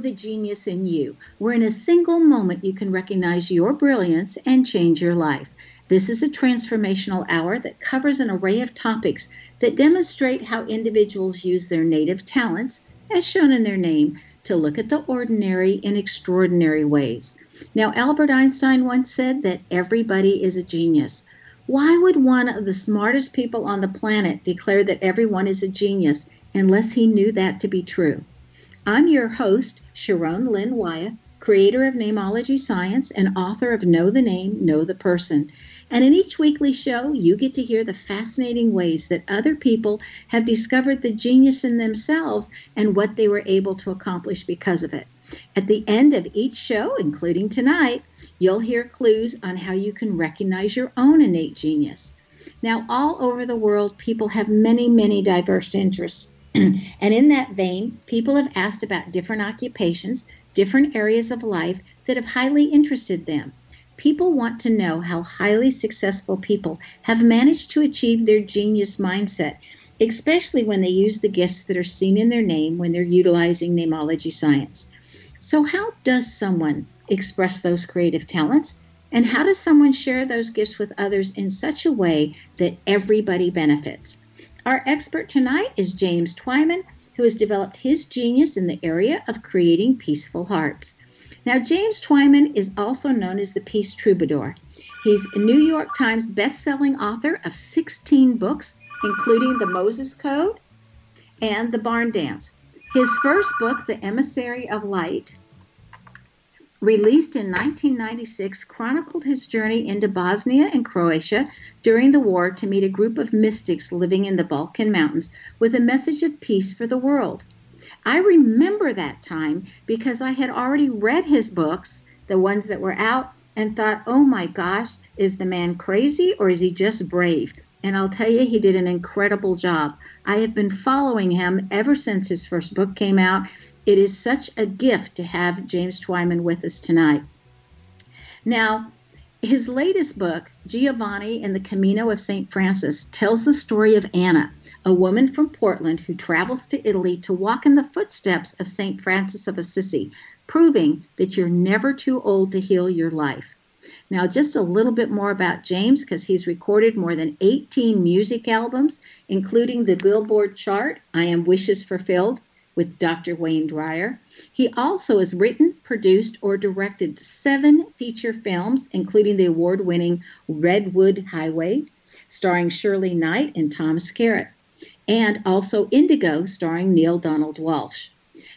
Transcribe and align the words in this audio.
The 0.00 0.12
Genius 0.12 0.66
in 0.66 0.86
You, 0.86 1.16
where 1.38 1.54
in 1.54 1.62
a 1.62 1.70
single 1.70 2.18
moment 2.18 2.64
you 2.64 2.72
can 2.72 2.90
recognize 2.90 3.50
your 3.50 3.72
brilliance 3.72 4.38
and 4.46 4.66
change 4.66 5.00
your 5.00 5.14
life. 5.14 5.50
This 5.88 6.08
is 6.08 6.22
a 6.22 6.28
transformational 6.28 7.26
hour 7.28 7.58
that 7.58 7.80
covers 7.80 8.20
an 8.20 8.30
array 8.30 8.60
of 8.60 8.74
topics 8.74 9.28
that 9.58 9.76
demonstrate 9.76 10.44
how 10.44 10.64
individuals 10.66 11.44
use 11.44 11.68
their 11.68 11.84
native 11.84 12.24
talents, 12.24 12.82
as 13.10 13.26
shown 13.26 13.52
in 13.52 13.64
their 13.64 13.76
name, 13.76 14.18
to 14.44 14.56
look 14.56 14.78
at 14.78 14.88
the 14.88 15.04
ordinary 15.06 15.72
in 15.72 15.96
extraordinary 15.96 16.84
ways. 16.84 17.34
Now, 17.74 17.92
Albert 17.94 18.30
Einstein 18.30 18.84
once 18.84 19.12
said 19.12 19.42
that 19.42 19.60
everybody 19.70 20.42
is 20.42 20.56
a 20.56 20.62
genius. 20.62 21.24
Why 21.66 21.98
would 21.98 22.16
one 22.16 22.48
of 22.48 22.64
the 22.64 22.72
smartest 22.72 23.32
people 23.32 23.64
on 23.64 23.80
the 23.80 23.88
planet 23.88 24.42
declare 24.44 24.82
that 24.84 25.02
everyone 25.02 25.46
is 25.46 25.62
a 25.62 25.68
genius 25.68 26.26
unless 26.54 26.92
he 26.92 27.06
knew 27.06 27.32
that 27.32 27.60
to 27.60 27.68
be 27.68 27.82
true? 27.82 28.24
I'm 28.86 29.08
your 29.08 29.28
host, 29.28 29.82
Sharon 30.02 30.46
Lynn 30.46 30.76
Wyeth, 30.76 31.12
creator 31.40 31.84
of 31.84 31.92
Namology 31.92 32.58
Science 32.58 33.10
and 33.10 33.36
author 33.36 33.70
of 33.74 33.84
Know 33.84 34.08
the 34.08 34.22
Name, 34.22 34.56
Know 34.64 34.82
the 34.82 34.94
Person. 34.94 35.50
And 35.90 36.02
in 36.02 36.14
each 36.14 36.38
weekly 36.38 36.72
show, 36.72 37.12
you 37.12 37.36
get 37.36 37.52
to 37.52 37.62
hear 37.62 37.84
the 37.84 37.92
fascinating 37.92 38.72
ways 38.72 39.08
that 39.08 39.24
other 39.28 39.54
people 39.54 40.00
have 40.28 40.46
discovered 40.46 41.02
the 41.02 41.12
genius 41.12 41.64
in 41.64 41.76
themselves 41.76 42.48
and 42.76 42.96
what 42.96 43.16
they 43.16 43.28
were 43.28 43.42
able 43.44 43.74
to 43.74 43.90
accomplish 43.90 44.42
because 44.44 44.82
of 44.82 44.94
it. 44.94 45.06
At 45.54 45.66
the 45.66 45.84
end 45.86 46.14
of 46.14 46.26
each 46.32 46.54
show, 46.54 46.94
including 46.96 47.50
tonight, 47.50 48.02
you'll 48.38 48.60
hear 48.60 48.84
clues 48.84 49.36
on 49.42 49.58
how 49.58 49.74
you 49.74 49.92
can 49.92 50.16
recognize 50.16 50.76
your 50.76 50.92
own 50.96 51.20
innate 51.20 51.56
genius. 51.56 52.14
Now, 52.62 52.86
all 52.88 53.18
over 53.22 53.44
the 53.44 53.54
world, 53.54 53.98
people 53.98 54.28
have 54.28 54.48
many, 54.48 54.88
many 54.88 55.20
diverse 55.20 55.74
interests. 55.74 56.32
and 56.54 57.14
in 57.14 57.28
that 57.28 57.52
vein, 57.52 57.98
people 58.06 58.34
have 58.34 58.50
asked 58.56 58.82
about 58.82 59.12
different 59.12 59.40
occupations, 59.40 60.24
different 60.52 60.96
areas 60.96 61.30
of 61.30 61.44
life 61.44 61.78
that 62.06 62.16
have 62.16 62.26
highly 62.26 62.64
interested 62.64 63.26
them. 63.26 63.52
People 63.96 64.32
want 64.32 64.58
to 64.60 64.70
know 64.70 65.00
how 65.00 65.22
highly 65.22 65.70
successful 65.70 66.36
people 66.36 66.80
have 67.02 67.22
managed 67.22 67.70
to 67.70 67.82
achieve 67.82 68.26
their 68.26 68.40
genius 68.40 68.96
mindset, 68.96 69.58
especially 70.00 70.64
when 70.64 70.80
they 70.80 70.88
use 70.88 71.18
the 71.20 71.28
gifts 71.28 71.62
that 71.64 71.76
are 71.76 71.82
seen 71.82 72.16
in 72.16 72.30
their 72.30 72.42
name 72.42 72.78
when 72.78 72.92
they're 72.92 73.02
utilizing 73.02 73.76
namology 73.76 74.32
science. 74.32 74.86
So, 75.38 75.62
how 75.62 75.92
does 76.02 76.32
someone 76.32 76.86
express 77.08 77.60
those 77.60 77.86
creative 77.86 78.26
talents? 78.26 78.80
And 79.12 79.26
how 79.26 79.44
does 79.44 79.58
someone 79.58 79.92
share 79.92 80.24
those 80.24 80.50
gifts 80.50 80.78
with 80.78 80.92
others 80.96 81.30
in 81.32 81.50
such 81.50 81.84
a 81.84 81.92
way 81.92 82.34
that 82.56 82.76
everybody 82.86 83.50
benefits? 83.50 84.16
Our 84.66 84.82
expert 84.84 85.30
tonight 85.30 85.72
is 85.78 85.92
James 85.92 86.34
Twyman, 86.34 86.82
who 87.16 87.22
has 87.22 87.34
developed 87.34 87.78
his 87.78 88.04
genius 88.04 88.58
in 88.58 88.66
the 88.66 88.78
area 88.82 89.24
of 89.26 89.42
creating 89.42 89.96
peaceful 89.96 90.44
hearts. 90.44 90.96
Now, 91.46 91.58
James 91.58 91.98
Twyman 91.98 92.54
is 92.54 92.70
also 92.76 93.08
known 93.08 93.38
as 93.38 93.54
the 93.54 93.62
Peace 93.62 93.94
Troubadour. 93.94 94.54
He's 95.02 95.26
a 95.34 95.38
New 95.38 95.60
York 95.60 95.96
Times 95.96 96.28
best-selling 96.28 97.00
author 97.00 97.40
of 97.44 97.54
16 97.56 98.36
books, 98.36 98.76
including 99.02 99.58
The 99.58 99.66
Moses 99.66 100.12
Code 100.12 100.60
and 101.40 101.72
The 101.72 101.78
Barn 101.78 102.10
Dance. 102.10 102.58
His 102.92 103.08
first 103.22 103.50
book, 103.58 103.86
The 103.86 104.04
Emissary 104.04 104.68
of 104.68 104.84
Light, 104.84 105.36
released 106.80 107.36
in 107.36 107.50
1996, 107.50 108.64
chronicled 108.64 109.24
his 109.24 109.46
journey 109.46 109.86
into 109.86 110.08
Bosnia 110.08 110.70
and 110.72 110.84
Croatia 110.84 111.48
during 111.82 112.10
the 112.10 112.20
war 112.20 112.50
to 112.50 112.66
meet 112.66 112.84
a 112.84 112.88
group 112.88 113.18
of 113.18 113.32
mystics 113.32 113.92
living 113.92 114.24
in 114.24 114.36
the 114.36 114.44
Balkan 114.44 114.90
Mountains 114.90 115.30
with 115.58 115.74
a 115.74 115.80
message 115.80 116.22
of 116.22 116.40
peace 116.40 116.72
for 116.72 116.86
the 116.86 116.98
world. 116.98 117.44
I 118.04 118.18
remember 118.18 118.92
that 118.92 119.22
time 119.22 119.64
because 119.86 120.20
I 120.20 120.30
had 120.30 120.50
already 120.50 120.88
read 120.88 121.24
his 121.24 121.50
books, 121.50 122.04
the 122.28 122.38
ones 122.38 122.66
that 122.66 122.80
were 122.80 122.98
out, 122.98 123.32
and 123.56 123.76
thought, 123.76 124.02
oh 124.06 124.24
my 124.24 124.46
gosh, 124.46 124.96
is 125.16 125.36
the 125.36 125.46
man 125.46 125.74
crazy 125.74 126.34
or 126.38 126.48
is 126.48 126.60
he 126.60 126.70
just 126.70 127.08
brave? 127.08 127.52
And 127.82 127.96
I'll 127.96 128.08
tell 128.08 128.30
you, 128.30 128.46
he 128.46 128.58
did 128.58 128.76
an 128.76 128.86
incredible 128.86 129.56
job. 129.56 129.96
I 130.26 130.36
have 130.36 130.54
been 130.54 130.70
following 130.70 131.30
him 131.30 131.68
ever 131.70 131.94
since 131.94 132.28
his 132.28 132.46
first 132.46 132.74
book 132.74 132.94
came 132.94 133.18
out. 133.18 133.48
It 133.86 133.96
is 133.96 134.16
such 134.16 134.50
a 134.56 134.66
gift 134.66 135.14
to 135.16 135.22
have 135.22 135.66
James 135.66 136.00
Twyman 136.00 136.42
with 136.42 136.64
us 136.64 136.80
tonight. 136.80 137.22
Now, 138.44 138.92
his 139.42 139.68
latest 139.68 140.18
book, 140.18 140.52
Giovanni 140.66 141.42
and 141.42 141.56
the 141.56 141.60
Camino 141.60 142.10
of 142.10 142.20
St. 142.20 142.52
Francis, 142.52 143.08
tells 143.10 143.46
the 143.46 143.54
story 143.54 143.94
of 143.96 144.04
Anna, 144.12 144.52
a 144.84 144.92
woman 144.92 145.28
from 145.28 145.48
Portland 145.48 146.00
who 146.00 146.14
travels 146.14 146.66
to 146.66 146.86
Italy 146.86 147.16
to 147.18 147.32
walk 147.32 147.64
in 147.64 147.74
the 147.74 147.84
footsteps 147.84 148.52
of 148.60 148.68
St. 148.68 149.00
Francis 149.00 149.48
of 149.48 149.56
Assisi, 149.56 150.10
proving 150.46 151.04
that 151.16 151.38
you're 151.38 151.48
never 151.48 151.94
too 151.94 152.20
old 152.20 152.52
to 152.52 152.60
heal 152.60 152.90
your 152.90 153.10
life. 153.10 153.54
Now, 154.10 154.26
just 154.26 154.56
a 154.56 154.62
little 154.62 154.92
bit 154.92 155.10
more 155.10 155.30
about 155.30 155.64
James 155.64 156.04
because 156.04 156.24
he's 156.24 156.46
recorded 156.46 156.98
more 156.98 157.16
than 157.16 157.38
18 157.40 158.02
music 158.02 158.46
albums, 158.46 159.00
including 159.28 159.86
the 159.86 159.96
Billboard 159.96 160.54
chart, 160.54 161.00
I 161.14 161.24
Am 161.24 161.44
Wishes 161.44 161.82
Fulfilled, 161.82 162.40
with 162.80 162.98
Dr. 162.98 163.36
Wayne 163.36 163.66
Dyer. 163.66 164.18
He 164.50 164.72
also 164.74 165.18
has 165.18 165.34
written, 165.34 165.74
produced, 165.82 166.38
or 166.40 166.56
directed 166.56 167.18
seven 167.18 167.84
feature 167.96 168.32
films, 168.32 168.88
including 168.94 169.36
the 169.36 169.44
award 169.44 169.84
winning 169.84 170.24
Redwood 170.48 171.26
Highway, 171.30 171.84
starring 172.28 172.70
Shirley 172.70 173.12
Knight 173.12 173.54
and 173.54 173.70
Tom 173.70 173.98
Skerritt, 173.98 174.48
and 175.06 175.42
also 175.44 175.90
Indigo, 175.90 176.46
starring 176.46 176.94
Neale 176.94 177.18
Donald 177.18 177.58
Walsch. 177.58 178.08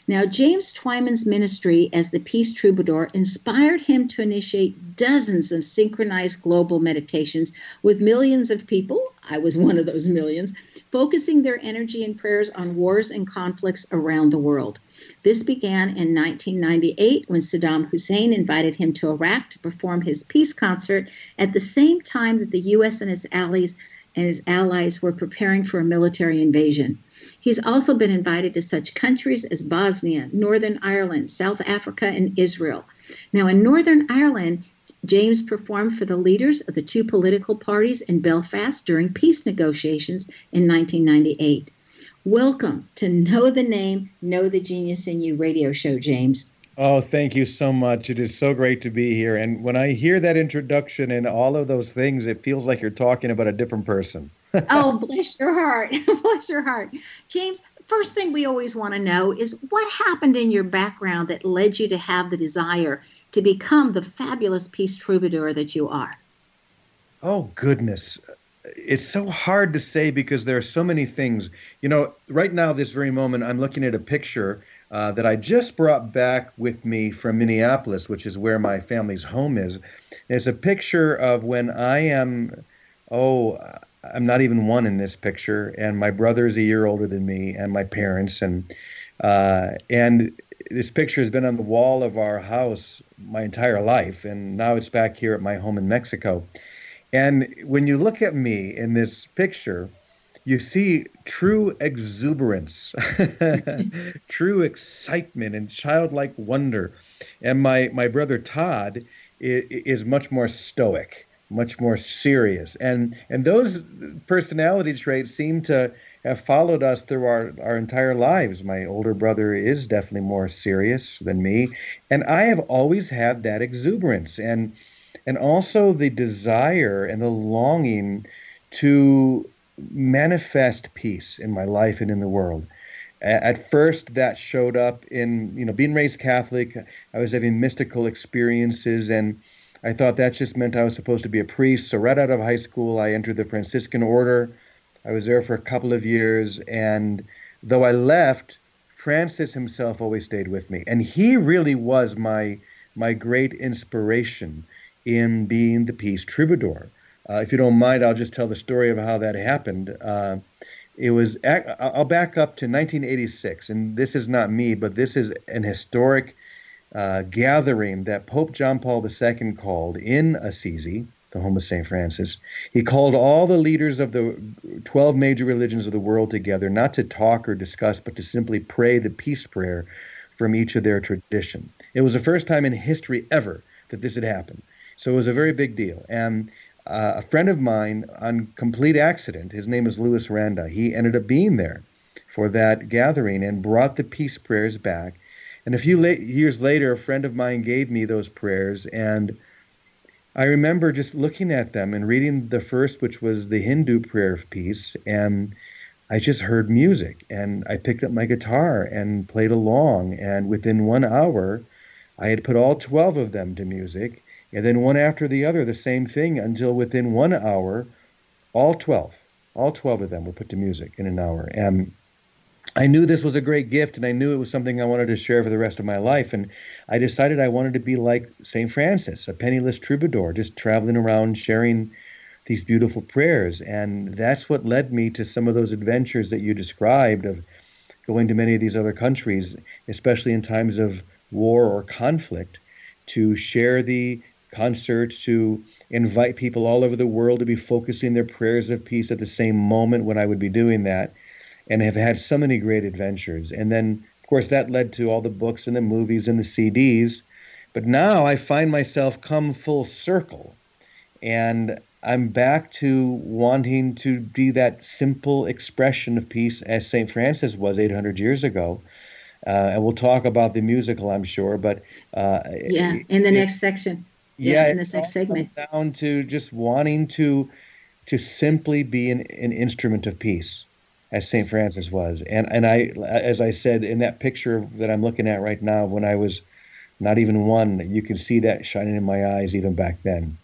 Now, 0.08 0.26
James 0.26 0.72
Twyman's 0.72 1.26
ministry 1.26 1.90
as 1.92 2.12
the 2.12 2.22
Peace 2.22 2.54
Troubadour 2.54 3.10
inspired 3.14 3.82
him 3.82 4.08
to 4.08 4.22
initiate 4.22 4.96
dozens 4.96 5.52
of 5.52 5.66
synchronized 5.66 6.42
global 6.42 6.80
meditations 6.80 7.52
with 7.82 8.00
millions 8.00 8.50
of 8.52 8.68
people. 8.68 9.14
I 9.30 9.38
was 9.38 9.58
one 9.58 9.78
of 9.78 9.86
those 9.86 10.08
millions 10.08 10.54
focusing 10.94 11.42
their 11.42 11.60
energy 11.64 12.06
and 12.06 12.20
prayers 12.20 12.52
on 12.52 12.76
wars 12.76 13.10
and 13.10 13.26
conflicts 13.26 13.84
around 13.92 14.30
the 14.30 14.38
world. 14.38 14.78
This 15.24 15.42
began 15.42 15.90
in 15.98 16.14
1998 16.14 17.26
when 17.28 17.42
Saddam 17.42 17.90
Hussein 17.90 18.32
invited 18.32 18.76
him 18.76 18.94
to 18.94 19.10
Iraq 19.10 19.50
to 19.50 19.60
perform 19.60 20.02
his 20.02 20.22
peace 20.22 20.54
concert 20.54 21.10
at 21.40 21.52
the 21.52 21.60
same 21.60 22.00
time 22.00 22.38
that 22.38 22.52
the 22.52 22.60
U.S. 22.60 23.02
and 23.02 23.10
its 23.10 23.26
allies 23.32 23.76
and 24.16 24.28
his 24.28 24.44
allies 24.46 25.02
were 25.02 25.12
preparing 25.12 25.64
for 25.64 25.80
a 25.80 25.84
military 25.84 26.40
invasion. 26.40 27.00
He's 27.40 27.66
also 27.66 27.96
been 27.96 28.12
invited 28.12 28.54
to 28.54 28.62
such 28.62 28.94
countries 28.94 29.46
as 29.46 29.64
Bosnia, 29.64 30.30
Northern 30.32 30.78
Ireland, 30.84 31.32
South 31.32 31.62
Africa, 31.62 32.06
and 32.06 32.38
Israel. 32.38 32.86
Now, 33.34 33.48
in 33.48 33.64
Northern 33.64 34.06
Ireland, 34.12 34.64
James 35.06 35.42
performed 35.42 35.98
for 35.98 36.06
the 36.06 36.16
leaders 36.16 36.62
of 36.62 36.76
the 36.76 36.82
two 36.82 37.04
political 37.04 37.58
parties 37.58 38.00
in 38.02 38.22
Belfast 38.22 38.86
during 38.86 39.14
peace 39.14 39.46
negotiations 39.46 40.30
in 40.54 40.66
1998. 40.66 41.72
Welcome 42.24 42.88
to 42.96 43.10
Know 43.10 43.52
the 43.52 43.64
Name, 43.64 44.10
Know 44.22 44.48
the 44.48 44.62
Genius 44.62 45.06
in 45.08 45.20
You 45.20 45.36
radio 45.36 45.74
show, 45.74 46.00
James. 46.00 46.54
Oh, 46.78 47.02
thank 47.02 47.36
you 47.36 47.46
so 47.46 47.74
much. 47.74 48.10
It 48.10 48.18
is 48.18 48.36
so 48.36 48.54
great 48.54 48.82
to 48.82 48.90
be 48.90 49.14
here. 49.14 49.36
And 49.36 49.62
when 49.62 49.76
I 49.76 49.92
hear 49.92 50.22
that 50.22 50.38
introduction 50.38 51.12
and 51.12 51.28
all 51.28 51.58
of 51.58 51.68
those 51.68 51.92
things, 51.92 52.26
it 52.26 52.42
feels 52.42 52.66
like 52.66 52.80
you're 52.80 52.90
talking 52.90 53.30
about 53.30 53.48
a 53.48 53.52
different 53.52 53.86
person. 53.86 54.32
oh, 54.70 54.98
bless 55.00 55.38
your 55.38 55.54
heart. 55.54 55.94
bless 56.24 56.48
your 56.48 56.62
heart. 56.62 56.96
James, 57.28 57.62
first 57.88 58.16
thing 58.16 58.32
we 58.32 58.46
always 58.46 58.74
want 58.74 58.94
to 58.94 59.00
know 59.00 59.34
is 59.34 59.60
what 59.70 59.92
happened 59.92 60.38
in 60.38 60.50
your 60.50 60.64
background 60.64 61.28
that 61.28 61.44
led 61.44 61.78
you 61.78 61.90
to 61.90 61.98
have 61.98 62.30
the 62.30 62.38
desire 62.38 63.02
to 63.34 63.42
become 63.42 63.94
the 63.94 64.02
fabulous 64.02 64.68
peace 64.68 64.96
troubadour 64.96 65.54
that 65.54 65.76
you 65.76 65.90
are? 65.90 66.18
Oh, 67.22 67.50
goodness. 67.56 68.18
It's 68.64 69.06
so 69.06 69.30
hard 69.30 69.74
to 69.74 69.80
say 69.80 70.10
because 70.10 70.46
there 70.46 70.56
are 70.56 70.62
so 70.62 70.84
many 70.84 71.06
things. 71.06 71.50
You 71.82 71.90
know, 71.90 72.14
right 72.30 72.54
now, 72.54 72.72
this 72.72 72.92
very 72.92 73.12
moment, 73.12 73.44
I'm 73.44 73.60
looking 73.60 73.84
at 73.84 73.94
a 73.94 74.00
picture 74.00 74.64
uh, 74.92 75.12
that 75.14 75.26
I 75.26 75.36
just 75.36 75.76
brought 75.76 76.14
back 76.14 76.54
with 76.58 76.86
me 76.86 77.12
from 77.12 77.40
Minneapolis, 77.40 78.08
which 78.08 78.26
is 78.26 78.38
where 78.38 78.60
my 78.60 78.80
family's 78.80 79.24
home 79.24 79.58
is. 79.58 79.80
it's 80.30 80.48
a 80.48 80.54
picture 80.54 81.16
of 81.16 81.44
when 81.44 81.72
I 81.72 82.00
am, 82.00 82.64
oh, 83.12 83.58
I'm 84.14 84.26
not 84.26 84.42
even 84.42 84.68
one 84.68 84.86
in 84.86 84.98
this 84.98 85.16
picture, 85.16 85.74
and 85.78 85.98
my 85.98 86.12
brother 86.12 86.46
is 86.46 86.58
a 86.58 86.62
year 86.62 86.86
older 86.86 87.08
than 87.08 87.26
me, 87.26 87.56
and 87.56 87.72
my 87.72 87.84
parents, 87.84 88.42
and 88.42 88.64
uh, 89.22 89.72
and 89.90 90.32
this 90.72 90.92
picture 90.92 91.22
has 91.22 91.30
been 91.30 91.46
on 91.46 91.56
the 91.56 91.64
wall 91.64 92.04
of 92.04 92.18
our 92.18 92.40
house 92.40 93.02
my 93.18 93.44
entire 93.44 93.82
life, 93.82 94.26
and 94.26 94.58
now 94.58 94.76
it's 94.76 94.90
back 94.90 95.18
here 95.18 95.34
at 95.34 95.42
my 95.42 95.56
home 95.56 95.78
in 95.78 95.88
Mexico. 95.88 96.48
And 97.12 97.54
when 97.64 97.88
you 97.88 97.98
look 97.98 98.22
at 98.22 98.34
me 98.34 98.76
in 98.76 98.94
this 98.94 99.28
picture, 99.28 99.90
you 100.46 100.60
see 100.60 101.06
true 101.26 101.76
exuberance, 101.80 102.94
true 104.28 104.62
excitement, 104.62 105.56
and 105.56 105.70
childlike 105.70 106.34
wonder. 106.38 106.94
And 107.42 107.62
my, 107.62 107.90
my 107.94 108.08
brother 108.08 108.40
Todd 108.40 109.06
is, 109.40 109.64
is 109.70 110.06
much 110.06 110.32
more 110.32 110.48
stoic, 110.48 111.28
much 111.50 111.80
more 111.80 111.98
serious. 111.98 112.76
And, 112.78 113.16
and 113.30 113.46
those 113.46 113.84
personality 114.28 114.94
traits 114.96 115.32
seem 115.32 115.62
to 115.64 115.94
have 116.24 116.40
followed 116.40 116.84
us 116.84 117.04
through 117.04 117.26
our, 117.26 117.54
our 117.62 117.78
entire 117.78 118.16
lives. 118.16 118.64
My 118.64 118.86
older 118.86 119.14
brother 119.14 119.54
is 119.54 119.88
definitely 119.88 120.28
more 120.28 120.48
serious 120.48 121.20
than 121.20 121.42
me, 121.42 121.70
and 122.10 122.24
I 122.24 122.44
have 122.44 122.60
always 122.62 123.10
had 123.10 123.44
that 123.44 123.62
exuberance 123.62 124.40
and 124.40 124.74
and 125.26 125.38
also 125.38 125.94
the 125.94 126.10
desire 126.10 127.06
and 127.06 127.22
the 127.22 127.30
longing 127.30 128.26
to 128.72 129.50
manifest 129.92 130.94
peace 130.94 131.40
in 131.40 131.52
my 131.52 131.66
life 131.66 132.02
and 132.02 132.12
in 132.12 132.20
the 132.20 132.28
world. 132.28 132.68
At 133.22 133.70
first, 133.70 134.16
that 134.16 134.38
showed 134.38 134.76
up 134.76 135.06
in 135.06 135.56
you 135.58 135.66
know 135.66 135.74
being 135.74 135.94
raised 135.94 136.20
Catholic. 136.20 136.76
I 137.14 137.20
was 137.20 137.32
having 137.32 137.60
mystical 137.60 138.06
experiences 138.08 139.10
and. 139.10 139.40
I 139.86 139.92
thought 139.92 140.16
that 140.16 140.32
just 140.32 140.56
meant 140.56 140.78
I 140.78 140.86
was 140.86 140.96
supposed 140.96 141.24
to 141.24 141.30
be 141.30 141.42
a 141.42 141.44
priest. 141.44 141.90
So 141.90 141.98
right 141.98 142.18
out 142.18 142.30
of 142.30 142.40
high 142.40 142.56
school, 142.56 143.00
I 143.00 143.12
entered 143.12 143.36
the 143.36 143.44
Franciscan 143.44 144.02
order 144.02 144.56
I 145.06 145.12
was 145.12 145.26
there 145.26 145.42
for 145.42 145.54
a 145.54 145.62
couple 145.62 145.92
of 145.92 146.06
years, 146.06 146.60
and 146.60 147.26
though 147.62 147.84
I 147.84 147.92
left, 147.92 148.58
Francis 148.88 149.54
himself 149.54 150.00
always 150.00 150.24
stayed 150.24 150.48
with 150.48 150.70
me, 150.70 150.84
and 150.88 151.02
he 151.02 151.36
really 151.36 151.76
was 151.76 152.16
my 152.16 152.60
my 152.96 153.12
great 153.14 153.54
inspiration 153.54 154.64
in 155.06 155.46
being 155.46 155.86
the 155.86 155.94
peace 155.94 156.24
troubadour. 156.24 156.90
Uh, 157.30 157.42
if 157.42 157.52
you 157.52 157.58
don't 157.58 157.78
mind, 157.78 158.04
I'll 158.04 158.14
just 158.14 158.34
tell 158.34 158.48
the 158.48 158.56
story 158.56 158.90
of 158.90 158.98
how 158.98 159.18
that 159.18 159.36
happened. 159.36 159.96
Uh, 160.00 160.38
it 160.98 161.12
was 161.12 161.38
I'll 161.44 162.06
back 162.06 162.38
up 162.38 162.56
to 162.58 162.66
1986, 162.66 163.70
and 163.70 163.98
this 163.98 164.16
is 164.16 164.30
not 164.30 164.52
me, 164.52 164.74
but 164.74 164.96
this 164.96 165.18
is 165.18 165.34
an 165.48 165.64
historic 165.64 166.36
uh, 166.96 167.24
gathering 167.24 168.04
that 168.06 168.26
Pope 168.26 168.52
John 168.52 168.80
Paul 168.80 169.06
II 169.06 169.54
called 169.54 169.98
in 169.98 170.36
Assisi 170.38 171.08
the 171.34 171.40
home 171.40 171.58
of 171.58 171.64
St. 171.64 171.86
Francis. 171.86 172.38
He 172.72 172.84
called 172.84 173.16
all 173.16 173.48
the 173.48 173.58
leaders 173.58 174.00
of 174.00 174.12
the 174.12 174.38
12 174.86 175.16
major 175.16 175.46
religions 175.46 175.86
of 175.86 175.92
the 175.92 176.00
world 176.00 176.32
together, 176.32 176.70
not 176.70 176.94
to 176.94 177.04
talk 177.04 177.50
or 177.50 177.56
discuss, 177.56 178.00
but 178.00 178.16
to 178.16 178.24
simply 178.24 178.60
pray 178.60 179.00
the 179.00 179.10
peace 179.10 179.46
prayer 179.46 179.86
from 180.36 180.56
each 180.56 180.76
of 180.76 180.84
their 180.84 181.00
tradition. 181.00 181.70
It 181.94 182.02
was 182.02 182.14
the 182.14 182.20
first 182.20 182.48
time 182.48 182.66
in 182.66 182.74
history 182.74 183.26
ever 183.32 183.64
that 183.90 184.02
this 184.02 184.16
had 184.16 184.24
happened. 184.24 184.62
So 184.96 185.12
it 185.12 185.16
was 185.16 185.28
a 185.28 185.34
very 185.34 185.54
big 185.54 185.76
deal. 185.76 186.06
And 186.08 186.50
uh, 186.86 187.14
a 187.18 187.22
friend 187.22 187.50
of 187.50 187.60
mine, 187.60 188.06
on 188.20 188.54
complete 188.56 188.96
accident, 188.96 189.52
his 189.52 189.68
name 189.68 189.88
is 189.88 190.00
Louis 190.00 190.30
Randa, 190.30 190.70
he 190.70 190.94
ended 190.94 191.16
up 191.16 191.28
being 191.28 191.58
there 191.58 191.84
for 192.28 192.50
that 192.50 192.90
gathering 192.90 193.44
and 193.44 193.62
brought 193.62 193.96
the 193.96 194.04
peace 194.04 194.38
prayers 194.38 194.78
back. 194.78 195.20
And 195.66 195.74
a 195.74 195.80
few 195.80 195.98
la- 195.98 196.10
years 196.10 196.62
later, 196.62 196.92
a 196.92 196.98
friend 196.98 197.26
of 197.26 197.36
mine 197.36 197.62
gave 197.62 197.90
me 197.90 198.06
those 198.06 198.28
prayers, 198.28 198.86
and 198.88 199.38
I 200.36 200.46
remember 200.46 200.92
just 200.92 201.14
looking 201.14 201.52
at 201.52 201.74
them 201.74 201.94
and 201.94 202.08
reading 202.08 202.48
the 202.48 202.60
first, 202.60 203.02
which 203.02 203.22
was 203.22 203.50
the 203.50 203.60
Hindu 203.60 204.00
prayer 204.00 204.34
of 204.34 204.50
peace, 204.50 204.96
and 205.06 205.54
I 206.10 206.18
just 206.18 206.42
heard 206.42 206.70
music 206.70 207.24
and 207.30 207.64
I 207.68 207.78
picked 207.78 208.04
up 208.04 208.12
my 208.12 208.26
guitar 208.26 208.84
and 208.84 209.28
played 209.28 209.52
along. 209.52 210.16
And 210.16 210.50
within 210.50 210.86
one 210.86 211.04
hour, 211.04 211.62
I 212.18 212.30
had 212.30 212.44
put 212.44 212.56
all 212.56 212.76
12 212.76 213.18
of 213.18 213.32
them 213.32 213.54
to 213.56 213.66
music, 213.66 214.24
and 214.52 214.66
then 214.66 214.82
one 214.82 214.98
after 214.98 215.28
the 215.28 215.46
other, 215.46 215.66
the 215.66 215.74
same 215.76 216.08
thing 216.08 216.40
until 216.40 216.74
within 216.74 217.14
one 217.14 217.34
hour, 217.34 217.86
all 218.54 218.74
12, 218.74 219.18
all 219.54 219.72
12 219.72 220.02
of 220.04 220.10
them 220.10 220.26
were 220.26 220.34
put 220.34 220.50
to 220.50 220.56
music 220.56 220.94
in 220.98 221.06
an 221.06 221.20
hour. 221.20 221.48
And 221.54 221.92
I 222.76 222.88
knew 222.88 223.06
this 223.06 223.24
was 223.24 223.36
a 223.36 223.42
great 223.42 223.70
gift 223.70 223.98
and 223.98 224.06
I 224.06 224.12
knew 224.12 224.34
it 224.34 224.38
was 224.38 224.50
something 224.50 224.82
I 224.82 224.86
wanted 224.86 225.08
to 225.08 225.16
share 225.16 225.44
for 225.44 225.50
the 225.50 225.60
rest 225.60 225.80
of 225.80 225.86
my 225.86 225.98
life. 225.98 226.34
And 226.34 226.50
I 226.90 226.98
decided 226.98 227.40
I 227.40 227.48
wanted 227.48 227.74
to 227.74 227.80
be 227.80 227.96
like 227.96 228.32
St. 228.42 228.72
Francis, 228.72 229.28
a 229.28 229.34
penniless 229.34 229.78
troubadour, 229.78 230.34
just 230.34 230.58
traveling 230.58 230.98
around 230.98 231.38
sharing 231.38 231.92
these 232.46 232.64
beautiful 232.64 233.04
prayers. 233.04 233.62
And 233.62 234.16
that's 234.16 234.50
what 234.50 234.66
led 234.66 234.92
me 234.92 235.12
to 235.12 235.24
some 235.24 235.48
of 235.48 235.54
those 235.54 235.72
adventures 235.72 236.32
that 236.32 236.42
you 236.42 236.56
described 236.56 237.26
of 237.26 237.46
going 238.08 238.28
to 238.28 238.34
many 238.34 238.56
of 238.56 238.62
these 238.62 238.76
other 238.76 238.94
countries, 238.94 239.56
especially 239.88 240.34
in 240.34 240.42
times 240.42 240.80
of 240.80 241.04
war 241.32 241.66
or 241.66 241.84
conflict, 241.84 242.60
to 243.06 243.36
share 243.36 243.84
the 243.84 244.22
concert, 244.52 245.12
to 245.12 245.64
invite 245.90 246.36
people 246.36 246.66
all 246.66 246.84
over 246.84 246.96
the 246.96 247.08
world 247.08 247.40
to 247.40 247.46
be 247.46 247.56
focusing 247.56 248.14
their 248.14 248.26
prayers 248.26 248.70
of 248.70 248.86
peace 248.86 249.12
at 249.12 249.20
the 249.20 249.26
same 249.26 249.56
moment 249.56 250.06
when 250.06 250.18
I 250.18 250.26
would 250.26 250.40
be 250.40 250.50
doing 250.50 250.84
that, 250.84 251.14
and 251.70 251.82
have 251.82 251.96
had 251.96 252.20
so 252.20 252.38
many 252.38 252.58
great 252.58 252.84
adventures. 252.84 253.52
And 253.52 253.72
then, 253.72 254.04
of 254.20 254.28
course, 254.28 254.48
that 254.48 254.70
led 254.70 254.94
to 254.94 255.10
all 255.10 255.22
the 255.22 255.30
books 255.30 255.68
and 255.68 255.76
the 255.76 255.82
movies 255.82 256.28
and 256.28 256.40
the 256.40 256.44
CDs. 256.44 257.22
But 257.74 257.86
now 257.86 258.26
I 258.26 258.36
find 258.36 258.70
myself 258.70 259.22
come 259.22 259.54
full 259.54 259.84
circle, 259.84 260.56
and 261.22 261.80
I'm 262.04 262.28
back 262.28 262.72
to 262.74 263.08
wanting 263.24 263.96
to 263.96 264.20
be 264.20 264.52
that 264.52 264.84
simple 264.84 265.46
expression 265.46 266.18
of 266.18 266.30
peace 266.30 266.62
as 266.64 266.86
St. 266.86 267.10
Francis 267.10 267.56
was 267.56 267.80
800 267.80 268.20
years 268.20 268.44
ago. 268.44 268.82
Uh, 269.46 269.72
and 269.74 269.84
we'll 269.84 269.94
talk 269.94 270.26
about 270.26 270.54
the 270.54 270.62
musical, 270.62 271.12
I'm 271.12 271.24
sure. 271.24 271.58
But 271.58 271.84
uh, 272.14 272.40
yeah, 272.70 272.98
in 273.10 273.24
the 273.24 273.30
it, 273.30 273.34
next 273.34 273.60
section. 273.60 274.06
Yeah, 274.38 274.54
yeah 274.54 274.68
in 274.70 274.78
this 274.78 274.94
next 274.94 275.12
segment. 275.12 275.50
Down 275.56 275.92
to 275.94 276.24
just 276.24 276.54
wanting 276.54 277.08
to 277.10 277.50
to 278.06 278.18
simply 278.18 278.84
be 278.84 279.12
an, 279.12 279.22
an 279.22 279.52
instrument 279.52 280.08
of 280.08 280.20
peace, 280.20 280.66
as 281.14 281.30
St. 281.30 281.48
Francis 281.48 281.92
was. 281.92 282.24
And 282.24 282.52
and 282.52 282.66
I, 282.66 282.90
as 283.06 283.40
I 283.40 283.52
said 283.52 283.86
in 283.86 284.00
that 284.00 284.20
picture 284.20 284.68
that 284.76 284.90
I'm 284.90 285.02
looking 285.02 285.28
at 285.28 285.42
right 285.42 285.62
now, 285.62 285.86
when 285.86 286.04
I 286.04 286.16
was 286.16 286.42
not 287.00 287.20
even 287.20 287.46
one, 287.46 287.80
you 287.90 288.02
can 288.02 288.18
see 288.18 288.40
that 288.40 288.66
shining 288.66 288.96
in 288.96 289.04
my 289.04 289.26
eyes 289.26 289.56
even 289.56 289.76
back 289.76 290.00
then. 290.04 290.38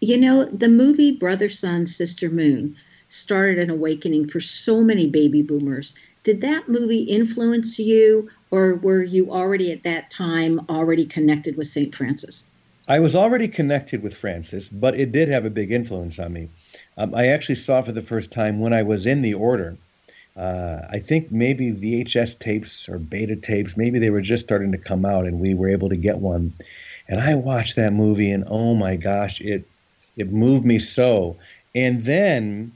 You 0.00 0.18
know, 0.18 0.44
the 0.44 0.68
movie 0.68 1.12
Brother 1.12 1.48
Sun 1.48 1.86
Sister 1.86 2.28
Moon 2.28 2.76
started 3.08 3.58
an 3.58 3.70
awakening 3.70 4.28
for 4.28 4.40
so 4.40 4.82
many 4.82 5.08
baby 5.08 5.40
boomers. 5.40 5.94
Did 6.24 6.40
that 6.40 6.68
movie 6.68 7.02
influence 7.02 7.78
you, 7.78 8.28
or 8.50 8.76
were 8.76 9.02
you 9.02 9.30
already 9.30 9.70
at 9.70 9.84
that 9.84 10.10
time 10.10 10.60
already 10.68 11.04
connected 11.04 11.56
with 11.56 11.68
St. 11.68 11.94
Francis? 11.94 12.50
I 12.88 12.98
was 12.98 13.14
already 13.14 13.46
connected 13.46 14.02
with 14.02 14.16
Francis, 14.16 14.68
but 14.68 14.98
it 14.98 15.12
did 15.12 15.28
have 15.28 15.44
a 15.44 15.50
big 15.50 15.70
influence 15.70 16.18
on 16.18 16.32
me. 16.32 16.48
Um, 16.96 17.14
I 17.14 17.28
actually 17.28 17.56
saw 17.56 17.82
for 17.82 17.92
the 17.92 18.00
first 18.00 18.30
time 18.30 18.60
when 18.60 18.72
I 18.72 18.82
was 18.82 19.06
in 19.06 19.22
the 19.22 19.34
order. 19.34 19.76
Uh, 20.36 20.80
I 20.90 20.98
think 20.98 21.30
maybe 21.30 21.72
VHS 21.72 22.38
tapes 22.38 22.88
or 22.88 22.98
beta 22.98 23.36
tapes, 23.36 23.76
maybe 23.76 23.98
they 23.98 24.10
were 24.10 24.20
just 24.20 24.44
starting 24.44 24.72
to 24.72 24.78
come 24.78 25.04
out, 25.04 25.26
and 25.26 25.40
we 25.40 25.54
were 25.54 25.68
able 25.68 25.88
to 25.88 25.96
get 25.96 26.18
one. 26.18 26.52
And 27.08 27.20
I 27.20 27.34
watched 27.34 27.76
that 27.76 27.92
movie, 27.92 28.32
and 28.32 28.44
oh 28.48 28.74
my 28.74 28.96
gosh, 28.96 29.40
it 29.40 29.64
it 30.16 30.32
moved 30.32 30.64
me 30.64 30.78
so. 30.78 31.36
And 31.74 32.02
then 32.04 32.72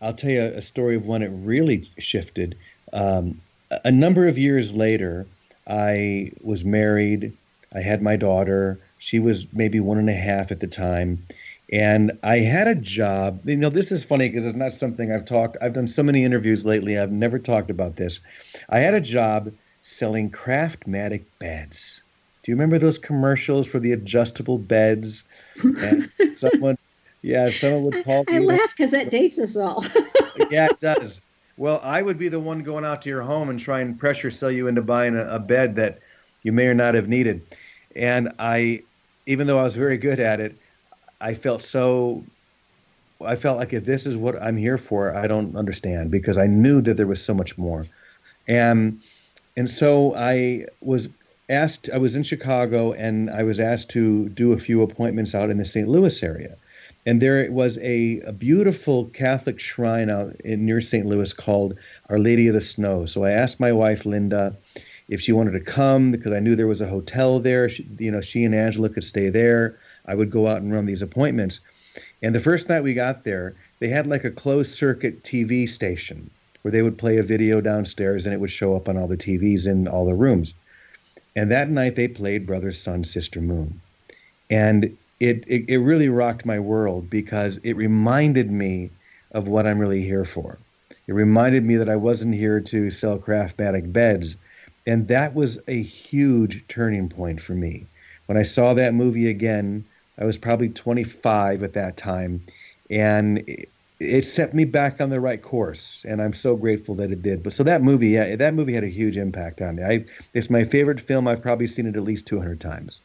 I'll 0.00 0.14
tell 0.14 0.30
you 0.30 0.42
a 0.42 0.62
story 0.62 0.96
of 0.96 1.06
when 1.06 1.22
it 1.22 1.30
really 1.32 1.88
shifted. 1.98 2.56
Um, 2.92 3.40
a 3.84 3.90
number 3.90 4.26
of 4.28 4.38
years 4.38 4.72
later, 4.72 5.26
I 5.66 6.30
was 6.42 6.64
married. 6.64 7.32
I 7.74 7.80
had 7.80 8.02
my 8.02 8.16
daughter. 8.16 8.78
She 8.98 9.18
was 9.18 9.46
maybe 9.52 9.80
one 9.80 9.98
and 9.98 10.08
a 10.08 10.14
half 10.14 10.50
at 10.50 10.60
the 10.60 10.66
time. 10.66 11.26
And 11.72 12.12
I 12.22 12.38
had 12.38 12.68
a 12.68 12.74
job. 12.74 13.40
You 13.44 13.56
know, 13.56 13.70
this 13.70 13.90
is 13.90 14.04
funny 14.04 14.28
because 14.28 14.46
it's 14.46 14.56
not 14.56 14.72
something 14.72 15.12
I've 15.12 15.24
talked. 15.24 15.56
I've 15.60 15.72
done 15.72 15.88
so 15.88 16.02
many 16.02 16.24
interviews 16.24 16.64
lately. 16.64 16.98
I've 16.98 17.10
never 17.10 17.38
talked 17.38 17.70
about 17.70 17.96
this. 17.96 18.20
I 18.68 18.78
had 18.78 18.94
a 18.94 19.00
job 19.00 19.52
selling 19.82 20.30
Craftmatic 20.30 21.24
beds. 21.38 22.02
Do 22.42 22.52
you 22.52 22.56
remember 22.56 22.78
those 22.78 22.98
commercials 22.98 23.66
for 23.66 23.80
the 23.80 23.92
adjustable 23.92 24.58
beds? 24.58 25.24
And 25.62 26.08
someone, 26.34 26.78
yeah, 27.22 27.50
someone 27.50 27.82
would 27.82 28.04
call. 28.04 28.24
I, 28.28 28.36
I 28.36 28.38
laugh 28.38 28.70
because 28.76 28.92
that 28.92 29.10
dates 29.10 29.38
us 29.40 29.56
all. 29.56 29.84
yeah, 30.50 30.66
it 30.66 30.78
does. 30.78 31.20
Well, 31.56 31.80
I 31.82 32.02
would 32.02 32.18
be 32.18 32.28
the 32.28 32.38
one 32.38 32.60
going 32.60 32.84
out 32.84 33.02
to 33.02 33.08
your 33.08 33.22
home 33.22 33.48
and 33.48 33.58
try 33.58 33.80
and 33.80 33.98
pressure 33.98 34.30
sell 34.30 34.50
you 34.50 34.68
into 34.68 34.82
buying 34.82 35.16
a, 35.16 35.24
a 35.24 35.38
bed 35.40 35.74
that 35.76 35.98
you 36.44 36.52
may 36.52 36.66
or 36.66 36.74
not 36.74 36.94
have 36.94 37.08
needed. 37.08 37.42
And 37.96 38.32
I, 38.38 38.82
even 39.24 39.48
though 39.48 39.58
I 39.58 39.64
was 39.64 39.74
very 39.74 39.96
good 39.96 40.20
at 40.20 40.38
it, 40.38 40.56
I 41.20 41.34
felt 41.34 41.64
so. 41.64 42.24
I 43.24 43.36
felt 43.36 43.58
like 43.58 43.72
if 43.72 43.84
this 43.84 44.06
is 44.06 44.16
what 44.16 44.40
I'm 44.42 44.56
here 44.56 44.76
for, 44.76 45.14
I 45.14 45.26
don't 45.26 45.56
understand 45.56 46.10
because 46.10 46.36
I 46.36 46.46
knew 46.46 46.82
that 46.82 46.94
there 46.94 47.06
was 47.06 47.22
so 47.22 47.32
much 47.32 47.56
more, 47.56 47.86
and 48.46 49.00
and 49.56 49.70
so 49.70 50.14
I 50.14 50.66
was 50.80 51.08
asked. 51.48 51.88
I 51.92 51.98
was 51.98 52.16
in 52.16 52.22
Chicago 52.22 52.92
and 52.92 53.30
I 53.30 53.42
was 53.42 53.58
asked 53.58 53.88
to 53.90 54.28
do 54.30 54.52
a 54.52 54.58
few 54.58 54.82
appointments 54.82 55.34
out 55.34 55.50
in 55.50 55.56
the 55.56 55.64
St. 55.64 55.88
Louis 55.88 56.22
area, 56.22 56.56
and 57.06 57.22
there 57.22 57.50
was 57.50 57.78
a, 57.78 58.20
a 58.20 58.32
beautiful 58.32 59.06
Catholic 59.06 59.60
shrine 59.60 60.10
out 60.10 60.34
in 60.40 60.66
near 60.66 60.80
St. 60.80 61.06
Louis 61.06 61.32
called 61.32 61.78
Our 62.10 62.18
Lady 62.18 62.48
of 62.48 62.54
the 62.54 62.60
Snow. 62.60 63.06
So 63.06 63.24
I 63.24 63.30
asked 63.30 63.60
my 63.60 63.72
wife 63.72 64.04
Linda 64.04 64.56
if 65.08 65.20
she 65.20 65.32
wanted 65.32 65.52
to 65.52 65.60
come 65.60 66.10
because 66.10 66.32
I 66.32 66.40
knew 66.40 66.56
there 66.56 66.66
was 66.66 66.80
a 66.80 66.88
hotel 66.88 67.38
there. 67.38 67.68
She, 67.68 67.86
you 67.98 68.10
know, 68.10 68.20
she 68.20 68.44
and 68.44 68.54
Angela 68.54 68.88
could 68.88 69.04
stay 69.04 69.30
there. 69.30 69.78
I 70.06 70.14
would 70.14 70.30
go 70.30 70.46
out 70.46 70.62
and 70.62 70.72
run 70.72 70.86
these 70.86 71.02
appointments. 71.02 71.60
And 72.22 72.34
the 72.34 72.40
first 72.40 72.68
night 72.68 72.82
we 72.82 72.94
got 72.94 73.24
there, 73.24 73.54
they 73.78 73.88
had 73.88 74.06
like 74.06 74.24
a 74.24 74.30
closed 74.30 74.74
circuit 74.74 75.22
TV 75.22 75.68
station 75.68 76.30
where 76.62 76.72
they 76.72 76.82
would 76.82 76.98
play 76.98 77.18
a 77.18 77.22
video 77.22 77.60
downstairs 77.60 78.26
and 78.26 78.34
it 78.34 78.40
would 78.40 78.50
show 78.50 78.74
up 78.74 78.88
on 78.88 78.96
all 78.96 79.06
the 79.06 79.16
TVs 79.16 79.66
in 79.66 79.86
all 79.88 80.04
the 80.04 80.14
rooms. 80.14 80.54
And 81.34 81.50
that 81.50 81.70
night 81.70 81.96
they 81.96 82.08
played 82.08 82.46
Brother 82.46 82.72
Sun 82.72 83.04
Sister 83.04 83.40
Moon. 83.40 83.80
And 84.50 84.96
it, 85.20 85.44
it, 85.46 85.68
it 85.68 85.78
really 85.78 86.08
rocked 86.08 86.44
my 86.44 86.58
world 86.58 87.08
because 87.08 87.58
it 87.62 87.76
reminded 87.76 88.50
me 88.50 88.90
of 89.32 89.48
what 89.48 89.66
I'm 89.66 89.78
really 89.78 90.02
here 90.02 90.24
for. 90.24 90.58
It 91.06 91.12
reminded 91.12 91.64
me 91.64 91.76
that 91.76 91.88
I 91.88 91.96
wasn't 91.96 92.34
here 92.34 92.60
to 92.60 92.90
sell 92.90 93.18
Craftmatic 93.18 93.92
beds. 93.92 94.36
And 94.86 95.08
that 95.08 95.34
was 95.34 95.58
a 95.68 95.80
huge 95.80 96.66
turning 96.68 97.08
point 97.08 97.40
for 97.40 97.54
me. 97.54 97.86
When 98.26 98.38
I 98.38 98.42
saw 98.42 98.74
that 98.74 98.94
movie 98.94 99.28
again, 99.28 99.84
I 100.18 100.24
was 100.24 100.38
probably 100.38 100.68
25 100.68 101.62
at 101.62 101.74
that 101.74 101.96
time. 101.96 102.44
And 102.90 103.44
it, 103.98 104.26
set 104.26 104.54
me 104.54 104.64
back 104.64 105.00
on 105.00 105.10
the 105.10 105.20
right 105.20 105.40
course. 105.40 106.04
And 106.08 106.22
I'm 106.22 106.34
so 106.34 106.56
grateful 106.56 106.94
that 106.96 107.10
it 107.10 107.22
did. 107.22 107.42
But 107.42 107.52
so 107.52 107.62
that 107.64 107.82
movie, 107.82 108.08
yeah, 108.08 108.36
that 108.36 108.54
movie 108.54 108.74
had 108.74 108.84
a 108.84 108.88
huge 108.88 109.16
impact 109.16 109.60
on 109.60 109.76
me. 109.76 109.82
I, 109.82 110.04
it's 110.34 110.50
my 110.50 110.64
favorite 110.64 111.00
film. 111.00 111.28
I've 111.28 111.42
probably 111.42 111.66
seen 111.66 111.86
it 111.86 111.96
at 111.96 112.02
least 112.02 112.26
200 112.26 112.60
times. 112.60 113.00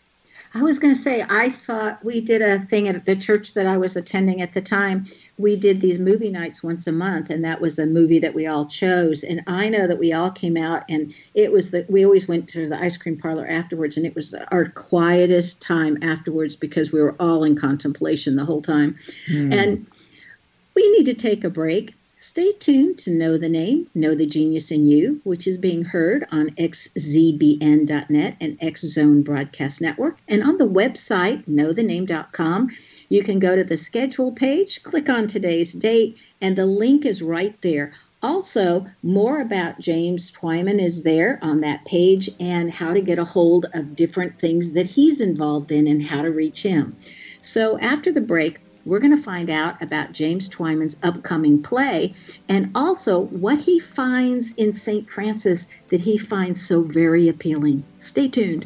I 0.53 0.63
was 0.63 0.79
going 0.79 0.93
to 0.93 1.00
say, 1.00 1.22
I 1.22 1.48
saw, 1.48 1.96
we 2.03 2.20
did 2.20 2.41
a 2.41 2.60
thing 2.60 2.89
at 2.89 3.05
the 3.05 3.15
church 3.15 3.53
that 3.53 3.65
I 3.65 3.77
was 3.77 3.96
attending 3.96 4.41
at 4.41 4.51
the 4.51 4.62
time. 4.62 5.05
We 5.38 5.55
did 5.55 5.79
these 5.79 5.98
movie 5.98 6.29
nights 6.29 6.62
once 6.62 6.88
a 6.88 6.91
month, 6.91 7.29
and 7.29 7.43
that 7.46 7.62
was 7.62 7.79
a 7.79 7.86
movie 7.86 8.20
that 8.20 8.34
we 8.34 8.48
all 8.48 8.65
chose. 8.65 9.24
And 9.24 9.41
I 9.48 9.70
know 9.70 9.88
that 9.88 10.00
we 10.00 10.12
all 10.12 10.29
came 10.29 10.58
out, 10.58 10.84
and 10.89 11.13
it 11.36 11.53
was 11.53 11.72
that 11.72 11.89
we 11.89 12.03
always 12.03 12.27
went 12.27 12.50
to 12.50 12.67
the 12.67 12.81
ice 12.81 12.98
cream 12.98 13.17
parlor 13.17 13.48
afterwards, 13.48 13.96
and 13.96 14.05
it 14.05 14.13
was 14.13 14.36
our 14.51 14.65
quietest 14.65 15.62
time 15.62 15.98
afterwards 16.01 16.58
because 16.58 16.91
we 16.91 17.01
were 17.01 17.15
all 17.17 17.46
in 17.46 17.55
contemplation 17.55 18.36
the 18.36 18.46
whole 18.46 18.62
time. 18.62 18.98
Mm. 19.29 19.53
And 19.53 19.88
we 20.75 20.89
need 20.91 21.05
to 21.05 21.13
take 21.13 21.46
a 21.46 21.50
break. 21.50 21.93
Stay 22.24 22.51
tuned 22.51 23.00
to 23.00 23.10
Know 23.10 23.36
the 23.36 23.50
Name, 23.50 23.88
Know 23.96 24.13
the 24.13 24.28
Genius 24.28 24.70
in 24.70 24.86
You, 24.86 25.22
which 25.24 25.48
is 25.48 25.58
being 25.58 25.82
heard 25.82 26.24
on 26.32 26.51
xzbn.net 26.51 28.36
and 28.40 28.58
X 28.62 28.82
Zone 28.82 29.24
Broadcast 29.24 29.82
Network. 29.82 30.20
And 30.28 30.44
on 30.44 30.60
the 30.60 30.70
website, 30.70 31.44
knowthename.com, 31.48 32.70
you 33.10 33.24
can 33.24 33.40
go 33.40 33.56
to 33.56 33.63
the 33.63 33.75
schedule 33.75 34.32
page, 34.32 34.84
click 34.84 35.10
on 35.10 35.25
today's 35.25 35.74
date, 35.74 36.16
and 36.40 36.56
the 36.56 36.68
link 36.68 37.08
is 37.08 37.24
right 37.24 37.60
there. 37.62 37.92
Also, 38.22 38.86
more 39.01 39.42
about 39.42 39.80
James 39.80 40.32
Twyman 40.32 40.80
is 40.80 41.01
there 41.01 41.40
on 41.42 41.62
that 41.62 41.84
page 41.86 42.30
and 42.40 42.72
how 42.72 42.94
to 42.94 43.01
get 43.01 43.18
a 43.18 43.25
hold 43.25 43.66
of 43.74 43.96
different 43.96 44.40
things 44.40 44.74
that 44.74 44.86
he's 44.86 45.22
involved 45.22 45.72
in 45.72 45.88
and 45.88 46.04
how 46.04 46.22
to 46.22 46.30
reach 46.30 46.62
him. 46.62 46.96
So, 47.42 47.80
after 47.80 48.12
the 48.12 48.22
break, 48.22 48.60
we're 48.86 49.00
going 49.00 49.16
to 49.16 49.22
find 49.22 49.50
out 49.50 49.82
about 49.82 50.12
James 50.12 50.50
Twyman's 50.50 50.98
upcoming 51.04 51.62
play 51.62 52.14
and 52.50 52.72
also 52.76 53.20
what 53.20 53.60
he 53.60 53.80
finds 53.80 54.52
in 54.54 54.74
St. 54.74 55.10
Francis 55.10 55.68
that 55.90 56.02
he 56.02 56.18
finds 56.18 56.66
so 56.66 56.82
very 56.82 57.30
appealing. 57.30 57.84
Stay 58.00 58.28
tuned. 58.28 58.66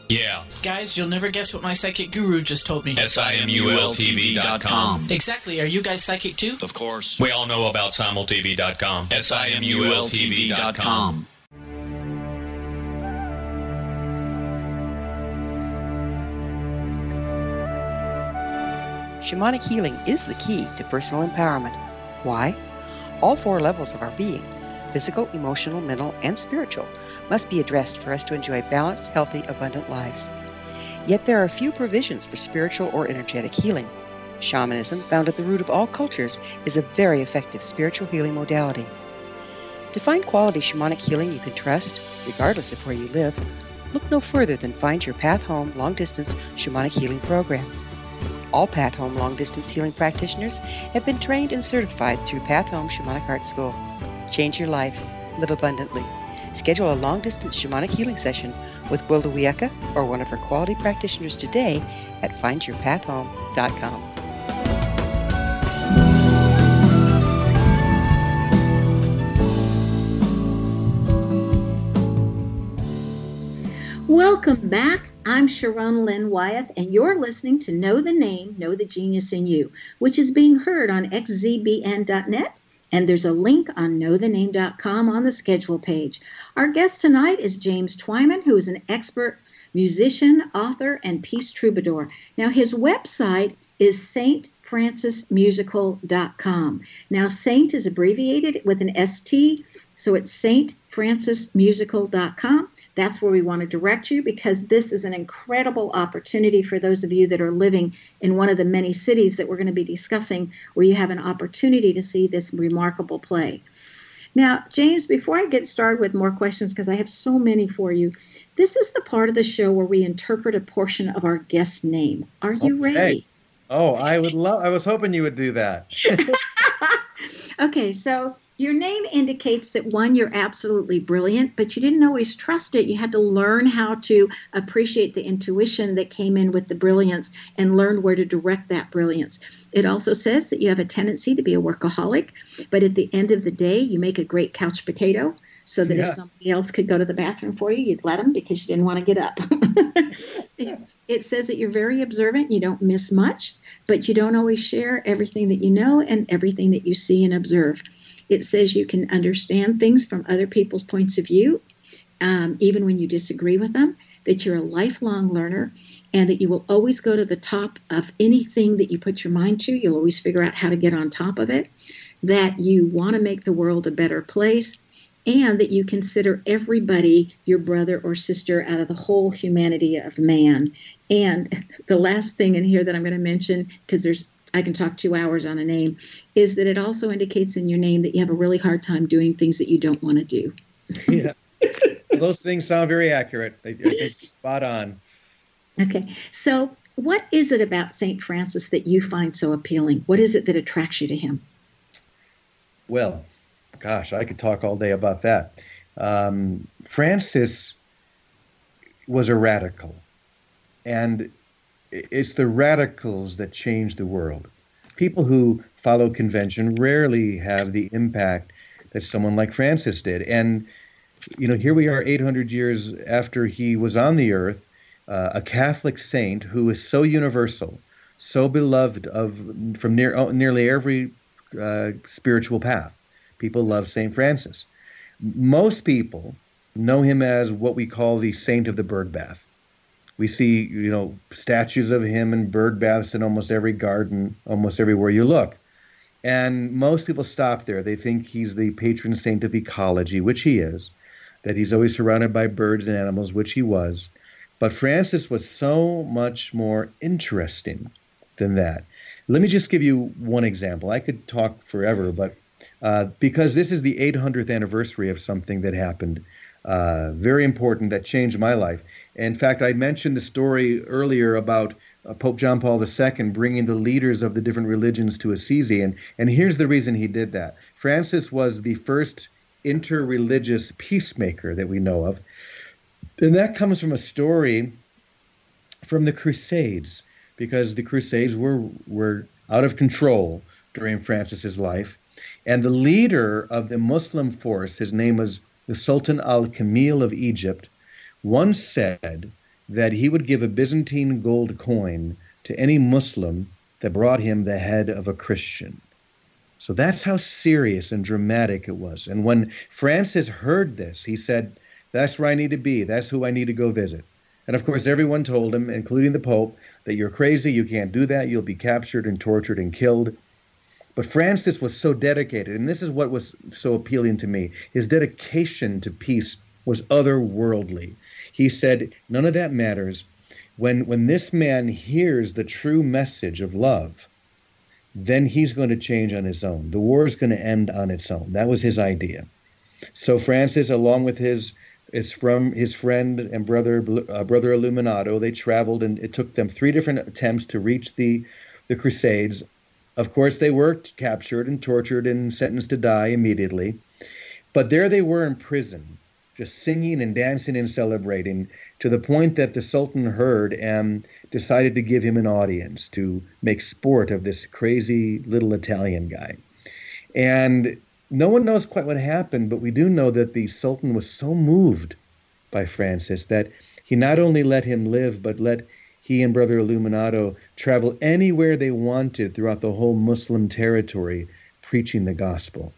Yeah. 0.11 0.43
Guys, 0.61 0.97
you'll 0.97 1.07
never 1.07 1.29
guess 1.29 1.53
what 1.53 1.63
my 1.63 1.71
psychic 1.71 2.11
guru 2.11 2.41
just 2.41 2.65
told 2.65 2.83
me. 2.83 2.97
S-I-M-U-L-T-V.com. 2.97 5.07
Exactly. 5.09 5.61
Are 5.61 5.65
you 5.65 5.81
guys 5.81 6.03
psychic 6.03 6.35
too? 6.35 6.57
Of 6.61 6.73
course. 6.73 7.17
We 7.17 7.31
all 7.31 7.47
know 7.47 7.67
about 7.67 7.93
simultv.com. 7.93 9.07
S-I-M-U-L-T-V.com. 9.09 11.27
Shamanic 19.21 19.65
healing 19.65 19.95
is 20.07 20.27
the 20.27 20.33
key 20.33 20.67
to 20.75 20.83
personal 20.83 21.25
empowerment. 21.25 21.77
Why? 22.23 22.53
All 23.21 23.37
four 23.37 23.61
levels 23.61 23.93
of 23.93 24.01
our 24.01 24.11
being 24.17 24.43
physical, 24.91 25.27
emotional, 25.33 25.81
mental, 25.81 26.13
and 26.23 26.37
spiritual 26.37 26.87
must 27.29 27.49
be 27.49 27.59
addressed 27.59 27.99
for 27.99 28.11
us 28.11 28.23
to 28.25 28.33
enjoy 28.33 28.61
balanced, 28.69 29.13
healthy, 29.13 29.43
abundant 29.47 29.89
lives. 29.89 30.31
Yet 31.07 31.25
there 31.25 31.43
are 31.43 31.49
few 31.49 31.71
provisions 31.71 32.25
for 32.25 32.35
spiritual 32.35 32.89
or 32.93 33.07
energetic 33.07 33.53
healing. 33.53 33.89
Shamanism, 34.39 34.99
found 35.01 35.27
at 35.27 35.37
the 35.37 35.43
root 35.43 35.61
of 35.61 35.69
all 35.69 35.87
cultures, 35.87 36.39
is 36.65 36.77
a 36.77 36.81
very 36.81 37.21
effective 37.21 37.63
spiritual 37.63 38.07
healing 38.07 38.33
modality. 38.33 38.85
To 39.93 39.99
find 39.99 40.25
quality 40.25 40.59
shamanic 40.59 40.99
healing 40.99 41.31
you 41.31 41.39
can 41.39 41.53
trust, 41.53 42.01
regardless 42.25 42.71
of 42.71 42.85
where 42.85 42.95
you 42.95 43.07
live, 43.09 43.37
look 43.93 44.09
no 44.09 44.19
further 44.19 44.55
than 44.55 44.73
Find 44.73 45.05
Your 45.05 45.15
Path 45.15 45.45
Home 45.45 45.73
Long 45.75 45.93
Distance 45.93 46.35
Shamanic 46.55 46.97
Healing 46.97 47.19
Program. 47.19 47.69
All 48.53 48.67
Path 48.67 48.95
Home 48.95 49.15
long 49.15 49.35
distance 49.35 49.69
healing 49.69 49.93
practitioners 49.93 50.59
have 50.93 51.05
been 51.05 51.17
trained 51.17 51.53
and 51.53 51.63
certified 51.63 52.19
through 52.25 52.41
Path 52.41 52.69
Home 52.69 52.89
Shamanic 52.89 53.27
Art 53.29 53.45
School. 53.45 53.73
Change 54.31 54.59
your 54.59 54.69
life, 54.69 55.05
live 55.37 55.51
abundantly. 55.51 56.03
Schedule 56.53 56.91
a 56.91 56.95
long 56.95 57.19
distance 57.19 57.61
shamanic 57.61 57.93
healing 57.93 58.17
session 58.17 58.53
with 58.89 59.03
Gwilda 59.03 59.31
Wiyaka 59.31 59.69
or 59.95 60.05
one 60.05 60.21
of 60.21 60.27
her 60.29 60.37
quality 60.37 60.75
practitioners 60.75 61.37
today 61.37 61.81
at 62.21 62.31
findyourpathhome.com. 62.31 64.11
Welcome 74.07 74.69
back. 74.69 75.09
I'm 75.25 75.47
Sharon 75.47 76.03
Lynn 76.03 76.29
Wyeth, 76.29 76.71
and 76.75 76.91
you're 76.91 77.17
listening 77.19 77.59
to 77.59 77.71
Know 77.71 78.01
the 78.01 78.11
Name, 78.11 78.55
Know 78.57 78.75
the 78.75 78.85
Genius 78.85 79.31
in 79.31 79.45
You, 79.45 79.71
which 79.99 80.17
is 80.17 80.31
being 80.31 80.55
heard 80.55 80.89
on 80.89 81.09
xzbn.net. 81.11 82.57
And 82.91 83.07
there's 83.07 83.25
a 83.25 83.31
link 83.31 83.69
on 83.77 83.99
knowthename.com 83.99 85.09
on 85.09 85.23
the 85.23 85.31
schedule 85.31 85.79
page. 85.79 86.21
Our 86.55 86.67
guest 86.67 87.01
tonight 87.01 87.39
is 87.39 87.55
James 87.55 87.95
Twyman, 87.95 88.43
who 88.43 88.57
is 88.57 88.67
an 88.67 88.81
expert 88.89 89.39
musician, 89.73 90.51
author, 90.53 90.99
and 91.03 91.23
peace 91.23 91.49
troubadour. 91.51 92.09
Now, 92.37 92.49
his 92.49 92.73
website 92.73 93.55
is 93.79 93.97
stfrancismusical.com. 93.99 96.81
Now, 97.09 97.27
Saint 97.27 97.73
is 97.73 97.87
abbreviated 97.87 98.61
with 98.65 98.81
an 98.81 99.07
ST, 99.07 99.65
so 99.95 100.15
it's 100.15 100.31
stfrancismusical.com. 100.31 102.67
That's 102.95 103.21
where 103.21 103.31
we 103.31 103.41
want 103.41 103.61
to 103.61 103.67
direct 103.67 104.11
you 104.11 104.23
because 104.23 104.67
this 104.67 104.91
is 104.91 105.05
an 105.05 105.13
incredible 105.13 105.91
opportunity 105.93 106.61
for 106.61 106.79
those 106.79 107.03
of 107.03 107.13
you 107.13 107.27
that 107.27 107.41
are 107.41 107.51
living 107.51 107.95
in 108.19 108.35
one 108.35 108.49
of 108.49 108.57
the 108.57 108.65
many 108.65 108.93
cities 108.93 109.37
that 109.37 109.47
we're 109.47 109.57
going 109.57 109.67
to 109.67 109.73
be 109.73 109.83
discussing 109.83 110.51
where 110.73 110.85
you 110.85 110.95
have 110.95 111.09
an 111.09 111.19
opportunity 111.19 111.93
to 111.93 112.03
see 112.03 112.27
this 112.27 112.53
remarkable 112.53 113.19
play. 113.19 113.63
Now, 114.33 114.63
James, 114.71 115.05
before 115.05 115.37
I 115.37 115.45
get 115.47 115.67
started 115.67 115.99
with 115.99 116.13
more 116.13 116.31
questions, 116.31 116.73
because 116.73 116.87
I 116.87 116.95
have 116.95 117.09
so 117.09 117.37
many 117.37 117.67
for 117.67 117.91
you, 117.91 118.11
this 118.55 118.77
is 118.77 118.91
the 118.93 119.01
part 119.01 119.27
of 119.29 119.35
the 119.35 119.43
show 119.43 119.71
where 119.71 119.85
we 119.85 120.03
interpret 120.03 120.55
a 120.55 120.61
portion 120.61 121.09
of 121.09 121.25
our 121.25 121.37
guest 121.37 121.83
name. 121.83 122.25
Are 122.41 122.53
you 122.53 122.81
Okay. 122.81 122.93
ready? 122.95 123.27
Oh, 123.69 123.95
I 123.95 124.19
would 124.19 124.33
love. 124.33 124.61
I 124.63 124.69
was 124.69 124.85
hoping 124.85 125.13
you 125.13 125.23
would 125.23 125.35
do 125.35 125.51
that. 125.53 125.87
Okay, 127.59 127.93
so 127.93 128.35
your 128.61 128.73
name 128.73 129.03
indicates 129.11 129.71
that 129.71 129.87
one, 129.87 130.13
you're 130.13 130.31
absolutely 130.33 130.99
brilliant, 130.99 131.55
but 131.55 131.75
you 131.75 131.81
didn't 131.81 132.03
always 132.03 132.35
trust 132.35 132.75
it. 132.75 132.85
You 132.85 132.95
had 132.95 133.11
to 133.13 133.19
learn 133.19 133.65
how 133.65 133.95
to 133.95 134.29
appreciate 134.53 135.15
the 135.15 135.23
intuition 135.23 135.95
that 135.95 136.11
came 136.11 136.37
in 136.37 136.51
with 136.51 136.67
the 136.67 136.75
brilliance 136.75 137.31
and 137.55 137.75
learn 137.75 138.03
where 138.03 138.15
to 138.15 138.23
direct 138.23 138.69
that 138.69 138.91
brilliance. 138.91 139.39
It 139.71 139.85
also 139.85 140.13
says 140.13 140.51
that 140.51 140.61
you 140.61 140.69
have 140.69 140.79
a 140.79 140.85
tendency 140.85 141.33
to 141.33 141.41
be 141.41 141.55
a 141.55 141.61
workaholic, 141.61 142.29
but 142.69 142.83
at 142.83 142.93
the 142.93 143.11
end 143.13 143.31
of 143.31 143.43
the 143.43 143.51
day, 143.51 143.79
you 143.79 143.99
make 143.99 144.19
a 144.19 144.23
great 144.23 144.53
couch 144.53 144.85
potato. 144.85 145.35
So 145.63 145.85
that 145.85 145.99
if 145.99 146.09
somebody 146.09 146.49
else 146.49 146.71
could 146.71 146.87
go 146.87 146.97
to 146.97 147.05
the 147.05 147.13
bathroom 147.13 147.53
for 147.53 147.71
you, 147.71 147.83
you'd 147.83 148.03
let 148.03 148.17
them 148.17 148.33
because 148.33 148.61
you 148.61 148.67
didn't 148.67 148.83
want 148.83 148.99
to 148.99 149.05
get 149.05 149.17
up. 149.17 149.39
it 151.07 151.23
says 151.23 151.47
that 151.47 151.57
you're 151.57 151.71
very 151.71 152.01
observant, 152.01 152.51
you 152.51 152.59
don't 152.59 152.81
miss 152.81 153.11
much, 153.11 153.55
but 153.87 154.07
you 154.07 154.13
don't 154.13 154.35
always 154.35 154.59
share 154.59 155.07
everything 155.07 155.47
that 155.49 155.63
you 155.63 155.69
know 155.69 156.01
and 156.01 156.25
everything 156.29 156.71
that 156.71 156.85
you 156.85 156.93
see 156.93 157.23
and 157.23 157.33
observe. 157.33 157.81
It 158.31 158.45
says 158.45 158.73
you 158.73 158.85
can 158.85 159.11
understand 159.11 159.79
things 159.79 160.05
from 160.05 160.25
other 160.29 160.47
people's 160.47 160.83
points 160.83 161.17
of 161.17 161.27
view, 161.27 161.61
um, 162.21 162.55
even 162.59 162.85
when 162.85 162.97
you 162.97 163.05
disagree 163.05 163.57
with 163.57 163.73
them, 163.73 163.97
that 164.23 164.45
you're 164.45 164.55
a 164.55 164.61
lifelong 164.61 165.33
learner, 165.33 165.73
and 166.13 166.29
that 166.29 166.39
you 166.39 166.47
will 166.47 166.63
always 166.69 167.01
go 167.01 167.17
to 167.17 167.25
the 167.25 167.35
top 167.35 167.77
of 167.89 168.09
anything 168.21 168.77
that 168.77 168.89
you 168.89 168.97
put 168.97 169.25
your 169.25 169.33
mind 169.33 169.59
to. 169.61 169.73
You'll 169.73 169.97
always 169.97 170.17
figure 170.17 170.41
out 170.41 170.55
how 170.55 170.69
to 170.69 170.77
get 170.77 170.93
on 170.93 171.09
top 171.09 171.39
of 171.39 171.49
it, 171.49 171.69
that 172.23 172.57
you 172.57 172.87
want 172.87 173.17
to 173.17 173.21
make 173.21 173.43
the 173.43 173.51
world 173.51 173.85
a 173.85 173.91
better 173.91 174.21
place, 174.21 174.81
and 175.27 175.59
that 175.59 175.71
you 175.71 175.83
consider 175.83 176.41
everybody 176.45 177.35
your 177.43 177.59
brother 177.59 177.99
or 178.01 178.15
sister 178.15 178.63
out 178.65 178.79
of 178.79 178.87
the 178.87 178.93
whole 178.93 179.29
humanity 179.29 179.97
of 179.97 180.17
man. 180.17 180.71
And 181.09 181.65
the 181.87 181.97
last 181.97 182.37
thing 182.37 182.55
in 182.55 182.63
here 182.63 182.85
that 182.85 182.95
I'm 182.95 183.03
going 183.03 183.11
to 183.11 183.19
mention, 183.19 183.67
because 183.85 184.03
there's 184.03 184.27
I 184.53 184.61
can 184.61 184.73
talk 184.73 184.97
two 184.97 185.15
hours 185.15 185.45
on 185.45 185.59
a 185.59 185.65
name, 185.65 185.97
is 186.35 186.55
that 186.55 186.67
it 186.67 186.77
also 186.77 187.09
indicates 187.09 187.55
in 187.55 187.69
your 187.69 187.79
name 187.79 188.01
that 188.01 188.13
you 188.13 188.19
have 188.19 188.29
a 188.29 188.33
really 188.33 188.57
hard 188.57 188.83
time 188.83 189.07
doing 189.07 189.33
things 189.33 189.57
that 189.57 189.69
you 189.69 189.77
don't 189.77 190.01
want 190.03 190.17
to 190.17 190.25
do. 190.25 190.53
yeah. 191.07 191.33
Those 192.11 192.41
things 192.41 192.67
sound 192.67 192.89
very 192.89 193.11
accurate. 193.11 193.59
They, 193.63 193.71
I 193.71 193.89
think 193.89 194.15
spot 194.15 194.63
on. 194.63 194.99
Okay, 195.79 196.13
so 196.31 196.75
what 196.95 197.25
is 197.31 197.51
it 197.51 197.61
about 197.61 197.95
St. 197.95 198.21
Francis 198.21 198.69
that 198.69 198.85
you 198.85 199.01
find 199.01 199.35
so 199.35 199.53
appealing? 199.53 200.03
What 200.05 200.19
is 200.19 200.35
it 200.35 200.45
that 200.45 200.55
attracts 200.55 201.01
you 201.01 201.07
to 201.07 201.15
him? 201.15 201.41
Well, 202.87 203.23
gosh, 203.79 204.11
I 204.11 204.25
could 204.25 204.37
talk 204.37 204.63
all 204.63 204.75
day 204.75 204.91
about 204.91 205.21
that. 205.21 205.63
Um, 205.97 206.67
Francis 206.83 207.73
was 209.07 209.29
a 209.29 209.35
radical. 209.35 209.95
And 210.85 211.31
it's 211.91 212.33
the 212.33 212.47
radicals 212.47 213.37
that 213.37 213.51
change 213.51 213.95
the 213.95 214.05
world. 214.05 214.47
People 214.95 215.23
who 215.23 215.63
follow 215.75 216.09
convention 216.09 216.75
rarely 216.75 217.37
have 217.37 217.71
the 217.71 217.89
impact 217.91 218.53
that 218.91 219.03
someone 219.03 219.35
like 219.35 219.53
Francis 219.53 220.01
did. 220.01 220.21
And, 220.23 220.65
you 221.37 221.47
know, 221.47 221.57
here 221.57 221.73
we 221.73 221.87
are 221.87 222.03
800 222.03 222.51
years 222.51 222.93
after 223.07 223.45
he 223.45 223.75
was 223.75 223.97
on 223.97 224.15
the 224.15 224.31
earth, 224.31 224.67
uh, 225.07 225.31
a 225.33 225.41
Catholic 225.41 225.97
saint 225.97 226.43
who 226.43 226.69
is 226.69 226.87
so 226.87 227.03
universal, 227.03 227.79
so 228.17 228.47
beloved 228.47 229.07
of 229.07 229.35
from 229.77 229.95
near, 229.95 230.15
oh, 230.15 230.31
nearly 230.31 230.69
every 230.69 231.11
uh, 231.59 231.91
spiritual 232.07 232.59
path. 232.59 232.95
People 233.39 233.65
love 233.65 233.89
St. 233.89 234.13
Francis. 234.13 234.65
Most 235.19 235.83
people 235.83 236.35
know 236.75 237.01
him 237.01 237.21
as 237.21 237.51
what 237.51 237.75
we 237.75 237.85
call 237.85 238.17
the 238.17 238.33
saint 238.33 238.67
of 238.67 238.75
the 238.75 238.83
bird 238.83 239.11
bath. 239.11 239.45
We 240.21 240.27
see, 240.27 240.67
you 240.67 240.91
know, 240.91 241.17
statues 241.31 241.89
of 241.89 242.03
him 242.03 242.31
and 242.31 242.51
bird 242.51 242.79
baths 242.79 243.15
in 243.15 243.23
almost 243.23 243.49
every 243.51 243.73
garden, 243.73 244.35
almost 244.45 244.79
everywhere 244.79 245.09
you 245.09 245.23
look. 245.23 245.57
And 246.23 246.71
most 246.73 247.07
people 247.07 247.23
stop 247.23 247.65
there. 247.65 247.81
They 247.81 247.95
think 247.95 248.27
he's 248.27 248.53
the 248.53 248.69
patron 248.69 249.15
saint 249.15 249.43
of 249.43 249.55
ecology, 249.55 250.21
which 250.21 250.43
he 250.43 250.59
is, 250.59 250.91
that 251.41 251.57
he's 251.57 251.73
always 251.73 251.95
surrounded 251.95 252.31
by 252.31 252.45
birds 252.45 252.87
and 252.87 252.95
animals, 252.95 253.33
which 253.33 253.53
he 253.53 253.63
was. 253.63 254.09
But 254.59 254.71
Francis 254.71 255.31
was 255.31 255.49
so 255.49 256.03
much 256.03 256.53
more 256.53 256.89
interesting 257.01 257.89
than 258.35 258.53
that. 258.53 258.85
Let 259.27 259.41
me 259.41 259.47
just 259.47 259.71
give 259.71 259.81
you 259.81 260.13
one 260.19 260.43
example. 260.43 260.91
I 260.91 260.99
could 260.99 261.27
talk 261.27 261.63
forever, 261.63 262.11
but 262.11 262.35
uh, 262.83 263.05
because 263.19 263.55
this 263.55 263.71
is 263.71 263.81
the 263.81 263.95
800th 263.95 264.53
anniversary 264.53 265.09
of 265.09 265.19
something 265.19 265.61
that 265.61 265.73
happened, 265.73 266.23
uh, 266.63 267.09
very 267.13 267.43
important, 267.43 267.89
that 267.89 268.05
changed 268.05 268.37
my 268.37 268.53
life. 268.53 268.83
In 269.15 269.35
fact, 269.35 269.61
I 269.61 269.73
mentioned 269.73 270.15
the 270.15 270.21
story 270.21 270.83
earlier 270.85 271.35
about 271.35 271.73
uh, 272.05 272.13
Pope 272.13 272.37
John 272.37 272.59
Paul 272.59 272.81
II 272.81 273.29
bringing 273.29 273.65
the 273.65 273.75
leaders 273.75 274.23
of 274.23 274.33
the 274.33 274.41
different 274.41 274.69
religions 274.69 275.17
to 275.19 275.33
Assisi. 275.33 275.81
And, 275.81 275.95
and 276.17 276.29
here's 276.29 276.57
the 276.57 276.67
reason 276.67 276.95
he 276.95 277.07
did 277.07 277.33
that 277.33 277.55
Francis 277.75 278.31
was 278.31 278.61
the 278.61 278.75
first 278.75 279.27
interreligious 279.65 280.75
peacemaker 280.77 281.53
that 281.55 281.67
we 281.67 281.79
know 281.79 282.05
of. 282.05 282.21
And 283.19 283.35
that 283.35 283.55
comes 283.55 283.79
from 283.79 283.91
a 283.91 283.97
story 283.97 284.71
from 285.83 286.05
the 286.05 286.13
Crusades, 286.13 287.03
because 287.35 287.75
the 287.75 287.83
Crusades 287.83 288.35
were, 288.35 288.63
were 288.87 289.27
out 289.49 289.63
of 289.63 289.75
control 289.75 290.41
during 290.73 290.97
Francis's 290.97 291.59
life. 291.59 291.97
And 292.45 292.63
the 292.63 292.69
leader 292.69 293.47
of 293.49 293.69
the 293.69 293.77
Muslim 293.77 294.31
force, 294.31 294.77
his 294.77 294.93
name 294.93 295.17
was 295.17 295.41
the 295.67 295.75
Sultan 295.75 296.19
al 296.21 296.47
Kamil 296.47 297.03
of 297.03 297.13
Egypt, 297.13 297.67
once 298.23 298.63
said 298.63 299.31
that 299.69 299.93
he 299.93 300.09
would 300.09 300.27
give 300.27 300.43
a 300.43 300.47
Byzantine 300.47 301.21
gold 301.21 301.57
coin 301.57 302.15
to 302.43 302.59
any 302.59 302.77
Muslim 302.77 303.49
that 303.79 303.93
brought 303.93 304.19
him 304.19 304.43
the 304.43 304.59
head 304.59 304.89
of 304.89 305.07
a 305.07 305.13
Christian. 305.13 305.81
So 306.59 306.73
that's 306.73 307.01
how 307.01 307.17
serious 307.17 307.91
and 307.91 308.05
dramatic 308.05 308.67
it 308.67 308.75
was. 308.75 309.07
And 309.07 309.23
when 309.23 309.51
Francis 309.71 310.27
heard 310.27 310.77
this, 310.77 311.03
he 311.03 311.15
said, 311.15 311.57
That's 311.91 312.19
where 312.19 312.29
I 312.29 312.35
need 312.35 312.51
to 312.51 312.57
be. 312.57 312.83
That's 312.83 313.09
who 313.09 313.25
I 313.25 313.31
need 313.31 313.47
to 313.47 313.53
go 313.53 313.71
visit. 313.71 314.05
And 314.45 314.55
of 314.55 314.65
course, 314.65 314.85
everyone 314.85 315.23
told 315.23 315.55
him, 315.55 315.69
including 315.69 316.11
the 316.11 316.19
Pope, 316.19 316.57
that 316.83 316.95
you're 316.95 317.09
crazy. 317.09 317.51
You 317.51 317.63
can't 317.63 317.91
do 317.91 318.05
that. 318.05 318.27
You'll 318.27 318.41
be 318.41 318.55
captured 318.55 319.05
and 319.05 319.19
tortured 319.19 319.57
and 319.57 319.73
killed. 319.73 320.15
But 320.93 321.05
Francis 321.05 321.61
was 321.61 321.75
so 321.75 321.93
dedicated, 321.93 322.55
and 322.55 322.67
this 322.67 322.81
is 322.81 322.91
what 322.91 323.11
was 323.11 323.33
so 323.51 323.73
appealing 323.73 324.17
to 324.17 324.27
me. 324.27 324.51
His 324.73 324.87
dedication 324.87 325.79
to 325.81 325.89
peace 325.89 326.37
was 326.65 326.81
otherworldly. 326.83 327.95
He 328.31 328.49
said, 328.49 328.93
None 329.09 329.25
of 329.25 329.33
that 329.33 329.53
matters. 329.53 330.05
When, 330.57 330.85
when 330.85 331.07
this 331.07 331.33
man 331.33 331.67
hears 331.67 332.33
the 332.33 332.43
true 332.43 332.83
message 332.83 333.41
of 333.41 333.55
love, 333.55 334.07
then 334.93 335.25
he's 335.25 335.53
going 335.53 335.69
to 335.69 335.75
change 335.77 336.13
on 336.13 336.25
his 336.25 336.43
own. 336.43 336.71
The 336.71 336.79
war 336.79 337.05
is 337.05 337.15
going 337.15 337.29
to 337.29 337.45
end 337.45 337.69
on 337.69 337.89
its 337.89 338.11
own. 338.11 338.33
That 338.33 338.47
was 338.47 338.61
his 338.61 338.77
idea. 338.77 339.25
So 339.93 340.19
Francis, 340.19 340.69
along 340.69 341.03
with 341.03 341.17
his 341.17 341.53
his 341.91 342.13
from 342.13 342.53
his 342.53 342.73
friend 342.73 343.19
and 343.19 343.45
brother 343.45 343.83
uh, 344.09 344.23
brother 344.23 344.53
Illuminato, 344.53 345.19
they 345.19 345.31
traveled, 345.31 345.83
and 345.83 345.99
it 345.99 346.13
took 346.13 346.33
them 346.33 346.47
three 346.47 346.71
different 346.71 346.99
attempts 346.99 347.45
to 347.47 347.59
reach 347.59 347.95
the 347.95 348.23
the 348.67 348.75
Crusades. 348.75 349.43
Of 349.97 350.13
course, 350.13 350.37
they 350.37 350.51
were 350.51 350.75
captured 350.75 351.47
and 351.47 351.61
tortured 351.61 352.07
and 352.07 352.33
sentenced 352.33 352.69
to 352.69 352.77
die 352.77 353.07
immediately. 353.07 353.79
But 354.53 354.69
there 354.69 354.87
they 354.87 355.01
were 355.01 355.25
in 355.25 355.35
prison, 355.35 355.97
just 356.41 356.63
singing 356.63 357.03
and 357.03 357.13
dancing 357.13 357.55
and 357.55 357.69
celebrating 357.69 358.47
to 358.79 358.89
the 358.89 358.97
point 358.97 359.35
that 359.35 359.53
the 359.53 359.61
Sultan 359.61 360.07
heard 360.07 360.55
and 360.55 361.03
um, 361.03 361.03
decided 361.29 361.75
to 361.75 361.83
give 361.83 362.01
him 362.01 362.17
an 362.17 362.25
audience 362.25 362.87
to 362.87 363.21
make 363.43 363.61
sport 363.61 364.09
of 364.09 364.23
this 364.23 364.47
crazy 364.47 365.19
little 365.19 365.53
Italian 365.53 366.07
guy. 366.07 366.35
And 367.13 367.79
no 368.09 368.27
one 368.27 368.43
knows 368.43 368.65
quite 368.65 368.87
what 368.87 368.97
happened, 368.97 369.51
but 369.51 369.61
we 369.61 369.69
do 369.69 369.87
know 369.87 370.09
that 370.09 370.33
the 370.33 370.47
Sultan 370.47 370.95
was 370.95 371.07
so 371.07 371.35
moved 371.35 371.93
by 372.49 372.65
Francis 372.65 373.25
that 373.25 373.51
he 373.83 373.95
not 373.95 374.17
only 374.17 374.41
let 374.41 374.63
him 374.63 374.87
live, 374.87 375.21
but 375.21 375.39
let 375.39 375.67
he 376.01 376.23
and 376.23 376.33
Brother 376.33 376.57
Illuminato 376.57 377.35
travel 377.55 377.95
anywhere 378.01 378.57
they 378.57 378.71
wanted 378.71 379.35
throughout 379.35 379.61
the 379.61 379.73
whole 379.73 379.93
Muslim 379.93 380.49
territory 380.49 381.27
preaching 381.61 382.05
the 382.05 382.15
gospel. 382.15 382.73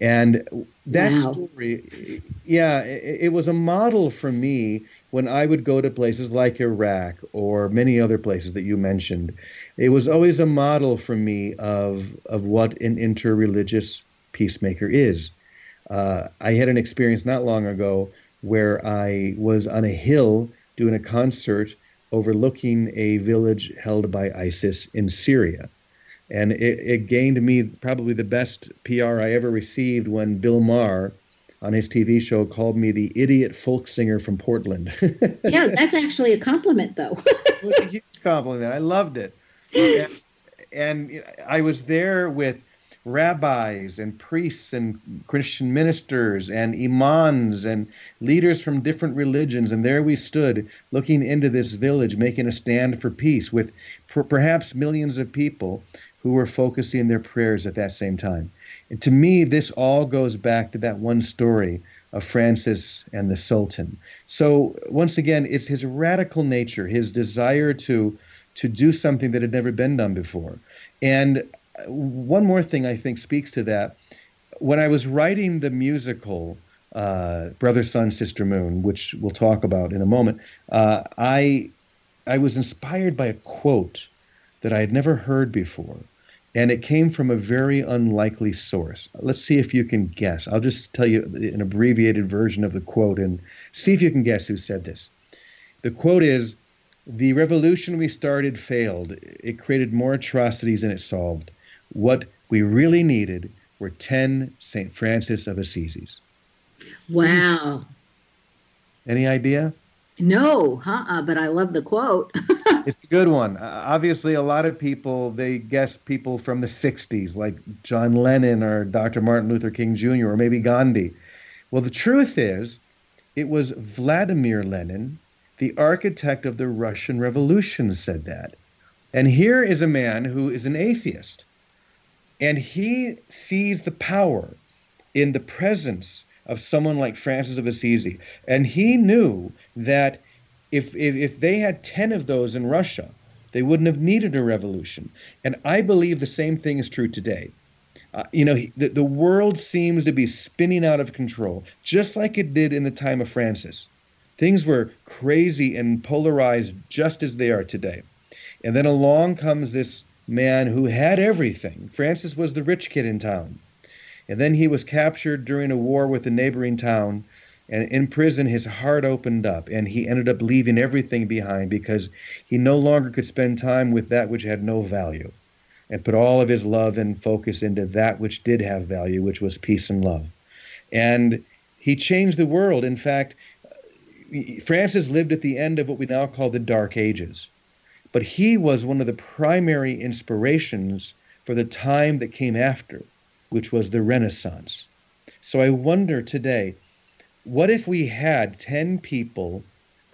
And 0.00 0.68
that 0.86 1.12
wow. 1.12 1.32
story, 1.32 2.22
yeah, 2.44 2.82
it, 2.82 3.22
it, 3.22 3.32
was 3.32 3.48
a 3.48 3.52
model 3.52 4.10
for 4.10 4.30
me 4.30 4.84
when 5.10 5.26
I 5.26 5.44
would 5.44 5.64
go 5.64 5.80
to 5.80 5.90
places 5.90 6.30
like 6.30 6.60
Iraq 6.60 7.16
or 7.32 7.68
many 7.68 8.00
other 8.00 8.18
places 8.18 8.52
that 8.52 8.62
you 8.62 8.76
mentioned. 8.76 9.34
It 9.76 9.88
was 9.88 10.06
always 10.06 10.38
a 10.38 10.46
model 10.46 10.96
for 10.96 11.16
me 11.16 11.54
of 11.54 12.06
of 12.26 12.44
what 12.44 12.80
an 12.80 12.96
interreligious 12.96 14.02
peacemaker 14.32 14.88
is. 14.88 15.30
Uh, 15.90 16.28
I 16.40 16.52
had 16.52 16.68
an 16.68 16.76
experience 16.76 17.24
not 17.24 17.44
long 17.44 17.66
ago 17.66 18.10
where 18.42 18.84
I 18.86 19.34
was 19.36 19.66
on 19.66 19.84
a 19.84 19.88
hill 19.88 20.48
doing 20.76 20.94
a 20.94 21.00
concert 21.00 21.74
overlooking 22.12 22.92
a 22.94 23.16
village 23.18 23.72
held 23.82 24.10
by 24.10 24.30
ISIS 24.30 24.86
in 24.94 25.08
Syria 25.08 25.68
and 26.30 26.52
it, 26.52 26.78
it 26.78 27.06
gained 27.06 27.40
me 27.40 27.62
probably 27.62 28.14
the 28.14 28.24
best 28.24 28.70
PR 28.84 29.20
I 29.20 29.32
ever 29.32 29.50
received 29.50 30.08
when 30.08 30.38
Bill 30.38 30.60
Maher 30.60 31.12
on 31.62 31.72
his 31.72 31.88
TV 31.88 32.20
show 32.20 32.44
called 32.44 32.76
me 32.76 32.92
the 32.92 33.12
idiot 33.16 33.56
folk 33.56 33.88
singer 33.88 34.18
from 34.18 34.38
Portland. 34.38 34.92
yeah, 35.44 35.66
that's 35.66 35.94
actually 35.94 36.32
a 36.32 36.38
compliment, 36.38 36.96
though. 36.96 37.18
it 37.26 37.62
was 37.62 37.78
a 37.78 37.84
huge 37.84 38.04
compliment. 38.22 38.72
I 38.72 38.78
loved 38.78 39.16
it. 39.16 39.36
And, 39.74 40.22
and, 40.72 41.24
I 41.46 41.60
was 41.60 41.82
there 41.82 42.30
with 42.30 42.62
rabbis 43.04 43.98
and 43.98 44.18
priests 44.18 44.72
and 44.72 45.00
Christian 45.26 45.72
ministers 45.72 46.50
and 46.50 46.74
imams 46.74 47.64
and 47.64 47.86
leaders 48.20 48.60
from 48.60 48.80
different 48.80 49.16
religions. 49.16 49.72
And 49.72 49.84
there 49.84 50.02
we 50.02 50.14
stood 50.14 50.68
looking 50.92 51.24
into 51.24 51.48
this 51.48 51.72
village, 51.72 52.16
making 52.16 52.46
a 52.46 52.52
stand 52.52 53.00
for 53.00 53.10
peace 53.10 53.52
with 53.52 53.72
per- 54.08 54.22
perhaps 54.22 54.74
millions 54.74 55.16
of 55.18 55.32
people 55.32 55.82
who 56.22 56.32
were 56.32 56.46
focusing 56.46 57.08
their 57.08 57.20
prayers 57.20 57.66
at 57.66 57.74
that 57.76 57.92
same 57.92 58.16
time. 58.16 58.50
And 58.90 59.00
to 59.02 59.10
me, 59.10 59.44
this 59.44 59.70
all 59.72 60.04
goes 60.04 60.36
back 60.36 60.72
to 60.72 60.78
that 60.78 60.98
one 60.98 61.22
story 61.22 61.80
of 62.12 62.24
Francis 62.24 63.04
and 63.12 63.30
the 63.30 63.36
Sultan. 63.36 63.96
So 64.26 64.76
once 64.88 65.18
again, 65.18 65.46
it's 65.48 65.66
his 65.66 65.84
radical 65.84 66.42
nature, 66.42 66.86
his 66.86 67.12
desire 67.12 67.74
to 67.74 68.18
to 68.54 68.68
do 68.68 68.92
something 68.92 69.30
that 69.30 69.42
had 69.42 69.52
never 69.52 69.70
been 69.70 69.96
done 69.96 70.14
before. 70.14 70.58
And 71.00 71.44
one 71.86 72.44
more 72.44 72.62
thing 72.62 72.86
I 72.86 72.96
think 72.96 73.18
speaks 73.18 73.52
to 73.52 73.62
that. 73.64 73.96
When 74.58 74.80
I 74.80 74.88
was 74.88 75.06
writing 75.06 75.60
the 75.60 75.70
musical 75.70 76.58
uh, 76.94 77.50
Brother, 77.60 77.84
Sun, 77.84 78.10
Sister, 78.10 78.44
Moon, 78.44 78.82
which 78.82 79.14
we'll 79.20 79.30
talk 79.30 79.62
about 79.62 79.92
in 79.92 80.02
a 80.02 80.06
moment, 80.06 80.40
uh, 80.72 81.02
I 81.16 81.70
I 82.26 82.38
was 82.38 82.56
inspired 82.56 83.16
by 83.16 83.26
a 83.26 83.34
quote 83.34 84.08
that 84.62 84.72
I 84.72 84.80
had 84.80 84.92
never 84.92 85.14
heard 85.14 85.52
before. 85.52 85.96
And 86.54 86.70
it 86.70 86.82
came 86.82 87.10
from 87.10 87.30
a 87.30 87.36
very 87.36 87.80
unlikely 87.80 88.52
source. 88.52 89.08
Let's 89.20 89.40
see 89.40 89.58
if 89.58 89.74
you 89.74 89.84
can 89.84 90.06
guess. 90.06 90.48
I'll 90.48 90.60
just 90.60 90.92
tell 90.94 91.06
you 91.06 91.22
an 91.34 91.60
abbreviated 91.60 92.28
version 92.28 92.64
of 92.64 92.72
the 92.72 92.80
quote 92.80 93.18
and 93.18 93.38
see 93.72 93.92
if 93.92 94.02
you 94.02 94.10
can 94.10 94.22
guess 94.22 94.46
who 94.46 94.56
said 94.56 94.84
this. 94.84 95.10
The 95.82 95.90
quote 95.90 96.22
is 96.22 96.54
The 97.06 97.32
revolution 97.34 97.98
we 97.98 98.08
started 98.08 98.58
failed. 98.58 99.12
It 99.22 99.58
created 99.58 99.92
more 99.92 100.14
atrocities 100.14 100.80
than 100.80 100.90
it 100.90 101.00
solved. 101.00 101.50
What 101.92 102.24
we 102.48 102.62
really 102.62 103.02
needed 103.02 103.50
were 103.78 103.90
10 103.90 104.54
St. 104.58 104.92
Francis 104.92 105.46
of 105.46 105.58
Assisi's. 105.58 106.20
Wow. 107.08 107.84
Any 109.06 109.26
idea? 109.26 109.72
No, 110.18 110.82
uh-uh, 110.84 111.22
but 111.22 111.38
I 111.38 111.46
love 111.46 111.72
the 111.72 111.82
quote. 111.82 112.32
it's 112.88 112.96
a 113.04 113.06
good 113.08 113.28
one. 113.28 113.58
Uh, 113.58 113.82
obviously, 113.84 114.32
a 114.32 114.40
lot 114.40 114.64
of 114.64 114.78
people 114.78 115.30
they 115.30 115.58
guess 115.58 115.98
people 115.98 116.38
from 116.38 116.62
the 116.62 116.66
'60s, 116.66 117.36
like 117.36 117.56
John 117.82 118.14
Lennon 118.14 118.62
or 118.62 118.86
Dr. 118.86 119.20
Martin 119.20 119.50
Luther 119.50 119.70
King 119.70 119.94
Jr. 119.94 120.28
or 120.28 120.38
maybe 120.38 120.58
Gandhi. 120.58 121.12
Well, 121.70 121.82
the 121.82 121.90
truth 121.90 122.38
is, 122.38 122.78
it 123.36 123.46
was 123.46 123.72
Vladimir 123.72 124.62
Lenin 124.64 125.18
The 125.58 125.76
architect 125.76 126.46
of 126.46 126.56
the 126.56 126.66
Russian 126.66 127.20
Revolution 127.20 127.92
said 127.92 128.24
that. 128.24 128.54
And 129.12 129.28
here 129.28 129.62
is 129.62 129.82
a 129.82 129.86
man 129.86 130.24
who 130.24 130.48
is 130.48 130.64
an 130.64 130.74
atheist. 130.74 131.44
And 132.40 132.58
he 132.58 133.18
sees 133.28 133.82
the 133.82 133.90
power 133.90 134.48
in 135.12 135.32
the 135.32 135.40
presence 135.40 136.24
of 136.46 136.58
someone 136.58 136.96
like 136.96 137.16
Francis 137.16 137.58
of 137.58 137.66
Assisi. 137.66 138.18
And 138.46 138.66
he 138.66 138.96
knew 138.96 139.52
that 139.76 140.22
if, 140.70 140.94
if, 140.94 141.14
if 141.14 141.40
they 141.40 141.58
had 141.58 141.82
10 141.82 142.12
of 142.12 142.26
those 142.26 142.56
in 142.56 142.66
Russia, 142.66 143.10
they 143.52 143.62
wouldn't 143.62 143.86
have 143.86 144.00
needed 144.00 144.36
a 144.36 144.42
revolution. 144.42 145.10
And 145.44 145.56
I 145.64 145.80
believe 145.80 146.20
the 146.20 146.26
same 146.26 146.56
thing 146.56 146.78
is 146.78 146.88
true 146.88 147.08
today. 147.08 147.50
Uh, 148.14 148.24
you 148.32 148.44
know, 148.44 148.56
the, 148.76 148.88
the 148.88 149.04
world 149.04 149.58
seems 149.58 150.04
to 150.04 150.12
be 150.12 150.26
spinning 150.26 150.84
out 150.84 151.00
of 151.00 151.12
control, 151.12 151.64
just 151.82 152.16
like 152.16 152.38
it 152.38 152.54
did 152.54 152.72
in 152.72 152.82
the 152.82 152.90
time 152.90 153.20
of 153.20 153.28
Francis. 153.28 153.86
Things 154.36 154.64
were 154.64 154.92
crazy 155.04 155.76
and 155.76 156.02
polarized 156.02 156.74
just 156.88 157.22
as 157.22 157.36
they 157.36 157.50
are 157.50 157.64
today. 157.64 158.02
And 158.62 158.74
then 158.74 158.86
along 158.86 159.36
comes 159.36 159.72
this 159.72 160.04
man 160.26 160.66
who 160.66 160.84
had 160.84 161.18
everything. 161.18 161.88
Francis 161.92 162.36
was 162.36 162.52
the 162.52 162.62
rich 162.62 162.90
kid 162.90 163.06
in 163.06 163.18
town. 163.18 163.58
And 164.28 164.38
then 164.38 164.54
he 164.54 164.68
was 164.68 164.84
captured 164.84 165.44
during 165.44 165.70
a 165.70 165.76
war 165.76 166.06
with 166.06 166.26
a 166.26 166.30
neighboring 166.30 166.76
town. 166.76 167.24
And 167.68 167.90
in 167.90 168.06
prison, 168.06 168.46
his 168.46 168.64
heart 168.64 169.04
opened 169.04 169.44
up, 169.44 169.68
and 169.68 169.86
he 169.86 170.08
ended 170.08 170.28
up 170.28 170.40
leaving 170.40 170.78
everything 170.78 171.26
behind 171.26 171.68
because 171.68 172.08
he 172.46 172.56
no 172.56 172.78
longer 172.78 173.10
could 173.10 173.26
spend 173.26 173.58
time 173.58 173.90
with 173.90 174.08
that 174.08 174.30
which 174.30 174.42
had 174.42 174.62
no 174.62 174.80
value 174.80 175.30
and 175.90 176.04
put 176.04 176.14
all 176.14 176.40
of 176.40 176.48
his 176.48 176.64
love 176.64 176.98
and 176.98 177.22
focus 177.22 177.62
into 177.62 177.86
that 177.86 178.20
which 178.20 178.42
did 178.42 178.60
have 178.60 178.86
value, 178.86 179.22
which 179.22 179.40
was 179.40 179.58
peace 179.58 179.90
and 179.90 180.04
love. 180.04 180.26
And 180.92 181.44
he 181.78 181.96
changed 181.96 182.38
the 182.38 182.46
world. 182.46 182.84
In 182.84 182.96
fact, 182.96 183.34
Francis 184.64 185.08
lived 185.08 185.32
at 185.32 185.40
the 185.40 185.56
end 185.56 185.78
of 185.78 185.88
what 185.88 185.98
we 185.98 186.06
now 186.06 186.26
call 186.26 186.50
the 186.50 186.58
Dark 186.58 186.96
Ages. 186.96 187.48
But 188.12 188.22
he 188.22 188.56
was 188.56 188.84
one 188.84 189.00
of 189.00 189.06
the 189.06 189.12
primary 189.12 189.98
inspirations 189.98 191.14
for 191.44 191.54
the 191.54 191.64
time 191.64 192.18
that 192.18 192.32
came 192.32 192.56
after, 192.56 193.02
which 193.50 193.72
was 193.72 193.90
the 193.90 194.02
Renaissance. 194.02 194.86
So 195.40 195.60
I 195.60 195.70
wonder 195.70 196.20
today 196.22 196.74
what 197.44 197.70
if 197.70 197.86
we 197.86 198.06
had 198.06 198.58
10 198.58 198.98
people 198.98 199.64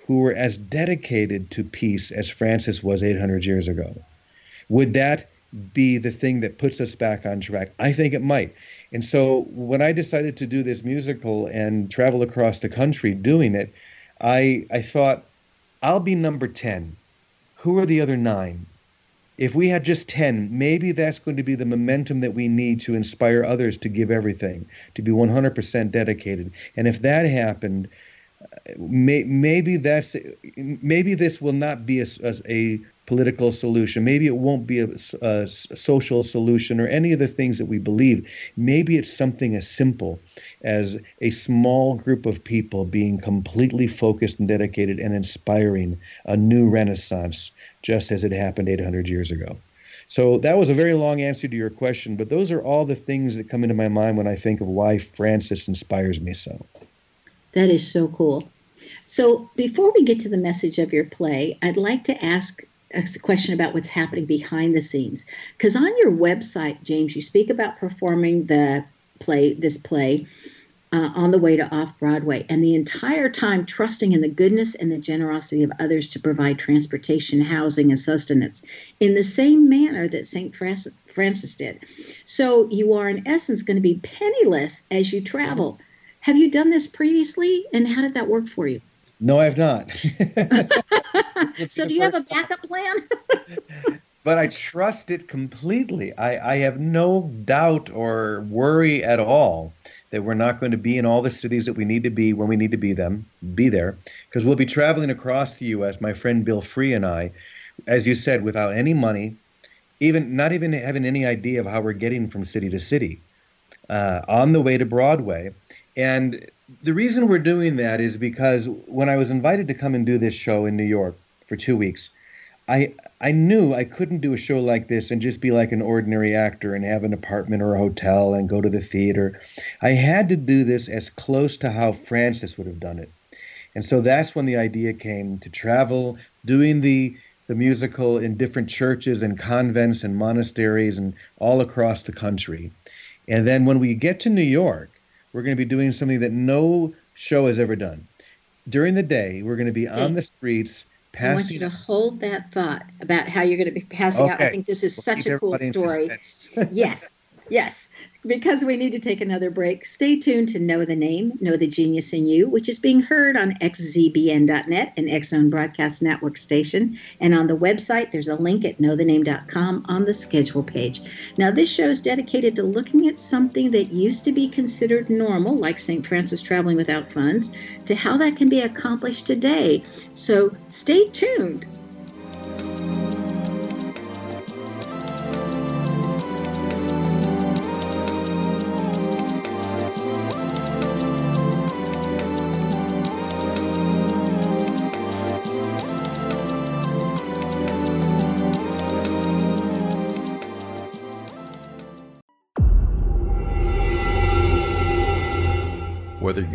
who 0.07 0.19
were 0.19 0.35
as 0.35 0.57
dedicated 0.57 1.51
to 1.51 1.65
peace 1.65 2.11
as 2.11 2.31
Francis 2.31 2.83
was 2.83 3.03
800 3.03 3.45
years 3.45 3.69
ago? 3.69 3.95
Would 4.69 4.93
that 4.95 5.29
be 5.73 5.99
the 5.99 6.11
thing 6.11 6.41
that 6.41 6.59
puts 6.59 6.81
us 6.81 6.95
back 6.95 7.25
on 7.25 7.41
track? 7.41 7.73
I 7.79 7.93
think 7.93 8.13
it 8.15 8.23
might. 8.23 8.55
And 8.93 9.05
so 9.05 9.47
when 9.51 9.83
I 9.83 9.93
decided 9.93 10.37
to 10.39 10.47
do 10.47 10.63
this 10.63 10.85
musical 10.85 11.47
and 11.47 11.91
travel 11.91 12.23
across 12.23 12.61
the 12.61 12.69
country 12.69 13.15
doing 13.15 13.55
it, 13.55 13.73
I, 14.21 14.67
I 14.71 14.83
thought, 14.83 15.25
I'll 15.83 16.01
be 16.01 16.15
number 16.15 16.49
10. 16.49 16.97
Who 17.57 17.79
are 17.79 17.87
the 17.87 18.01
other 18.01 18.17
nine? 18.17 18.67
If 19.37 19.55
we 19.55 19.68
had 19.68 19.85
just 19.85 20.09
10, 20.09 20.49
maybe 20.57 20.92
that's 20.92 21.18
going 21.18 21.37
to 21.37 21.42
be 21.42 21.55
the 21.55 21.64
momentum 21.64 22.20
that 22.20 22.35
we 22.35 22.49
need 22.49 22.81
to 22.83 22.94
inspire 22.94 23.44
others 23.44 23.77
to 23.79 23.88
give 23.88 24.11
everything, 24.11 24.66
to 24.94 25.03
be 25.03 25.11
100% 25.11 25.90
dedicated. 25.90 26.53
And 26.77 26.87
if 26.87 27.03
that 27.03 27.27
happened, 27.27 27.88
uh, 28.42 28.73
may, 28.79 29.25
maybe 29.25 29.77
that's 29.77 30.14
maybe 30.57 31.14
this 31.14 31.40
will 31.40 31.53
not 31.53 31.87
be 31.87 32.01
a, 32.01 32.07
a 32.49 32.81
political 33.07 33.53
solution. 33.53 34.05
Maybe 34.05 34.27
it 34.27 34.37
won't 34.37 34.67
be 34.67 34.81
a, 34.81 34.88
a, 35.21 35.49
social 35.49 36.23
solution 36.23 36.81
or 36.81 36.87
any 36.87 37.12
of 37.12 37.19
the 37.19 37.29
things 37.29 37.59
that 37.59 37.67
we 37.67 37.79
believe. 37.79 38.27
Maybe 38.57 38.97
it's 38.97 39.12
something 39.12 39.55
as 39.55 39.69
simple 39.69 40.21
as 40.62 40.97
a 41.21 41.31
small 41.31 41.95
group 41.95 42.27
of 42.27 42.43
people 42.43 42.85
being 42.85 43.19
completely 43.19 43.87
focused 43.87 44.38
and 44.38 44.49
dedicated 44.49 44.99
and 44.99 45.14
inspiring 45.14 45.99
a 46.25 46.37
new 46.37 46.69
renaissance, 46.69 47.51
just 47.83 48.11
as 48.11 48.25
it 48.25 48.33
happened 48.33 48.69
800 48.69 49.09
years 49.09 49.31
ago. 49.31 49.57
So 50.07 50.38
that 50.38 50.59
was 50.59 50.69
a 50.71 50.75
very 50.75 50.95
long 50.95 51.21
answer 51.21 51.49
to 51.49 51.57
your 51.57 51.71
question, 51.71 52.17
but 52.17 52.29
those 52.29 52.51
are 52.51 52.62
all 52.62 52.85
the 52.85 52.95
things 52.95 53.37
that 53.37 53.49
come 53.49 53.64
into 53.64 53.75
my 53.75 53.88
mind 53.88 54.17
when 54.17 54.27
I 54.27 54.37
think 54.37 54.61
of 54.61 54.67
why 54.67 54.99
Francis 54.99 55.67
inspires 55.67 56.21
me 56.21 56.35
so. 56.35 56.64
That 57.53 57.71
is 57.71 57.90
so 57.90 58.09
cool. 58.09 58.49
So 59.07 59.51
before 59.57 59.93
we 59.93 60.05
get 60.05 60.21
to 60.21 60.29
the 60.29 60.37
message 60.37 60.79
of 60.79 60.93
your 60.93 61.05
play, 61.05 61.59
I'd 61.62 61.77
like 61.77 62.05
to 62.05 62.25
ask 62.25 62.62
a 62.95 63.19
question 63.19 63.55
about 63.55 63.75
what's 63.75 63.89
happening 63.89 64.25
behind 64.25 64.75
the 64.75 64.81
scenes. 64.81 65.25
Because 65.57 65.77
on 65.77 65.97
your 65.99 66.13
website, 66.13 66.83
James, 66.83 67.15
you 67.15 67.23
speak 67.23 67.51
about 67.51 67.79
performing 67.79 68.47
the 68.47 68.85
play, 69.19 69.55
this 69.55 69.77
play, 69.77 70.27
uh, 70.95 71.11
on 71.17 71.33
the 71.33 71.39
way 71.39 71.57
to 71.57 71.75
off 71.75 71.99
Broadway, 71.99 72.47
and 72.49 72.63
the 72.63 72.77
entire 72.77 73.29
time 73.29 73.67
trusting 73.67 74.13
in 74.13 74.21
the 74.21 74.29
goodness 74.29 74.77
and 74.77 74.93
the 74.93 74.99
generosity 74.99 75.65
of 75.65 75.73
others 75.81 76.07
to 76.09 76.21
provide 76.21 76.57
transportation, 76.57 77.41
housing, 77.41 77.91
and 77.91 77.99
sustenance 77.99 78.63
in 79.01 79.15
the 79.15 79.25
same 79.25 79.69
manner 79.69 80.07
that 80.07 80.29
St. 80.29 80.55
Francis, 80.55 80.95
Francis 81.09 81.57
did. 81.57 81.85
So 82.23 82.69
you 82.71 82.93
are, 82.93 83.09
in 83.09 83.27
essence, 83.27 83.63
going 83.63 83.77
to 83.77 83.81
be 83.81 83.99
penniless 84.05 84.83
as 84.93 85.13
you 85.13 85.21
travel. 85.21 85.81
Have 86.21 86.37
you 86.37 86.49
done 86.49 86.71
this 86.71 86.87
previously, 86.87 87.65
and 87.73 87.89
how 87.89 88.03
did 88.03 88.15
that 88.15 88.29
work 88.29 88.47
for 88.47 88.69
you? 88.69 88.81
No, 89.19 89.41
I 89.41 89.45
have 89.47 89.57
not. 89.57 89.91
so, 91.68 91.87
do 91.87 91.94
you 91.94 92.00
have 92.00 92.14
a 92.14 92.22
backup 92.22 92.62
plan? 92.62 92.96
but 94.24 94.38
I 94.38 94.48
trust 94.48 95.11
it 95.11 95.29
completely. 95.29 96.16
I, 96.16 96.55
I 96.55 96.57
have 96.57 96.81
no 96.81 97.31
doubt 97.44 97.90
or 97.90 98.40
worry 98.48 99.05
at 99.05 99.20
all 99.20 99.72
that 100.11 100.24
we're 100.24 100.35
not 100.35 100.61
going 100.61 100.72
to 100.72 100.79
be 100.79 100.96
in 100.96 101.05
all 101.05 101.22
the 101.22 101.31
cities 101.31 101.66
that 101.66 101.74
we 101.74 101.85
need 101.85 102.03
to 102.05 102.11
be 102.11 102.33
when 102.33 102.48
we 102.48 102.57
need 102.57 102.70
to 102.70 102.77
be 102.77 102.92
them, 102.92 103.27
be 103.55 103.68
there, 103.68 103.96
because 104.29 104.44
we'll 104.44 104.57
be 104.57 104.66
traveling 104.66 105.11
across 105.11 105.57
the 105.57 105.66
U.S. 105.66 106.00
My 106.00 106.12
friend 106.12 106.44
Bill 106.44 106.62
Free 106.62 106.94
and 106.94 107.05
I, 107.05 107.33
as 107.87 108.07
you 108.07 108.14
said, 108.14 108.44
without 108.44 108.72
any 108.72 108.94
money, 108.94 109.37
even 110.00 110.35
not 110.37 110.53
even 110.53 110.72
having 110.72 111.05
any 111.05 111.27
idea 111.27 111.61
of 111.61 111.66
how 111.66 111.81
we're 111.81 111.92
getting 111.92 112.29
from 112.31 112.44
city 112.44 112.70
to 112.70 112.81
city, 112.81 113.20
uh, 113.90 114.22
on 114.29 114.53
the 114.53 114.61
way 114.61 114.79
to 114.79 114.85
Broadway. 114.85 115.53
And 115.96 116.50
the 116.83 116.94
reason 116.94 117.29
we're 117.29 117.38
doing 117.38 117.77
that 117.77 118.00
is 118.00 118.16
because 118.16 118.68
when 118.68 119.09
I 119.09 119.16
was 119.16 119.31
invited 119.31 119.68
to 119.68 119.74
come 119.74 119.94
and 119.94 120.07
do 120.07 120.18
this 120.18 120.35
show 120.35 120.66
in 120.66 120.77
New 120.77 120.85
York 120.85 121.16
for 121.46 121.57
two 121.57 121.77
weeks, 121.77 122.11
I 122.66 122.94
I 123.20 123.33
knew 123.33 123.74
I 123.74 123.85
couldn't 123.85 124.22
do 124.22 124.33
a 124.33 124.38
show 124.38 124.61
like 124.61 124.88
this 124.88 125.11
and 125.11 125.20
just 125.20 125.40
be 125.40 125.50
like 125.50 125.72
an 125.72 125.83
ordinary 125.83 126.35
actor 126.35 126.74
and 126.74 126.85
have 126.85 127.05
an 127.05 127.12
apartment 127.12 127.62
or 127.62 127.74
a 127.74 127.79
hotel 127.79 128.33
and 128.33 128.48
go 128.48 128.62
to 128.62 128.70
the 128.70 128.81
theater. 128.81 129.38
I 129.83 129.90
had 129.90 130.31
to 130.31 130.37
do 130.37 130.64
this 130.64 130.88
as 130.88 131.11
close 131.11 131.59
to 131.59 131.70
how 131.70 131.92
Francis 131.92 132.57
would 132.57 132.66
have 132.66 132.81
done 132.81 132.98
it. 132.98 133.11
And 133.74 133.85
so 133.85 134.00
that's 134.00 134.35
when 134.35 134.46
the 134.46 134.57
idea 134.57 134.94
came 134.94 135.38
to 135.40 135.50
travel, 135.50 136.16
doing 136.44 136.81
the 136.81 137.16
the 137.46 137.55
musical 137.55 138.16
in 138.16 138.38
different 138.38 138.70
churches 138.70 139.22
and 139.22 139.38
convents 139.38 140.03
and 140.03 140.16
monasteries 140.16 140.96
and 140.96 141.12
all 141.37 141.61
across 141.61 142.03
the 142.03 142.12
country. 142.12 142.72
And 143.29 143.46
then 143.46 143.66
when 143.66 143.81
we 143.81 143.94
get 143.94 144.20
to 144.20 144.31
New 144.31 144.40
York, 144.40 144.94
we're 145.35 145.42
going 145.42 145.55
to 145.55 145.62
be 145.62 145.66
doing 145.66 145.92
something 145.92 146.20
that 146.20 146.33
no 146.33 146.94
show 147.12 147.49
has 147.49 147.59
ever 147.59 147.77
done. 147.77 148.07
During 148.70 148.94
the 148.94 149.03
day, 149.03 149.42
we're 149.42 149.57
going 149.57 149.66
to 149.66 149.73
be 149.73 149.87
okay. 149.87 150.03
on 150.03 150.14
the 150.14 150.23
streets 150.23 150.87
passing. 151.12 151.31
I 151.31 151.35
want 151.35 151.51
you 151.51 151.59
to 151.59 151.68
hold 151.68 152.20
that 152.20 152.51
thought 152.53 152.87
about 153.03 153.29
how 153.29 153.42
you're 153.42 153.59
going 153.59 153.66
to 153.66 153.79
be 153.79 153.83
passing 153.83 154.25
okay. 154.25 154.33
out. 154.33 154.40
I 154.40 154.51
think 154.51 154.64
this 154.64 154.83
is 154.83 154.97
we'll 154.97 155.03
such 155.03 155.27
a 155.27 155.38
cool 155.38 155.59
story. 155.59 156.09
yes, 156.70 157.11
yes 157.51 157.84
because 158.27 158.64
we 158.64 158.77
need 158.77 158.93
to 158.93 158.99
take 158.99 159.21
another 159.21 159.51
break, 159.51 159.85
stay 159.85 160.17
tuned 160.17 160.49
to 160.51 160.59
Know 160.59 160.85
the 160.85 160.97
Name, 160.97 161.33
Know 161.40 161.57
the 161.57 161.67
Genius 161.67 162.12
in 162.12 162.27
You, 162.27 162.49
which 162.49 162.69
is 162.69 162.79
being 162.79 163.01
heard 163.01 163.37
on 163.37 163.55
xzbn.net, 163.61 164.93
an 164.97 165.09
X 165.09 165.29
Zone 165.29 165.51
Broadcast 165.51 166.03
Network 166.03 166.37
station. 166.37 166.99
And 167.21 167.35
on 167.35 167.47
the 167.47 167.57
website, 167.57 168.12
there's 168.12 168.29
a 168.29 168.37
link 168.37 168.64
at 168.64 168.79
knowthename.com 168.79 169.85
on 169.88 170.05
the 170.05 170.14
schedule 170.14 170.62
page. 170.62 171.03
Now, 171.37 171.51
this 171.51 171.71
show 171.71 171.90
is 171.90 172.01
dedicated 172.01 172.57
to 172.57 172.62
looking 172.62 173.09
at 173.09 173.19
something 173.19 173.71
that 173.73 173.93
used 173.93 174.25
to 174.25 174.33
be 174.33 174.49
considered 174.49 175.11
normal, 175.11 175.57
like 175.57 175.79
St. 175.79 176.07
Francis 176.07 176.40
traveling 176.40 176.77
without 176.77 177.12
funds, 177.12 177.51
to 177.85 177.95
how 177.95 178.17
that 178.17 178.37
can 178.37 178.49
be 178.49 178.61
accomplished 178.61 179.27
today. 179.27 179.83
So 180.14 180.57
stay 180.71 181.09
tuned. 181.09 181.67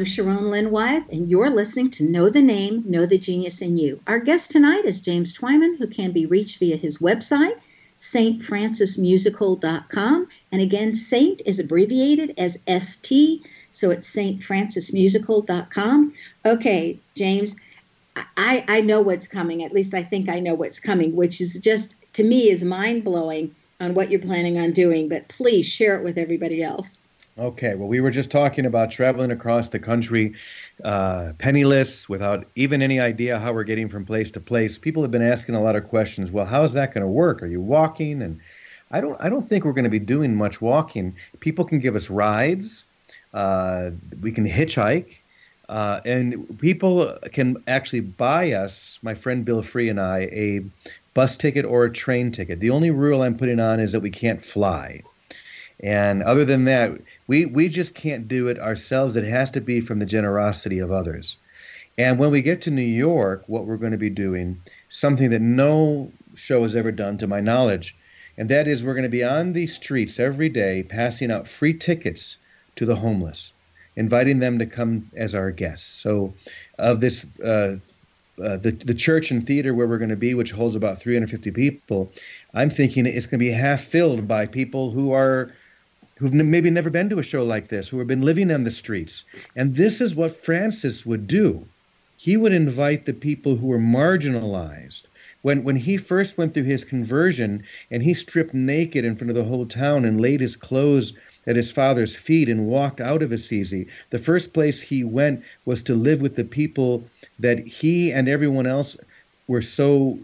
I'm 0.00 0.06
Sharon 0.06 0.50
Lynn 0.50 0.70
Wyeth, 0.70 1.12
and 1.12 1.28
you're 1.28 1.50
listening 1.50 1.90
to 1.90 2.04
Know 2.04 2.30
the 2.30 2.40
Name, 2.40 2.82
Know 2.86 3.04
the 3.04 3.18
Genius 3.18 3.60
in 3.60 3.76
You. 3.76 4.00
Our 4.06 4.18
guest 4.18 4.50
tonight 4.50 4.86
is 4.86 4.98
James 4.98 5.36
Twyman, 5.36 5.76
who 5.76 5.86
can 5.86 6.12
be 6.12 6.24
reached 6.24 6.58
via 6.58 6.76
his 6.76 7.00
website, 7.00 7.58
stfrancismusical.com. 7.98 10.28
And 10.52 10.62
again, 10.62 10.94
Saint 10.94 11.42
is 11.44 11.58
abbreviated 11.58 12.32
as 12.38 12.62
ST, 12.66 13.46
so 13.72 13.90
it's 13.90 14.10
stfrancismusical.com. 14.10 16.14
Okay, 16.46 16.98
James, 17.14 17.56
I, 18.38 18.64
I 18.68 18.80
know 18.80 19.02
what's 19.02 19.28
coming. 19.28 19.62
At 19.62 19.74
least 19.74 19.92
I 19.92 20.02
think 20.02 20.30
I 20.30 20.40
know 20.40 20.54
what's 20.54 20.80
coming, 20.80 21.14
which 21.14 21.42
is 21.42 21.58
just, 21.58 21.94
to 22.14 22.24
me, 22.24 22.48
is 22.48 22.64
mind 22.64 23.04
blowing 23.04 23.54
on 23.80 23.92
what 23.92 24.10
you're 24.10 24.20
planning 24.20 24.58
on 24.58 24.72
doing. 24.72 25.10
But 25.10 25.28
please 25.28 25.66
share 25.66 25.98
it 25.98 26.04
with 26.04 26.16
everybody 26.16 26.62
else. 26.62 26.99
Okay, 27.40 27.74
well, 27.74 27.88
we 27.88 28.02
were 28.02 28.10
just 28.10 28.30
talking 28.30 28.66
about 28.66 28.90
traveling 28.90 29.30
across 29.30 29.70
the 29.70 29.78
country 29.78 30.34
uh, 30.84 31.32
penniless 31.38 32.06
without 32.06 32.44
even 32.54 32.82
any 32.82 33.00
idea 33.00 33.38
how 33.38 33.54
we're 33.54 33.64
getting 33.64 33.88
from 33.88 34.04
place 34.04 34.30
to 34.32 34.40
place. 34.40 34.76
People 34.76 35.00
have 35.00 35.10
been 35.10 35.22
asking 35.22 35.54
a 35.54 35.62
lot 35.62 35.74
of 35.74 35.88
questions. 35.88 36.30
Well, 36.30 36.44
how 36.44 36.62
is 36.64 36.74
that 36.74 36.92
going 36.92 37.00
to 37.00 37.08
work? 37.08 37.42
Are 37.42 37.46
you 37.46 37.62
walking? 37.62 38.20
And 38.20 38.40
I 38.90 39.00
don't, 39.00 39.16
I 39.22 39.30
don't 39.30 39.48
think 39.48 39.64
we're 39.64 39.72
going 39.72 39.84
to 39.84 39.90
be 39.90 39.98
doing 39.98 40.36
much 40.36 40.60
walking. 40.60 41.16
People 41.40 41.64
can 41.64 41.78
give 41.78 41.96
us 41.96 42.10
rides. 42.10 42.84
Uh, 43.32 43.92
we 44.20 44.32
can 44.32 44.46
hitchhike. 44.46 45.16
Uh, 45.70 46.02
and 46.04 46.58
people 46.58 47.16
can 47.32 47.56
actually 47.66 48.00
buy 48.00 48.52
us, 48.52 48.98
my 49.00 49.14
friend 49.14 49.46
Bill 49.46 49.62
Free 49.62 49.88
and 49.88 49.98
I, 49.98 50.28
a 50.30 50.60
bus 51.14 51.38
ticket 51.38 51.64
or 51.64 51.86
a 51.86 51.90
train 51.90 52.32
ticket. 52.32 52.60
The 52.60 52.68
only 52.68 52.90
rule 52.90 53.22
I'm 53.22 53.38
putting 53.38 53.60
on 53.60 53.80
is 53.80 53.92
that 53.92 54.00
we 54.00 54.10
can't 54.10 54.44
fly. 54.44 55.00
And 55.82 56.22
other 56.22 56.44
than 56.44 56.66
that, 56.66 56.92
we 57.26 57.46
we 57.46 57.68
just 57.68 57.94
can't 57.94 58.28
do 58.28 58.48
it 58.48 58.58
ourselves. 58.58 59.16
It 59.16 59.24
has 59.24 59.50
to 59.52 59.60
be 59.60 59.80
from 59.80 59.98
the 59.98 60.06
generosity 60.06 60.78
of 60.78 60.92
others. 60.92 61.36
And 61.96 62.18
when 62.18 62.30
we 62.30 62.42
get 62.42 62.62
to 62.62 62.70
New 62.70 62.82
York, 62.82 63.44
what 63.46 63.66
we're 63.66 63.76
going 63.76 63.92
to 63.92 63.98
be 63.98 64.10
doing, 64.10 64.60
something 64.88 65.30
that 65.30 65.40
no 65.40 66.12
show 66.34 66.62
has 66.62 66.76
ever 66.76 66.92
done 66.92 67.18
to 67.18 67.26
my 67.26 67.40
knowledge, 67.40 67.96
and 68.38 68.48
that 68.48 68.68
is 68.68 68.82
we're 68.82 68.94
going 68.94 69.02
to 69.04 69.08
be 69.08 69.24
on 69.24 69.52
the 69.52 69.66
streets 69.66 70.18
every 70.18 70.48
day 70.48 70.82
passing 70.82 71.30
out 71.30 71.48
free 71.48 71.74
tickets 71.74 72.38
to 72.76 72.86
the 72.86 72.96
homeless, 72.96 73.52
inviting 73.96 74.38
them 74.38 74.58
to 74.58 74.66
come 74.66 75.10
as 75.14 75.34
our 75.34 75.50
guests. 75.50 75.86
So, 75.86 76.32
of 76.78 77.00
this, 77.00 77.26
uh, 77.40 77.76
uh, 78.42 78.56
the 78.56 78.72
the 78.72 78.94
church 78.94 79.30
and 79.30 79.46
theater 79.46 79.74
where 79.74 79.86
we're 79.86 79.98
going 79.98 80.10
to 80.10 80.16
be, 80.16 80.34
which 80.34 80.52
holds 80.52 80.76
about 80.76 81.00
350 81.00 81.50
people, 81.50 82.12
I'm 82.54 82.70
thinking 82.70 83.06
it's 83.06 83.26
going 83.26 83.38
to 83.40 83.44
be 83.44 83.50
half 83.50 83.82
filled 83.82 84.28
by 84.28 84.46
people 84.46 84.90
who 84.90 85.12
are 85.12 85.52
who've 86.20 86.34
maybe 86.34 86.68
never 86.68 86.90
been 86.90 87.08
to 87.08 87.18
a 87.18 87.22
show 87.22 87.42
like 87.42 87.68
this, 87.68 87.88
who 87.88 87.98
have 87.98 88.06
been 88.06 88.20
living 88.20 88.50
on 88.50 88.64
the 88.64 88.70
streets. 88.70 89.24
And 89.56 89.74
this 89.74 90.02
is 90.02 90.14
what 90.14 90.36
Francis 90.36 91.06
would 91.06 91.26
do. 91.26 91.66
He 92.18 92.36
would 92.36 92.52
invite 92.52 93.06
the 93.06 93.14
people 93.14 93.56
who 93.56 93.68
were 93.68 93.78
marginalized. 93.78 95.00
When, 95.40 95.64
when 95.64 95.76
he 95.76 95.96
first 95.96 96.36
went 96.36 96.52
through 96.52 96.64
his 96.64 96.84
conversion 96.84 97.62
and 97.90 98.02
he 98.02 98.12
stripped 98.12 98.52
naked 98.52 99.06
in 99.06 99.16
front 99.16 99.30
of 99.30 99.36
the 99.36 99.44
whole 99.44 99.64
town 99.64 100.04
and 100.04 100.20
laid 100.20 100.42
his 100.42 100.56
clothes 100.56 101.14
at 101.46 101.56
his 101.56 101.70
father's 101.70 102.14
feet 102.14 102.50
and 102.50 102.66
walked 102.66 103.00
out 103.00 103.22
of 103.22 103.32
Assisi, 103.32 103.86
the 104.10 104.18
first 104.18 104.52
place 104.52 104.82
he 104.82 105.02
went 105.02 105.42
was 105.64 105.82
to 105.84 105.94
live 105.94 106.20
with 106.20 106.34
the 106.34 106.44
people 106.44 107.02
that 107.38 107.66
he 107.66 108.12
and 108.12 108.28
everyone 108.28 108.66
else 108.66 108.98
were 109.48 109.62
so 109.62 110.18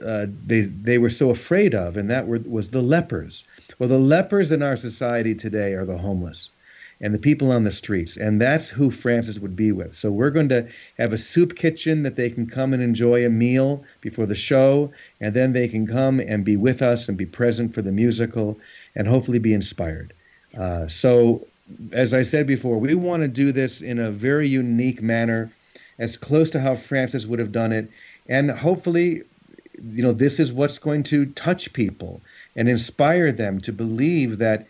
uh, 0.00 0.26
they 0.46 0.62
they 0.62 0.98
were 0.98 1.10
so 1.10 1.30
afraid 1.30 1.74
of, 1.74 1.96
and 1.96 2.10
that 2.10 2.26
were, 2.26 2.40
was 2.44 2.70
the 2.70 2.82
lepers. 2.82 3.44
Well, 3.78 3.88
the 3.88 3.98
lepers 3.98 4.52
in 4.52 4.62
our 4.62 4.76
society 4.76 5.34
today 5.34 5.72
are 5.74 5.84
the 5.84 5.98
homeless 5.98 6.50
and 7.02 7.12
the 7.12 7.18
people 7.18 7.50
on 7.50 7.64
the 7.64 7.72
streets. 7.72 8.16
And 8.16 8.40
that's 8.40 8.70
who 8.70 8.90
Francis 8.90 9.40
would 9.40 9.56
be 9.56 9.72
with. 9.72 9.94
So 9.94 10.10
we're 10.10 10.30
going 10.30 10.48
to 10.50 10.68
have 10.98 11.12
a 11.12 11.18
soup 11.18 11.56
kitchen 11.56 12.04
that 12.04 12.14
they 12.14 12.30
can 12.30 12.46
come 12.46 12.72
and 12.72 12.82
enjoy 12.82 13.26
a 13.26 13.28
meal 13.28 13.84
before 14.00 14.24
the 14.24 14.36
show. 14.36 14.92
And 15.20 15.34
then 15.34 15.52
they 15.52 15.66
can 15.66 15.86
come 15.86 16.20
and 16.20 16.44
be 16.44 16.56
with 16.56 16.80
us 16.80 17.08
and 17.08 17.18
be 17.18 17.26
present 17.26 17.74
for 17.74 17.82
the 17.82 17.90
musical 17.90 18.58
and 18.94 19.08
hopefully 19.08 19.40
be 19.40 19.52
inspired. 19.52 20.14
Uh, 20.56 20.86
so, 20.86 21.46
as 21.92 22.14
I 22.14 22.22
said 22.22 22.46
before, 22.46 22.78
we 22.78 22.94
want 22.94 23.22
to 23.22 23.28
do 23.28 23.50
this 23.50 23.80
in 23.80 23.98
a 23.98 24.10
very 24.10 24.48
unique 24.48 25.02
manner, 25.02 25.50
as 25.98 26.16
close 26.16 26.50
to 26.50 26.60
how 26.60 26.74
Francis 26.74 27.26
would 27.26 27.38
have 27.38 27.52
done 27.52 27.72
it. 27.72 27.90
And 28.28 28.50
hopefully, 28.50 29.22
you 29.90 30.02
know, 30.02 30.12
this 30.12 30.38
is 30.38 30.52
what's 30.52 30.78
going 30.78 31.02
to 31.04 31.26
touch 31.26 31.72
people 31.72 32.20
and 32.54 32.68
inspire 32.68 33.32
them 33.32 33.60
to 33.62 33.72
believe 33.72 34.38
that, 34.38 34.66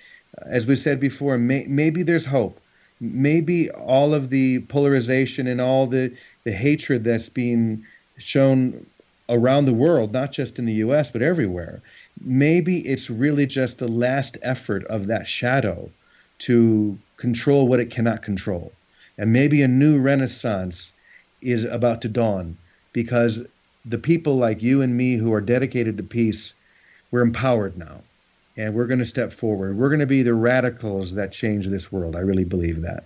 as 0.47 0.67
we 0.67 0.77
said 0.77 1.01
before, 1.01 1.37
may, 1.39 1.65
maybe 1.69 2.03
there's 2.03 2.27
hope. 2.27 2.59
Maybe 3.01 3.71
all 3.71 4.15
of 4.15 4.31
the 4.31 4.61
polarization 4.61 5.47
and 5.47 5.61
all 5.61 5.87
the, 5.87 6.13
the 6.45 6.53
hatred 6.53 7.05
that's 7.05 7.29
being 7.29 7.85
shown 8.19 8.87
around 9.29 9.65
the 9.65 9.75
world, 9.75 10.13
not 10.13 10.33
just 10.33 10.59
in 10.59 10.67
the 10.67 10.75
US, 10.75 11.11
but 11.11 11.23
everywhere, 11.23 11.81
maybe 12.21 12.81
it's 12.81 13.11
really 13.11 13.47
just 13.47 13.79
the 13.79 13.89
last 13.89 14.39
effort 14.43 14.85
of 14.87 15.07
that 15.07 15.27
shadow 15.27 15.91
to 16.39 16.99
control 17.17 17.69
what 17.69 17.81
it 17.81 17.91
cannot 17.91 18.23
control. 18.23 18.73
And 19.19 19.33
maybe 19.33 19.63
a 19.63 19.69
new 19.69 19.99
renaissance 19.99 20.93
is 21.41 21.65
about 21.65 22.03
to 22.03 22.09
dawn 22.09 22.57
because 22.93 23.45
the 23.85 23.99
people 23.99 24.37
like 24.37 24.63
you 24.63 24.83
and 24.83 24.97
me 24.97 25.17
who 25.17 25.33
are 25.33 25.41
dedicated 25.41 25.97
to 25.97 26.03
peace 26.03 26.55
we're 27.13 27.21
empowered 27.21 27.77
now 27.77 28.03
and 28.57 28.75
we're 28.75 28.87
going 28.87 28.99
to 28.99 29.07
step 29.07 29.33
forward. 29.33 29.79
We're 29.79 29.89
going 29.89 30.01
to 30.01 30.07
be 30.07 30.23
the 30.23 30.35
radicals 30.35 31.15
that 31.15 31.33
change 31.33 31.67
this 31.67 31.93
world. 31.93 32.17
I 32.17 32.21
really 32.21 32.45
believe 32.45 32.83
that. 32.83 33.05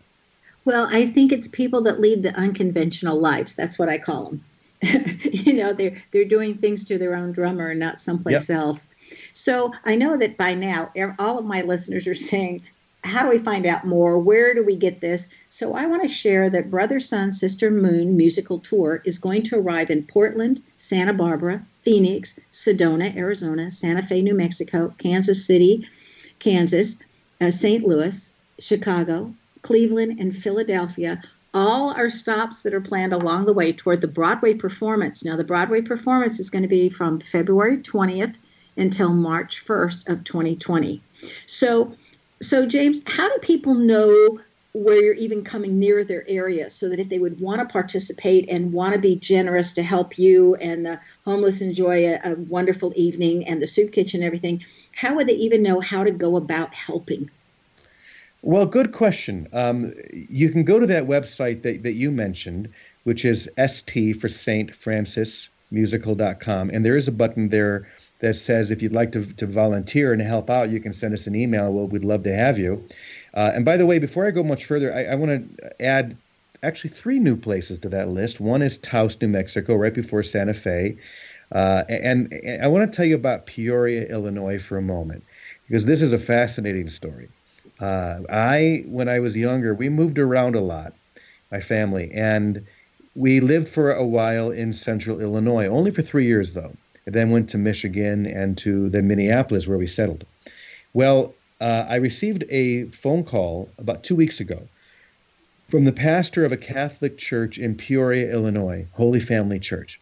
Well, 0.65 0.89
I 0.91 1.07
think 1.07 1.33
it's 1.33 1.47
people 1.47 1.83
that 1.83 2.01
lead 2.01 2.23
the 2.23 2.35
unconventional 2.35 3.21
lives. 3.21 3.55
That's 3.55 3.79
what 3.79 3.89
I 3.89 3.99
call 3.99 4.25
them. 4.25 4.45
you 5.23 5.55
know, 5.55 5.73
they're 5.73 5.97
they're 6.11 6.25
doing 6.25 6.59
things 6.59 6.85
to 6.85 6.99
their 6.99 7.15
own 7.15 7.33
drummer 7.33 7.71
and 7.71 7.81
not 7.81 8.01
someplace 8.01 8.49
yep. 8.49 8.59
else. 8.59 8.89
So 9.33 9.73
I 9.85 9.95
know 9.95 10.17
that 10.17 10.37
by 10.37 10.55
now, 10.55 10.91
all 11.19 11.39
of 11.39 11.45
my 11.45 11.63
listeners 11.63 12.07
are 12.07 12.15
saying, 12.15 12.63
how 13.07 13.23
do 13.23 13.29
we 13.29 13.39
find 13.39 13.67
out 13.67 13.87
more? 13.87 14.19
Where 14.19 14.53
do 14.53 14.63
we 14.65 14.77
get 14.77 15.01
this? 15.01 15.29
So 15.49 15.75
I 15.75 15.87
want 15.87 16.03
to 16.03 16.09
share 16.09 16.51
that 16.51 16.71
Brother 16.71 16.99
Sun 17.01 17.33
Sister 17.33 17.71
Moon 17.71 18.17
musical 18.17 18.59
tour 18.59 19.01
is 19.05 19.19
going 19.19 19.43
to 19.45 19.59
arrive 19.59 19.91
in 19.91 20.03
Portland, 20.03 20.63
Santa 20.77 21.13
Barbara, 21.13 21.65
Phoenix, 21.83 22.39
Sedona, 22.53 23.17
Arizona, 23.17 23.71
Santa 23.71 24.03
Fe, 24.03 24.23
New 24.23 24.35
Mexico, 24.35 24.93
Kansas 24.99 25.47
City, 25.47 25.89
Kansas, 26.41 26.97
uh, 27.41 27.51
St. 27.51 27.85
Louis, 27.85 28.33
Chicago, 28.59 29.33
Cleveland, 29.63 30.19
and 30.19 30.37
Philadelphia. 30.37 31.23
All 31.55 31.93
are 31.93 32.11
stops 32.11 32.61
that 32.61 32.75
are 32.75 32.81
planned 32.81 33.13
along 33.13 33.47
the 33.47 33.53
way 33.53 33.73
toward 33.73 34.01
the 34.01 34.09
Broadway 34.09 34.55
performance. 34.55 35.25
Now, 35.25 35.37
the 35.37 35.45
Broadway 35.45 35.81
performance 35.81 36.39
is 36.39 36.51
going 36.51 36.63
to 36.63 36.69
be 36.69 36.89
from 36.89 37.21
February 37.21 37.79
20th 37.79 38.35
until 38.77 39.11
March 39.11 39.65
1st 39.65 40.09
of 40.09 40.25
2020. 40.25 41.01
So, 41.47 41.95
so 42.41 42.67
James, 42.67 43.01
how 43.07 43.29
do 43.29 43.39
people 43.41 43.75
know 43.75 44.39
where 44.73 45.03
you're 45.03 45.15
even 45.15 45.43
coming 45.43 45.79
near 45.79 46.05
their 46.05 46.23
area 46.29 46.69
so 46.69 46.89
that 46.91 47.01
if 47.01 47.09
they 47.09 47.19
would 47.19 47.41
want 47.41 47.61
to 47.61 47.73
participate 47.73 48.47
and 48.51 48.73
want 48.75 48.93
to 48.93 49.01
be 49.01 49.17
generous 49.17 49.73
to 49.73 49.83
help 49.83 50.19
you 50.19 50.55
and 50.57 50.85
the 50.85 51.01
homeless 51.25 51.63
enjoy 51.63 52.05
a, 52.05 52.21
a 52.25 52.35
wonderful 52.35 52.93
evening 52.95 53.47
and 53.47 53.63
the 53.63 53.67
soup 53.67 53.91
kitchen 53.91 54.21
and 54.21 54.27
everything, 54.27 54.63
how 54.95 55.15
would 55.15 55.27
they 55.27 55.35
even 55.35 55.63
know 55.63 55.81
how 55.81 56.05
to 56.05 56.11
go 56.11 56.37
about 56.37 56.75
helping? 56.75 57.31
Well, 58.43 58.67
good 58.67 58.93
question. 58.93 59.49
Um, 59.55 59.95
you 60.13 60.51
can 60.51 60.63
go 60.63 60.79
to 60.79 60.87
that 60.87 61.07
website 61.07 61.63
that, 61.63 61.83
that 61.83 61.95
you 61.95 62.11
mentioned, 62.11 62.69
which 63.05 63.25
is 63.25 63.49
st 63.67 64.15
for 64.17 64.29
St. 64.29 64.75
Francis 64.75 65.49
musical.com. 65.71 66.71
And 66.71 66.85
there 66.85 66.97
is 66.97 67.09
a 67.09 67.13
button 67.13 67.49
there 67.49 67.89
that 68.21 68.35
says 68.35 68.71
if 68.71 68.83
you'd 68.83 68.93
like 68.93 69.13
to, 69.13 69.25
to 69.35 69.47
volunteer 69.47 70.13
and 70.13 70.23
help 70.23 70.49
out, 70.49 70.71
you 70.71 70.81
can 70.81 70.93
send 70.93 71.13
us 71.13 71.27
an 71.27 71.35
email. 71.35 71.73
Well, 71.73 71.87
we'd 71.87 72.05
love 72.05 72.23
to 72.25 72.35
have 72.35 72.59
you. 72.59 72.87
Uh, 73.35 73.53
and 73.55 73.65
by 73.65 73.77
the 73.77 73.87
way, 73.87 73.99
before 73.99 74.27
I 74.27 74.31
go 74.31 74.43
much 74.43 74.65
further, 74.65 74.95
I, 74.95 75.05
I 75.05 75.15
want 75.15 75.59
to 75.59 75.83
add 75.83 76.17
actually 76.63 76.91
three 76.91 77.19
new 77.19 77.37
places 77.37 77.79
to 77.81 77.89
that 77.91 78.09
list. 78.09 78.41
One 78.41 78.63
is 78.63 78.79
Taos, 78.79 79.21
New 79.21 79.29
Mexico, 79.29 79.77
right 79.77 79.93
before 79.93 80.23
Santa 80.23 80.55
Fe. 80.55 80.97
Uh, 81.53 81.85
and, 81.89 82.33
and 82.33 82.63
I 82.65 82.69
want 82.69 82.91
to 82.91 82.97
tell 82.97 83.07
you 83.07 83.15
about 83.15 83.47
Peoria, 83.47 84.07
Illinois 84.07 84.61
for 84.61 84.79
a 84.79 84.83
moment, 84.83 85.23
because 85.69 85.85
this 85.85 86.03
is 86.03 86.13
a 86.13 86.19
fascinating 86.19 86.89
story. 86.89 87.29
Uh, 87.79 88.21
I, 88.31 88.85
when 88.87 89.09
I 89.09 89.21
was 89.21 89.37
younger, 89.37 89.75
we 89.75 89.91
moved 89.91 90.19
around 90.19 90.57
a 90.57 90.61
lot, 90.61 90.95
my 91.53 91.61
family, 91.61 92.11
and 92.13 92.67
we 93.15 93.41
lived 93.41 93.69
for 93.69 93.93
a 93.93 94.05
while 94.05 94.51
in 94.51 94.73
central 94.73 95.21
Illinois, 95.21 95.67
only 95.67 95.91
for 95.91 96.03
three 96.03 96.27
years 96.27 96.55
though 96.55 96.73
and 97.07 97.15
then 97.15 97.31
went 97.31 97.49
to 97.51 97.59
Michigan 97.59 98.27
and 98.27 98.59
to 98.59 98.89
the 98.91 99.03
Minneapolis 99.03 99.67
where 99.67 99.79
we 99.79 99.87
settled. 99.87 100.25
Well, 100.93 101.35
uh, 101.61 101.87
I 101.89 101.97
received 101.97 102.45
a 102.51 102.85
phone 102.87 103.25
call 103.25 103.71
about 103.79 104.05
two 104.05 104.17
weeks 104.17 104.41
ago 104.41 104.69
from 105.69 105.85
the 105.85 105.93
pastor 105.93 106.45
of 106.45 106.53
a 106.53 106.57
Catholic 106.57 107.17
church 107.19 107.59
in 107.59 107.75
Peoria, 107.75 108.31
Illinois, 108.31 108.87
Holy 108.93 109.21
Family 109.21 109.59
Church. 109.59 110.01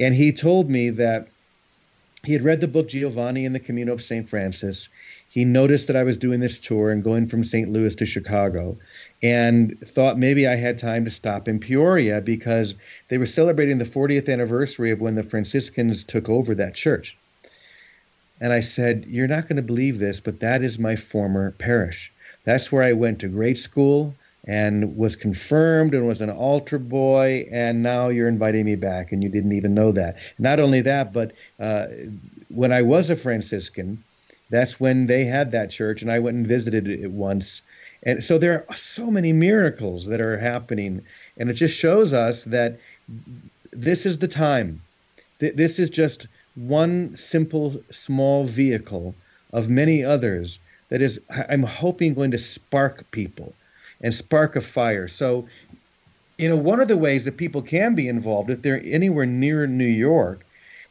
And 0.00 0.14
he 0.14 0.32
told 0.32 0.70
me 0.70 0.90
that 0.90 1.28
he 2.24 2.32
had 2.32 2.42
read 2.42 2.60
the 2.60 2.68
book 2.68 2.88
Giovanni 2.88 3.44
in 3.44 3.52
the 3.52 3.60
Camino 3.60 3.92
of 3.92 4.02
St. 4.02 4.28
Francis. 4.28 4.88
He 5.32 5.46
noticed 5.46 5.86
that 5.86 5.96
I 5.96 6.02
was 6.02 6.18
doing 6.18 6.40
this 6.40 6.58
tour 6.58 6.90
and 6.90 7.02
going 7.02 7.26
from 7.26 7.42
St. 7.42 7.66
Louis 7.66 7.94
to 7.94 8.04
Chicago 8.04 8.76
and 9.22 9.80
thought 9.80 10.18
maybe 10.18 10.46
I 10.46 10.56
had 10.56 10.76
time 10.76 11.06
to 11.06 11.10
stop 11.10 11.48
in 11.48 11.58
Peoria 11.58 12.20
because 12.20 12.74
they 13.08 13.16
were 13.16 13.24
celebrating 13.24 13.78
the 13.78 13.86
40th 13.86 14.30
anniversary 14.30 14.90
of 14.90 15.00
when 15.00 15.14
the 15.14 15.22
Franciscans 15.22 16.04
took 16.04 16.28
over 16.28 16.54
that 16.56 16.74
church. 16.74 17.16
And 18.42 18.52
I 18.52 18.60
said, 18.60 19.06
You're 19.08 19.26
not 19.26 19.48
going 19.48 19.56
to 19.56 19.62
believe 19.62 19.98
this, 19.98 20.20
but 20.20 20.40
that 20.40 20.62
is 20.62 20.78
my 20.78 20.96
former 20.96 21.52
parish. 21.52 22.12
That's 22.44 22.70
where 22.70 22.82
I 22.82 22.92
went 22.92 23.18
to 23.20 23.28
grade 23.28 23.56
school 23.56 24.14
and 24.44 24.98
was 24.98 25.16
confirmed 25.16 25.94
and 25.94 26.06
was 26.06 26.20
an 26.20 26.28
altar 26.28 26.78
boy. 26.78 27.48
And 27.50 27.82
now 27.82 28.10
you're 28.10 28.28
inviting 28.28 28.66
me 28.66 28.76
back, 28.76 29.12
and 29.12 29.22
you 29.22 29.30
didn't 29.30 29.52
even 29.52 29.72
know 29.72 29.92
that. 29.92 30.18
Not 30.38 30.60
only 30.60 30.82
that, 30.82 31.14
but 31.14 31.32
uh, 31.58 31.86
when 32.48 32.70
I 32.70 32.82
was 32.82 33.08
a 33.08 33.16
Franciscan, 33.16 34.04
that's 34.52 34.78
when 34.78 35.06
they 35.06 35.24
had 35.24 35.50
that 35.50 35.70
church, 35.70 36.02
and 36.02 36.12
I 36.12 36.20
went 36.20 36.36
and 36.36 36.46
visited 36.46 36.86
it 36.86 37.10
once 37.10 37.62
and 38.04 38.22
so 38.22 38.38
there 38.38 38.64
are 38.68 38.76
so 38.76 39.10
many 39.10 39.32
miracles 39.32 40.06
that 40.06 40.20
are 40.20 40.38
happening. 40.38 41.02
And 41.36 41.48
it 41.48 41.54
just 41.54 41.76
shows 41.76 42.12
us 42.12 42.42
that 42.42 42.78
this 43.72 44.06
is 44.06 44.18
the 44.18 44.28
time. 44.28 44.80
This 45.38 45.78
is 45.78 45.90
just 45.90 46.26
one 46.54 47.16
simple, 47.16 47.82
small 47.90 48.44
vehicle 48.44 49.14
of 49.52 49.68
many 49.68 50.04
others 50.04 50.58
that 50.88 51.00
is, 51.00 51.20
I'm 51.48 51.62
hoping, 51.62 52.14
going 52.14 52.32
to 52.32 52.38
spark 52.38 53.08
people 53.12 53.54
and 54.00 54.14
spark 54.14 54.56
a 54.56 54.60
fire. 54.60 55.08
So, 55.08 55.46
you 56.38 56.48
know, 56.48 56.56
one 56.56 56.80
of 56.80 56.88
the 56.88 56.96
ways 56.96 57.24
that 57.24 57.36
people 57.36 57.62
can 57.62 57.94
be 57.94 58.08
involved, 58.08 58.50
if 58.50 58.62
they're 58.62 58.82
anywhere 58.84 59.26
near 59.26 59.66
New 59.66 59.84
York, 59.84 60.44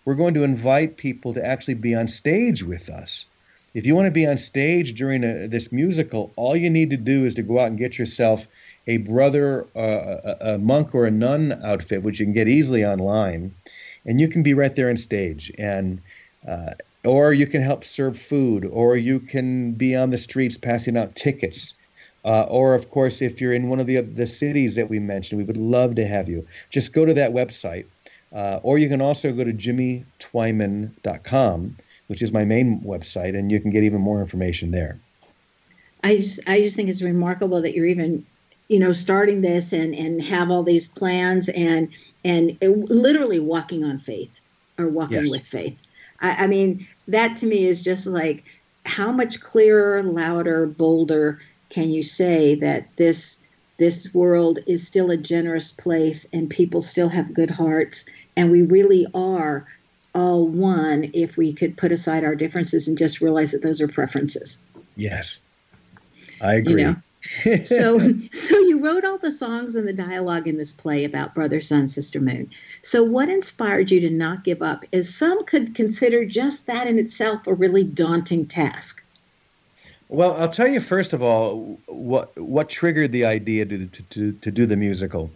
we're 0.06 0.16
going 0.16 0.34
to 0.34 0.44
invite 0.44 0.98
people 0.98 1.34
to 1.34 1.46
actually 1.46 1.76
be 1.76 1.94
on 1.94 2.08
stage 2.08 2.64
with 2.64 2.90
us 2.90 3.26
if 3.74 3.86
you 3.86 3.96
want 3.96 4.08
to 4.08 4.12
be 4.12 4.28
on 4.28 4.38
stage 4.38 4.96
during 4.96 5.24
a, 5.24 5.48
this 5.48 5.72
musical, 5.72 6.32
all 6.36 6.56
you 6.56 6.70
need 6.70 6.90
to 6.90 6.98
do 6.98 7.26
is 7.26 7.34
to 7.36 7.42
go 7.42 7.60
out 7.60 7.68
and 7.68 7.78
get 7.78 7.98
yourself 7.98 8.48
a 8.88 8.98
brother, 8.98 9.66
uh, 9.76 10.36
a, 10.42 10.54
a, 10.54 10.58
monk, 10.58 10.94
or 10.94 11.06
a 11.06 11.12
nun 11.12 11.60
outfit, 11.64 12.04
which 12.04 12.20
you 12.20 12.26
can 12.26 12.34
get 12.34 12.48
easily 12.48 12.86
online, 12.86 13.56
and 14.06 14.20
you 14.20 14.28
can 14.28 14.44
be 14.44 14.54
right 14.54 14.76
there 14.76 14.90
on 14.90 14.98
stage. 14.98 15.52
And 15.58 16.02
uh, 16.48 16.74
or 17.04 17.34
you 17.34 17.48
can 17.48 17.62
help 17.62 17.86
serve 17.86 18.18
food, 18.18 18.66
or 18.66 18.98
you 18.98 19.20
can 19.20 19.72
be 19.72 19.96
on 19.96 20.12
the 20.12 20.18
streets 20.18 20.58
passing 20.58 20.98
out 20.98 21.16
tickets. 21.16 21.74
Uh, 22.24 22.44
or, 22.44 22.76
of 22.76 22.92
course, 22.92 23.20
if 23.22 23.42
you're 23.42 23.54
in 23.54 23.70
one 23.70 23.80
of 23.80 23.88
the 23.88 24.02
the 24.02 24.28
cities 24.28 24.76
that 24.76 24.90
we 24.90 25.00
mentioned, 25.00 25.40
we 25.40 25.44
would 25.44 25.58
love 25.58 25.96
to 25.96 26.06
have 26.06 26.30
you. 26.30 26.46
Just 26.70 26.94
go 26.94 27.06
to 27.06 27.16
that 27.16 27.32
website, 27.32 27.86
uh, 28.34 28.60
or 28.62 28.78
you 28.78 28.88
can 28.90 29.02
also 29.02 29.32
go 29.32 29.44
to 29.44 29.54
jimmytwyman.com 29.54 31.76
which 32.12 32.22
is 32.22 32.34
my 32.34 32.44
main 32.44 32.82
website, 32.82 33.38
and 33.38 33.50
you 33.50 33.62
can 33.62 33.72
get 33.72 33.86
even 33.86 34.02
more 34.02 34.20
information 34.20 34.72
there. 34.72 35.00
I 36.04 36.18
just 36.18 36.42
I 36.46 36.60
just 36.60 36.76
think 36.76 36.90
it's 36.90 37.02
remarkable 37.02 37.62
that 37.62 37.74
you're 37.74 37.86
even 37.86 38.26
you 38.68 38.80
know 38.80 38.92
starting 38.92 39.40
this 39.40 39.72
and 39.72 39.96
and 39.96 40.22
have 40.22 40.52
all 40.52 40.62
these 40.62 40.90
plans 40.90 41.48
and 41.48 41.88
and 42.26 42.58
it, 42.60 42.68
literally 42.90 43.40
walking 43.40 43.86
on 43.86 43.98
faith 43.98 44.42
or 44.78 44.90
walking 44.90 45.22
yes. 45.22 45.32
with 45.32 45.48
faith. 45.48 45.78
I, 46.20 46.44
I 46.44 46.48
mean 46.48 46.86
that 47.08 47.38
to 47.38 47.46
me 47.46 47.64
is 47.66 47.82
just 47.82 48.06
like 48.06 48.44
how 48.86 49.14
much 49.14 49.40
clearer, 49.40 50.04
louder, 50.04 50.68
bolder 50.68 51.40
can 51.70 51.92
you 51.92 52.04
say 52.04 52.56
that 52.56 52.94
this 52.98 53.42
this 53.78 54.14
world 54.14 54.60
is 54.68 54.86
still 54.86 55.12
a 55.12 55.18
generous 55.18 55.72
place 55.72 56.26
and 56.34 56.50
people 56.50 56.82
still 56.82 57.08
have 57.08 57.34
good 57.34 57.52
hearts 57.52 58.04
and 58.36 58.52
we 58.52 58.64
really 58.64 59.08
are 59.14 59.66
all 60.14 60.48
one 60.48 61.10
if 61.14 61.38
we 61.38 61.54
could 61.54 61.78
put 61.78 61.92
aside 61.92 62.24
our 62.24 62.36
differences 62.36 62.88
and 62.88 62.98
just 62.98 63.22
realize 63.22 63.52
that 63.52 63.64
those 63.64 63.82
are 63.82 63.88
preferences. 63.88 64.64
Yes, 64.96 65.40
I 66.42 66.56
agree. 66.56 66.82
You 66.82 66.88
know? 66.88 66.96
so 67.64 68.00
so 68.32 68.58
you 68.62 68.84
wrote 68.84 69.06
all 69.06 69.18
the 69.20 69.32
songs 69.32 69.76
and 69.76 69.88
the 69.88 69.94
dialogue 69.94 70.48
in 70.48 70.58
this 70.58 70.74
play 70.74 71.04
about 71.04 71.36
brother 71.36 71.62
sun 71.62 71.88
sister 71.88 72.20
moon 72.20 72.50
so 72.82 73.04
what 73.04 73.30
inspired 73.30 73.92
you 73.92 74.02
to 74.02 74.10
not 74.10 74.44
give 74.44 74.64
up 74.64 74.84
Is 74.92 75.14
some 75.14 75.46
could 75.46 75.76
consider 75.76 76.26
just 76.26 76.66
that 76.66 76.88
in 76.88 76.98
itself 76.98 77.46
a 77.46 77.54
really 77.54 77.84
daunting 77.84 78.48
task 78.48 79.04
well 80.10 80.34
i'll 80.38 80.50
tell 80.50 80.68
you 80.68 80.80
first 80.80 81.14
of 81.14 81.22
all 81.22 81.78
what 81.86 82.36
what 82.40 82.70
triggered 82.70 83.12
the 83.12 83.24
idea 83.24 83.66
to 83.66 83.86
to, 83.86 84.04
to, 84.04 84.32
to 84.34 84.50
do 84.50 84.66
the 84.66 84.76
musical 84.76 85.30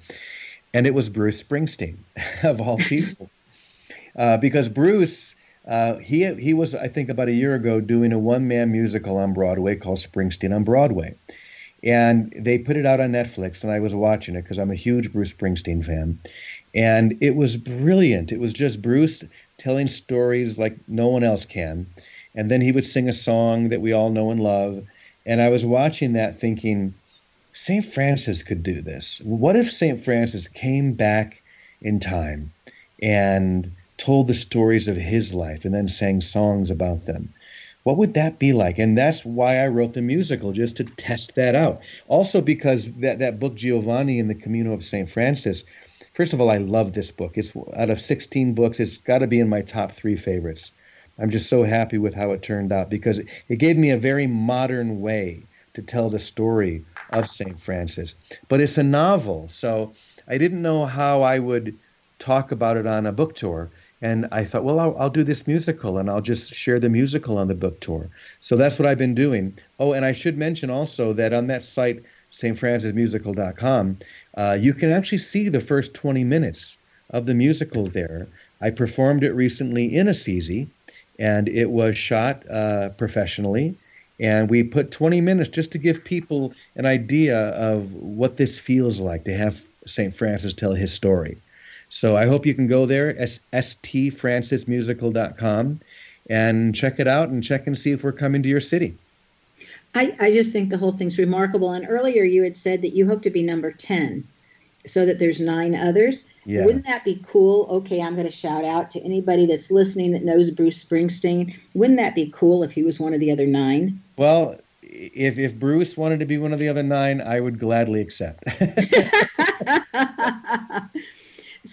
and 0.73 0.88
it 0.88 0.93
was 0.95 1.07
bruce 1.07 1.43
springsteen 1.43 1.97
of 2.43 2.59
all 2.59 2.78
people 2.78 3.30
uh, 4.16 4.38
because 4.38 4.70
Bruce, 4.70 5.36
uh, 5.68 5.97
he 5.97 6.26
he 6.36 6.53
was 6.53 6.76
I 6.76 6.88
think 6.88 7.09
about 7.09 7.28
a 7.28 7.34
year 7.34 7.55
ago 7.55 7.82
doing 7.82 8.13
a 8.13 8.20
one 8.20 8.47
man 8.47 8.72
musical 8.72 9.18
on 9.18 9.34
Broadway 9.34 9.76
called 9.76 9.97
Springsteen 9.97 10.55
on 10.55 10.63
Broadway, 10.63 11.16
and 11.84 12.32
they 12.38 12.57
put 12.57 12.78
it 12.78 12.86
out 12.86 12.99
on 12.99 13.11
Netflix, 13.11 13.63
and 13.63 13.72
I 13.72 13.80
was 13.80 13.93
watching 13.93 14.36
it 14.36 14.43
because 14.43 14.57
I'm 14.57 14.72
a 14.72 14.76
huge 14.76 15.11
Bruce 15.11 15.34
Springsteen 15.34 15.84
fan, 15.84 16.20
and 16.74 17.18
it 17.22 17.36
was 17.36 17.57
brilliant. 17.57 18.32
It 18.32 18.39
was 18.39 18.53
just 18.53 18.82
Bruce 18.82 19.24
telling 19.57 19.88
stories 19.88 20.57
like 20.57 20.78
no 20.88 21.07
one 21.07 21.24
else 21.24 21.45
can, 21.45 21.88
and 22.36 22.49
then 22.49 22.61
he 22.61 22.72
would 22.72 22.86
sing 22.86 23.09
a 23.09 23.13
song 23.13 23.70
that 23.70 23.82
we 23.82 23.91
all 23.91 24.11
know 24.11 24.32
and 24.32 24.39
love, 24.39 24.86
and 25.26 25.41
I 25.41 25.49
was 25.49 25.66
watching 25.66 26.13
that 26.13 26.39
thinking. 26.39 26.93
St. 27.57 27.86
Francis 27.86 28.43
could 28.43 28.63
do 28.63 28.82
this. 28.82 29.22
What 29.24 29.55
if 29.55 29.72
St. 29.72 30.03
Francis 30.03 30.49
came 30.49 30.91
back 30.91 31.41
in 31.82 32.01
time 32.01 32.51
and 33.01 33.72
told 33.98 34.28
the 34.28 34.34
stories 34.34 34.88
of 34.88 34.98
his 34.98 35.34
life 35.34 35.66
and 35.66 35.74
then 35.74 35.88
sang 35.88 36.22
songs 36.22 36.70
about 36.70 37.06
them. 37.06 37.34
what 37.84 37.98
would 37.98 38.16
that 38.16 38.39
be 38.39 38.52
like? 38.52 38.80
And 38.80 38.98
that's 38.98 39.24
why 39.24 39.58
I 39.58 39.68
wrote 39.68 39.93
the 39.93 40.02
musical, 40.02 40.52
just 40.52 40.78
to 40.78 40.84
test 40.84 41.36
that 41.36 41.54
out. 41.56 41.82
Also, 42.08 42.41
because 42.41 42.91
that, 42.93 43.20
that 43.20 43.39
book, 43.39 43.56
Giovanni 43.56 44.18
in 44.18 44.28
the 44.28 44.34
Camino 44.34 44.74
of 44.74 44.84
St. 44.84 45.08
Francis, 45.08 45.64
first 46.14 46.34
of 46.34 46.41
all, 46.41 46.50
I 46.50 46.58
love 46.58 46.93
this 46.93 47.12
book. 47.12 47.38
It's 47.38 47.54
out 47.76 47.91
of 47.91 48.02
16 48.02 48.54
books, 48.54 48.80
it's 48.80 48.98
got 48.98 49.20
to 49.20 49.28
be 49.28 49.39
in 49.39 49.50
my 49.50 49.62
top 49.62 49.91
three 49.91 50.16
favorites. 50.16 50.72
I'm 51.20 51.30
just 51.30 51.48
so 51.48 51.64
happy 51.64 51.98
with 51.98 52.14
how 52.14 52.32
it 52.32 52.41
turned 52.41 52.72
out 52.72 52.89
because 52.89 53.20
it 53.20 53.56
gave 53.58 53.78
me 53.78 53.91
a 53.91 53.98
very 53.98 54.28
modern 54.28 55.00
way 55.00 55.43
to 55.76 55.82
tell 55.82 56.10
the 56.10 56.20
story 56.20 56.84
of 57.12 57.30
St. 57.30 57.60
Francis. 57.60 58.16
But 58.48 58.62
it's 58.62 58.78
a 58.78 58.84
novel, 58.84 59.48
so 59.48 59.93
I 60.28 60.38
didn't 60.38 60.62
know 60.62 60.86
how 60.86 61.22
I 61.22 61.39
would 61.39 61.78
talk 62.20 62.52
about 62.52 62.78
it 62.78 62.88
on 62.88 63.06
a 63.06 63.12
book 63.12 63.36
tour. 63.36 63.70
And 64.06 64.28
I 64.32 64.43
thought, 64.45 64.64
well, 64.64 64.80
I'll, 64.80 64.95
I'll, 64.99 65.10
do 65.10 65.24
this 65.24 65.47
musical 65.47 65.97
and 65.97 66.12
I'll 66.12 66.22
just 66.22 66.53
share 66.53 66.80
the 66.80 66.89
musical 66.89 67.39
on 67.39 67.47
the 67.47 67.56
book 67.56 67.80
tour. 67.80 68.08
So 68.39 68.56
that's 68.56 68.78
what 68.78 68.88
I've 68.88 68.99
been 68.99 69.16
doing. 69.16 69.58
Oh, 69.80 69.93
and 69.93 70.06
I 70.06 70.12
should 70.12 70.38
mention 70.38 70.70
also 70.70 71.12
that 71.14 71.34
on 71.34 71.47
that 71.47 71.64
site, 71.64 72.03
stfrancismusical.com, 72.32 73.97
uh, 74.38 74.58
you 74.62 74.76
can 74.76 74.91
actually 74.91 75.18
see 75.18 75.49
the 75.49 75.60
first 75.60 75.95
20 75.95 76.24
minutes 76.24 76.78
of 77.10 77.26
the 77.26 77.34
musical 77.34 77.88
there. 77.88 78.28
I 78.62 78.70
performed 78.70 79.24
it 79.24 79.34
recently 79.34 79.95
in 79.95 80.08
Assisi, 80.08 80.68
and 81.18 81.49
it 81.49 81.72
was 81.72 81.97
shot 81.97 82.43
uh, 82.47 82.89
professionally. 82.89 83.76
And 84.20 84.51
we 84.51 84.62
put 84.62 84.91
20 84.91 85.20
minutes 85.20 85.49
just 85.49 85.72
to 85.72 85.80
give 85.80 86.03
people 86.03 86.53
an 86.76 86.86
idea 86.86 87.49
of 87.72 87.91
what 87.95 88.38
this 88.38 88.60
feels 88.60 88.99
like 88.99 89.24
to 89.24 89.36
have 89.36 89.66
St. 89.88 90.16
Francis 90.16 90.53
tell 90.53 90.76
his 90.76 90.93
story. 90.93 91.39
So 91.96 92.16
I 92.18 92.26
hope 92.26 92.46
you 92.46 92.54
can 92.54 92.68
go 92.68 92.86
there, 92.86 93.14
stfrancismusical.com, 93.14 95.80
and 96.30 96.76
check 96.76 97.00
it 97.00 97.08
out 97.08 97.30
and 97.30 97.41
check 97.41 97.68
and 97.68 97.78
see 97.78 97.93
if 97.93 98.04
we're 98.04 98.12
coming 98.12 98.43
to 98.43 98.50
your 98.50 98.60
city. 98.60 98.98
I, 99.96 100.14
I 100.20 100.34
just 100.34 100.52
think 100.52 100.72
the 100.72 100.78
whole 100.78 100.91
thing's 100.91 101.18
remarkable. 101.18 101.72
And 101.72 101.86
earlier 101.88 102.26
you 102.26 102.43
had 102.43 102.58
said 102.58 102.82
that 102.82 102.98
you 102.98 103.08
hope 103.08 103.22
to 103.22 103.30
be 103.30 103.41
number 103.41 103.72
10 103.72 104.28
so 104.86 105.06
that 105.06 105.20
there's 105.20 105.39
nine 105.39 105.74
others. 105.74 106.26
Yeah. 106.43 106.66
Wouldn't 106.66 106.86
that 106.86 107.06
be 107.06 107.24
cool? 107.26 107.66
Okay, 107.70 108.02
I'm 108.02 108.16
going 108.16 108.28
to 108.28 108.32
shout 108.32 108.66
out 108.66 108.91
to 108.91 109.02
anybody 109.02 109.46
that's 109.46 109.72
listening 109.72 110.12
that 110.12 110.26
knows 110.26 110.52
Bruce 110.52 110.84
Springsteen. 110.84 111.56
Wouldn't 111.76 112.00
that 112.00 112.14
be 112.14 112.30
cool 112.30 112.62
if 112.64 112.74
he 112.74 112.84
was 112.84 113.00
one 113.00 113.14
of 113.14 113.22
the 113.22 113.32
other 113.32 113.48
nine? 113.48 114.02
Well, 114.18 114.58
if 114.82 115.39
if 115.39 115.56
Bruce 115.56 115.96
wanted 115.96 116.20
to 116.20 116.26
be 116.26 116.38
one 116.38 116.52
of 116.52 116.60
the 116.60 116.68
other 116.68 116.84
nine, 116.84 117.22
I 117.22 117.39
would 117.39 117.58
gladly 117.58 118.02
accept. 118.02 118.43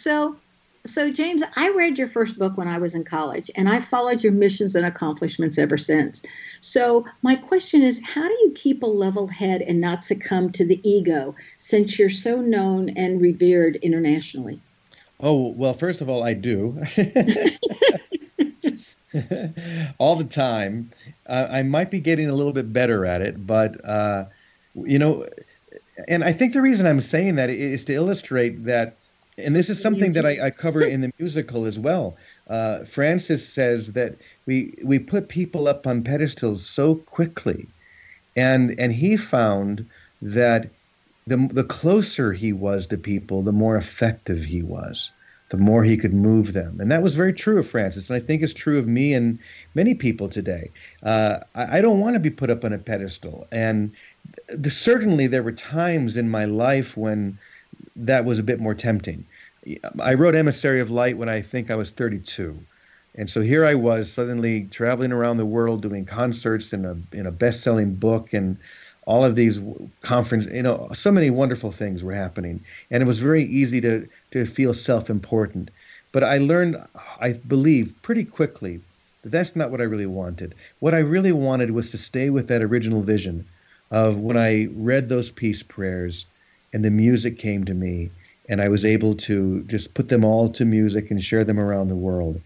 so 0.03 0.37
so 0.85 1.13
James, 1.13 1.45
I 1.55 1.69
read 1.69 1.97
your 1.97 2.09
first 2.09 2.37
book 2.37 2.57
when 2.57 2.67
I 2.67 2.79
was 2.79 2.95
in 2.95 3.05
college 3.05 3.51
and 3.55 3.69
I 3.69 3.79
followed 3.79 4.25
your 4.25 4.33
missions 4.33 4.75
and 4.75 4.85
accomplishments 4.85 5.57
ever 5.57 5.79
since. 5.79 6.23
So 6.61 7.07
my 7.23 7.37
question 7.37 7.83
is 7.83 8.03
how 8.05 8.27
do 8.27 8.35
you 8.43 8.53
keep 8.55 8.83
a 8.83 8.87
level 8.87 9.29
head 9.29 9.63
and 9.63 9.81
not 9.81 10.03
succumb 10.03 10.51
to 10.53 10.65
the 10.65 10.81
ego 10.83 11.37
since 11.61 12.01
you're 12.01 12.11
so 12.11 12.41
known 12.41 12.89
and 12.91 13.21
revered 13.21 13.77
internationally? 13.77 14.61
Oh, 15.21 15.51
well, 15.51 15.73
first 15.73 16.01
of 16.01 16.09
all, 16.09 16.25
I 16.25 16.35
do. 16.35 16.83
all 19.99 20.17
the 20.17 20.27
time. 20.29 20.91
Uh, 21.27 21.47
I 21.49 21.63
might 21.63 21.93
be 21.93 22.01
getting 22.01 22.29
a 22.29 22.35
little 22.35 22.53
bit 22.53 22.73
better 22.73 23.07
at 23.07 23.23
it, 23.23 23.47
but 23.47 23.85
uh, 23.85 24.25
you 24.75 24.99
know, 24.99 25.29
and 26.09 26.25
I 26.25 26.33
think 26.33 26.55
the 26.55 26.63
reason 26.63 26.87
I'm 26.87 27.01
saying 27.01 27.37
that 27.37 27.51
is 27.51 27.85
to 27.85 27.95
illustrate 27.95 28.65
that 28.65 28.97
and 29.39 29.57
this 29.57 29.71
is 29.71 29.81
something 29.81 30.13
that 30.13 30.27
I, 30.27 30.47
I 30.47 30.51
cover 30.51 30.83
in 30.83 31.01
the 31.01 31.13
musical 31.19 31.65
as 31.65 31.79
well. 31.79 32.17
Uh, 32.49 32.85
Francis 32.85 33.47
says 33.47 33.93
that 33.93 34.17
we 34.47 34.75
we 34.85 34.99
put 34.99 35.29
people 35.29 35.69
up 35.69 35.87
on 35.87 36.03
pedestals 36.03 36.65
so 36.65 36.97
quickly, 36.97 37.67
and 38.37 38.79
and 38.79 38.93
he 38.93 39.17
found 39.17 39.87
that 40.21 40.69
the 41.27 41.49
the 41.53 41.65
closer 41.65 42.33
he 42.33 42.53
was 42.53 42.87
to 42.89 42.99
people, 42.99 43.43
the 43.43 43.53
more 43.53 43.77
effective 43.77 44.45
he 44.45 44.63
was, 44.63 45.11
the 45.49 45.57
more 45.57 45.83
he 45.83 45.97
could 45.97 46.15
move 46.15 46.53
them, 46.53 46.79
and 46.81 46.91
that 46.91 47.03
was 47.03 47.15
very 47.15 47.33
true 47.33 47.59
of 47.59 47.67
Francis, 47.67 48.11
and 48.11 48.17
I 48.17 48.21
think 48.21 48.43
it's 48.43 48.53
true 48.53 48.79
of 48.79 48.87
me 48.87 49.15
and 49.15 49.39
many 49.75 49.95
people 49.95 50.29
today. 50.29 50.71
Uh, 51.03 51.39
I, 51.55 51.79
I 51.79 51.81
don't 51.81 52.01
want 52.01 52.15
to 52.15 52.21
be 52.21 52.31
put 52.31 52.51
up 52.51 52.65
on 52.65 52.73
a 52.75 52.79
pedestal, 52.79 53.47
and 53.51 53.93
the, 54.49 54.71
certainly 54.71 55.27
there 55.27 55.43
were 55.43 55.53
times 55.53 56.19
in 56.19 56.29
my 56.29 56.45
life 56.45 56.97
when 56.99 57.39
that 57.97 58.25
was 58.25 58.39
a 58.39 58.43
bit 58.43 58.61
more 58.61 58.75
tempting. 58.75 59.25
I 60.01 60.15
wrote 60.15 60.35
Emissary 60.35 60.81
of 60.81 60.91
Light 60.91 61.17
when 61.17 61.29
I 61.29 61.41
think 61.41 61.71
I 61.71 61.77
was 61.77 61.91
32. 61.91 62.59
And 63.15 63.29
so 63.29 63.43
here 63.43 63.65
I 63.65 63.75
was 63.75 64.11
suddenly 64.11 64.65
traveling 64.71 65.13
around 65.13 65.37
the 65.37 65.47
world 65.47 65.83
doing 65.83 66.07
concerts 66.07 66.73
in 66.73 66.85
a 66.85 66.97
in 67.15 67.27
a 67.27 67.31
best-selling 67.31 67.95
book 67.95 68.33
and 68.33 68.57
all 69.05 69.25
of 69.25 69.35
these 69.35 69.61
conference 70.01 70.47
you 70.47 70.63
know 70.63 70.89
so 70.95 71.11
many 71.11 71.29
wonderful 71.29 71.73
things 71.73 72.05
were 72.05 72.15
happening 72.15 72.65
and 72.91 73.03
it 73.03 73.07
was 73.07 73.19
very 73.19 73.45
easy 73.45 73.81
to 73.81 74.09
to 74.31 74.47
feel 74.47 74.73
self-important 74.73 75.71
but 76.13 76.25
I 76.25 76.39
learned 76.39 76.77
I 77.21 77.33
believe 77.33 77.93
pretty 78.03 78.25
quickly 78.25 78.81
that 79.23 79.31
that's 79.31 79.57
not 79.57 79.71
what 79.71 79.81
I 79.81 79.85
really 79.85 80.07
wanted 80.07 80.55
what 80.79 80.95
I 80.95 81.01
really 81.01 81.33
wanted 81.33 81.73
was 81.73 81.91
to 81.91 81.99
stay 81.99 82.31
with 82.31 82.49
that 82.49 82.63
original 82.63 83.03
vision 83.03 83.45
of 83.91 84.19
when 84.19 84.37
I 84.37 84.69
read 84.75 85.09
those 85.09 85.31
peace 85.31 85.63
prayers 85.63 86.25
and 86.73 86.85
the 86.85 86.91
music 86.91 87.39
came 87.39 87.65
to 87.65 87.75
me 87.75 88.11
and 88.49 88.61
I 88.61 88.69
was 88.69 88.85
able 88.85 89.15
to 89.15 89.63
just 89.65 89.95
put 89.95 90.09
them 90.09 90.25
all 90.25 90.49
to 90.51 90.65
music 90.65 91.11
and 91.11 91.23
share 91.23 91.45
them 91.45 91.61
around 91.61 91.89
the 91.89 91.97
world. 91.97 92.41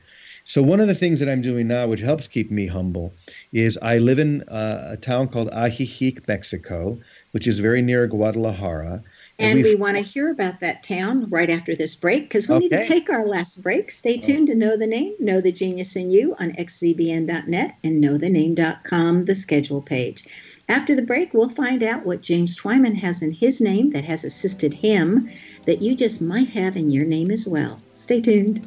So 0.44 0.62
one 0.62 0.78
of 0.78 0.86
the 0.86 0.94
things 0.94 1.18
that 1.18 1.28
I'm 1.28 1.42
doing 1.42 1.66
now, 1.66 1.88
which 1.88 1.98
helps 1.98 2.28
keep 2.28 2.52
me 2.52 2.68
humble, 2.68 3.12
is 3.52 3.76
I 3.82 3.98
live 3.98 4.20
in 4.20 4.42
uh, 4.42 4.90
a 4.92 4.96
town 4.96 5.26
called 5.26 5.50
Ajijic, 5.50 6.28
Mexico, 6.28 7.00
which 7.32 7.48
is 7.48 7.58
very 7.58 7.82
near 7.82 8.06
Guadalajara. 8.06 9.02
And, 9.40 9.58
and 9.58 9.62
we 9.64 9.74
want 9.74 9.96
to 9.96 10.02
hear 10.04 10.30
about 10.30 10.60
that 10.60 10.84
town 10.84 11.28
right 11.30 11.50
after 11.50 11.74
this 11.74 11.96
break 11.96 12.22
because 12.22 12.46
we 12.46 12.54
okay. 12.54 12.68
need 12.68 12.70
to 12.70 12.86
take 12.86 13.10
our 13.10 13.26
last 13.26 13.60
break. 13.60 13.90
Stay 13.90 14.18
tuned 14.18 14.46
to 14.46 14.54
Know 14.54 14.76
the 14.76 14.86
Name, 14.86 15.16
Know 15.18 15.40
the 15.40 15.50
Genius 15.50 15.96
in 15.96 16.10
You 16.10 16.36
on 16.38 16.52
xzbn.net 16.52 17.76
and 17.82 18.02
knowthename.com, 18.02 19.24
the 19.24 19.34
schedule 19.34 19.82
page. 19.82 20.24
After 20.68 20.96
the 20.96 21.02
break, 21.02 21.32
we'll 21.32 21.48
find 21.48 21.82
out 21.82 22.04
what 22.04 22.22
James 22.22 22.56
Twyman 22.56 22.96
has 22.96 23.22
in 23.22 23.30
his 23.30 23.60
name 23.60 23.90
that 23.90 24.04
has 24.04 24.24
assisted 24.24 24.74
him 24.74 25.30
that 25.64 25.80
you 25.80 25.94
just 25.94 26.20
might 26.20 26.50
have 26.50 26.76
in 26.76 26.90
your 26.90 27.04
name 27.04 27.30
as 27.30 27.46
well. 27.46 27.80
Stay 27.94 28.20
tuned. 28.20 28.66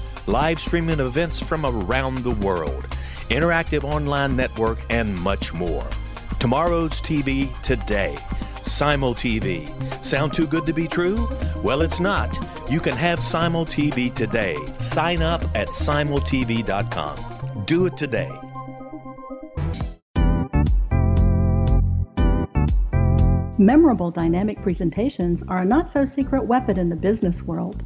live 0.27 0.59
streaming 0.59 0.99
events 0.99 1.39
from 1.39 1.65
around 1.65 2.19
the 2.19 2.31
world, 2.31 2.87
interactive 3.29 3.83
online 3.83 4.35
network, 4.35 4.79
and 4.89 5.17
much 5.21 5.53
more. 5.53 5.87
Tomorrow's 6.39 7.01
TV 7.01 7.49
today. 7.61 8.17
Simul 8.61 9.15
TV. 9.15 9.67
Sound 10.03 10.33
too 10.33 10.47
good 10.47 10.65
to 10.65 10.73
be 10.73 10.87
true? 10.87 11.27
Well, 11.63 11.81
it's 11.81 11.99
not. 11.99 12.29
You 12.69 12.79
can 12.79 12.95
have 12.95 13.19
Simul 13.19 13.65
TV 13.65 14.13
today. 14.13 14.57
Sign 14.79 15.21
up 15.21 15.41
at 15.55 15.67
simultv.com. 15.67 17.15
Do 17.65 17.85
it 17.85 17.97
today. 17.97 18.31
Memorable 23.57 24.09
dynamic 24.09 24.59
presentations 24.63 25.43
are 25.47 25.59
a 25.59 25.65
not 25.65 25.91
so 25.91 26.03
secret 26.03 26.43
weapon 26.43 26.79
in 26.79 26.89
the 26.89 26.95
business 26.95 27.43
world. 27.43 27.85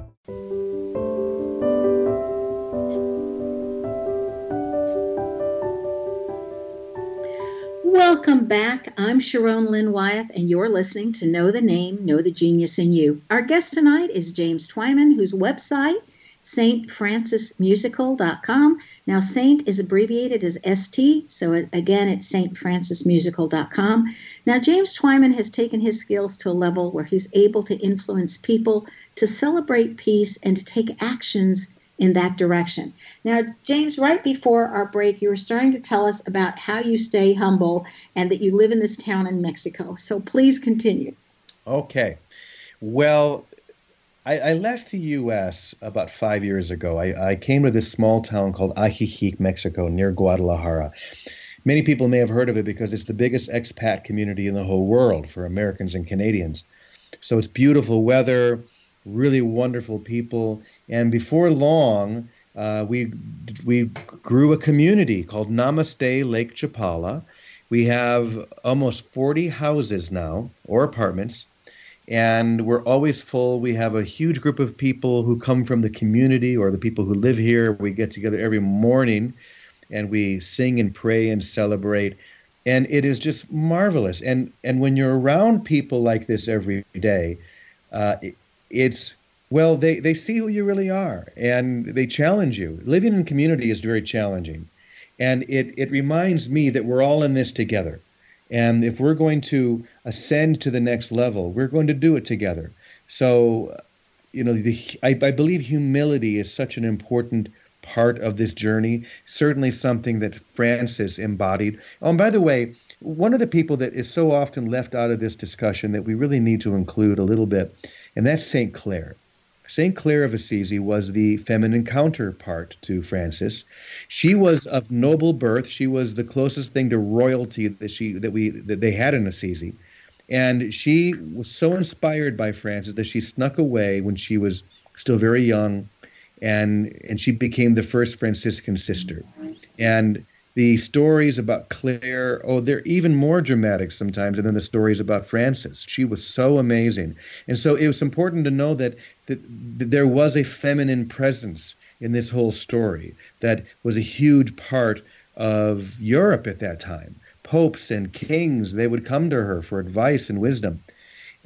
Welcome 7.93 8.45
back. 8.45 8.93
I'm 8.97 9.19
Sharon 9.19 9.65
Lynn 9.65 9.91
Wyeth, 9.91 10.31
and 10.33 10.49
you're 10.49 10.69
listening 10.69 11.11
to 11.11 11.27
Know 11.27 11.51
the 11.51 11.59
Name, 11.59 12.05
Know 12.05 12.21
the 12.21 12.31
Genius 12.31 12.79
in 12.79 12.93
You. 12.93 13.21
Our 13.29 13.41
guest 13.41 13.73
tonight 13.73 14.11
is 14.11 14.31
James 14.31 14.65
Twyman, 14.65 15.13
whose 15.13 15.33
website, 15.33 15.99
stfrancismusical.com. 16.41 18.77
Now, 19.07 19.19
Saint 19.19 19.67
is 19.67 19.77
abbreviated 19.77 20.41
as 20.41 20.57
ST, 20.63 21.29
so 21.29 21.51
again, 21.51 22.07
it's 22.07 22.31
stfrancismusical.com. 22.31 24.15
Now, 24.45 24.57
James 24.57 24.97
Twyman 24.97 25.35
has 25.35 25.49
taken 25.49 25.81
his 25.81 25.99
skills 25.99 26.37
to 26.37 26.49
a 26.49 26.53
level 26.53 26.91
where 26.91 27.03
he's 27.03 27.27
able 27.33 27.63
to 27.63 27.75
influence 27.75 28.37
people 28.37 28.87
to 29.15 29.27
celebrate 29.27 29.97
peace 29.97 30.37
and 30.43 30.55
to 30.55 30.63
take 30.63 31.03
actions 31.03 31.67
in 32.01 32.13
that 32.13 32.35
direction. 32.35 32.91
Now, 33.23 33.43
James, 33.63 33.99
right 33.99 34.21
before 34.23 34.65
our 34.65 34.87
break, 34.87 35.21
you 35.21 35.29
were 35.29 35.37
starting 35.37 35.71
to 35.73 35.79
tell 35.79 36.05
us 36.05 36.27
about 36.27 36.57
how 36.57 36.79
you 36.79 36.97
stay 36.97 37.35
humble 37.35 37.85
and 38.15 38.31
that 38.31 38.41
you 38.41 38.55
live 38.55 38.71
in 38.71 38.79
this 38.79 38.97
town 38.97 39.27
in 39.27 39.39
Mexico. 39.39 39.95
So 39.95 40.19
please 40.19 40.57
continue. 40.57 41.15
Okay. 41.67 42.17
Well, 42.81 43.45
I, 44.25 44.39
I 44.39 44.53
left 44.53 44.89
the 44.89 44.97
U.S. 44.97 45.75
about 45.83 46.09
five 46.09 46.43
years 46.43 46.71
ago. 46.71 46.97
I, 46.97 47.31
I 47.31 47.35
came 47.35 47.63
to 47.63 47.71
this 47.71 47.91
small 47.91 48.23
town 48.23 48.51
called 48.51 48.75
Ajijic, 48.77 49.39
Mexico, 49.39 49.87
near 49.87 50.11
Guadalajara. 50.11 50.91
Many 51.65 51.83
people 51.83 52.07
may 52.07 52.17
have 52.17 52.29
heard 52.29 52.49
of 52.49 52.57
it 52.57 52.65
because 52.65 52.93
it's 52.93 53.03
the 53.03 53.13
biggest 53.13 53.47
expat 53.51 54.05
community 54.05 54.47
in 54.47 54.55
the 54.55 54.63
whole 54.63 54.87
world 54.87 55.29
for 55.29 55.45
Americans 55.45 55.93
and 55.93 56.07
Canadians. 56.07 56.63
So 57.19 57.37
it's 57.37 57.45
beautiful 57.45 58.01
weather 58.03 58.63
really 59.05 59.41
wonderful 59.41 59.99
people. 59.99 60.61
And 60.89 61.11
before 61.11 61.49
long, 61.49 62.29
uh, 62.55 62.85
we 62.87 63.13
we 63.65 63.83
grew 64.23 64.53
a 64.53 64.57
community 64.57 65.23
called 65.23 65.49
Namaste 65.49 66.29
Lake 66.29 66.55
Chapala. 66.55 67.23
We 67.69 67.85
have 67.85 68.45
almost 68.65 69.05
40 69.11 69.47
houses 69.47 70.11
now 70.11 70.49
or 70.67 70.83
apartments, 70.83 71.45
and 72.09 72.65
we're 72.65 72.83
always 72.83 73.21
full. 73.21 73.61
We 73.61 73.73
have 73.75 73.95
a 73.95 74.03
huge 74.03 74.41
group 74.41 74.59
of 74.59 74.75
people 74.75 75.23
who 75.23 75.39
come 75.39 75.63
from 75.63 75.81
the 75.81 75.89
community 75.89 76.57
or 76.57 76.71
the 76.71 76.77
people 76.77 77.05
who 77.05 77.13
live 77.13 77.37
here. 77.37 77.71
We 77.71 77.91
get 77.91 78.11
together 78.11 78.39
every 78.39 78.59
morning, 78.59 79.33
and 79.89 80.09
we 80.09 80.41
sing 80.41 80.79
and 80.79 80.93
pray 80.93 81.29
and 81.29 81.43
celebrate. 81.43 82.17
And 82.65 82.85
it 82.89 83.05
is 83.05 83.17
just 83.17 83.49
marvelous. 83.49 84.21
And 84.21 84.51
and 84.65 84.81
when 84.81 84.97
you're 84.97 85.17
around 85.17 85.63
people 85.63 86.01
like 86.03 86.27
this 86.27 86.49
every 86.49 86.83
day, 86.99 87.37
uh, 87.93 88.17
it's 88.71 89.15
Well, 89.51 89.75
they, 89.75 89.99
they 89.99 90.13
see 90.13 90.37
who 90.37 90.47
you 90.47 90.63
really 90.63 90.89
are 90.89 91.27
and 91.35 91.85
they 91.85 92.07
challenge 92.07 92.57
you. 92.57 92.79
Living 92.85 93.13
in 93.13 93.25
community 93.25 93.69
is 93.69 93.81
very 93.81 94.01
challenging. 94.01 94.67
And 95.19 95.43
it, 95.43 95.73
it 95.77 95.91
reminds 95.91 96.49
me 96.49 96.69
that 96.71 96.85
we're 96.85 97.03
all 97.03 97.21
in 97.21 97.33
this 97.33 97.51
together. 97.51 97.99
And 98.49 98.83
if 98.83 98.99
we're 98.99 99.13
going 99.13 99.41
to 99.41 99.85
ascend 100.05 100.61
to 100.61 100.71
the 100.71 100.79
next 100.79 101.11
level, 101.11 101.51
we're 101.51 101.67
going 101.67 101.87
to 101.87 101.93
do 101.93 102.15
it 102.15 102.25
together. 102.25 102.71
So, 103.07 103.77
you 104.31 104.43
know, 104.43 104.53
the, 104.53 104.79
I, 105.03 105.09
I 105.09 105.31
believe 105.31 105.61
humility 105.61 106.39
is 106.39 106.51
such 106.53 106.77
an 106.77 106.85
important 106.85 107.49
part 107.81 108.19
of 108.19 108.37
this 108.37 108.53
journey. 108.53 109.05
Certainly 109.25 109.71
something 109.71 110.19
that 110.19 110.39
francis 110.53 111.19
embodied. 111.19 111.79
Oh, 112.01 112.09
and 112.09 112.17
by 112.17 112.29
the 112.29 112.41
way, 112.41 112.75
one 112.99 113.33
of 113.33 113.39
the 113.39 113.47
people 113.47 113.77
that 113.77 113.93
is 113.93 114.09
so 114.09 114.31
often 114.31 114.71
left 114.71 114.95
out 114.95 115.11
of 115.11 115.19
this 115.19 115.35
discussion 115.35 115.91
that 115.91 116.05
we 116.05 116.13
really 116.13 116.39
need 116.39 116.61
to 116.61 116.75
include 116.75 117.19
a 117.19 117.23
little 117.23 117.47
bit, 117.47 117.75
and 118.15 118.25
that's 118.25 118.45
St. 118.45 118.73
Clare. 118.73 119.15
St. 119.67 119.95
Clare 119.95 120.25
of 120.25 120.33
Assisi 120.33 120.79
was 120.79 121.13
the 121.13 121.37
feminine 121.37 121.85
counterpart 121.85 122.75
to 122.81 123.01
Francis. 123.01 123.63
She 124.09 124.35
was 124.35 124.65
of 124.65 124.91
noble 124.91 125.31
birth. 125.31 125.67
She 125.67 125.87
was 125.87 126.15
the 126.15 126.25
closest 126.25 126.73
thing 126.73 126.89
to 126.89 126.97
royalty 126.97 127.69
that 127.69 127.89
she 127.89 128.13
that 128.13 128.31
we 128.31 128.49
that 128.49 128.81
they 128.81 128.91
had 128.91 129.13
in 129.13 129.27
Assisi. 129.27 129.73
And 130.27 130.73
she 130.73 131.13
was 131.33 131.49
so 131.49 131.73
inspired 131.73 132.35
by 132.35 132.51
Francis 132.51 132.95
that 132.95 133.05
she 133.05 133.21
snuck 133.21 133.57
away 133.57 134.01
when 134.01 134.17
she 134.17 134.37
was 134.37 134.63
still 134.97 135.17
very 135.17 135.43
young 135.43 135.87
and 136.41 136.97
and 137.07 137.19
she 137.21 137.31
became 137.31 137.75
the 137.75 137.83
first 137.83 138.17
Franciscan 138.19 138.77
sister. 138.77 139.23
And 139.79 140.25
the 140.53 140.77
stories 140.77 141.39
about 141.39 141.69
Clare, 141.69 142.41
oh, 142.43 142.59
they're 142.59 142.81
even 142.81 143.15
more 143.15 143.41
dramatic 143.41 143.91
sometimes 143.91 144.37
than 144.37 144.53
the 144.53 144.61
stories 144.61 144.99
about 144.99 145.25
Francis. 145.25 145.85
She 145.87 146.03
was 146.03 146.25
so 146.25 146.57
amazing. 146.57 147.15
And 147.47 147.57
so 147.57 147.75
it 147.75 147.87
was 147.87 148.01
important 148.01 148.43
to 148.45 148.51
know 148.51 148.73
that, 148.75 148.95
that, 149.27 149.39
that 149.77 149.91
there 149.91 150.07
was 150.07 150.35
a 150.35 150.43
feminine 150.43 151.07
presence 151.07 151.75
in 152.01 152.11
this 152.11 152.29
whole 152.29 152.51
story 152.51 153.15
that 153.39 153.63
was 153.83 153.95
a 153.95 154.01
huge 154.01 154.55
part 154.57 155.01
of 155.37 155.99
Europe 156.01 156.47
at 156.47 156.59
that 156.59 156.79
time. 156.79 157.15
Popes 157.43 157.89
and 157.89 158.11
kings, 158.11 158.73
they 158.73 158.87
would 158.87 159.05
come 159.05 159.29
to 159.29 159.37
her 159.37 159.61
for 159.61 159.79
advice 159.79 160.29
and 160.29 160.39
wisdom. 160.41 160.81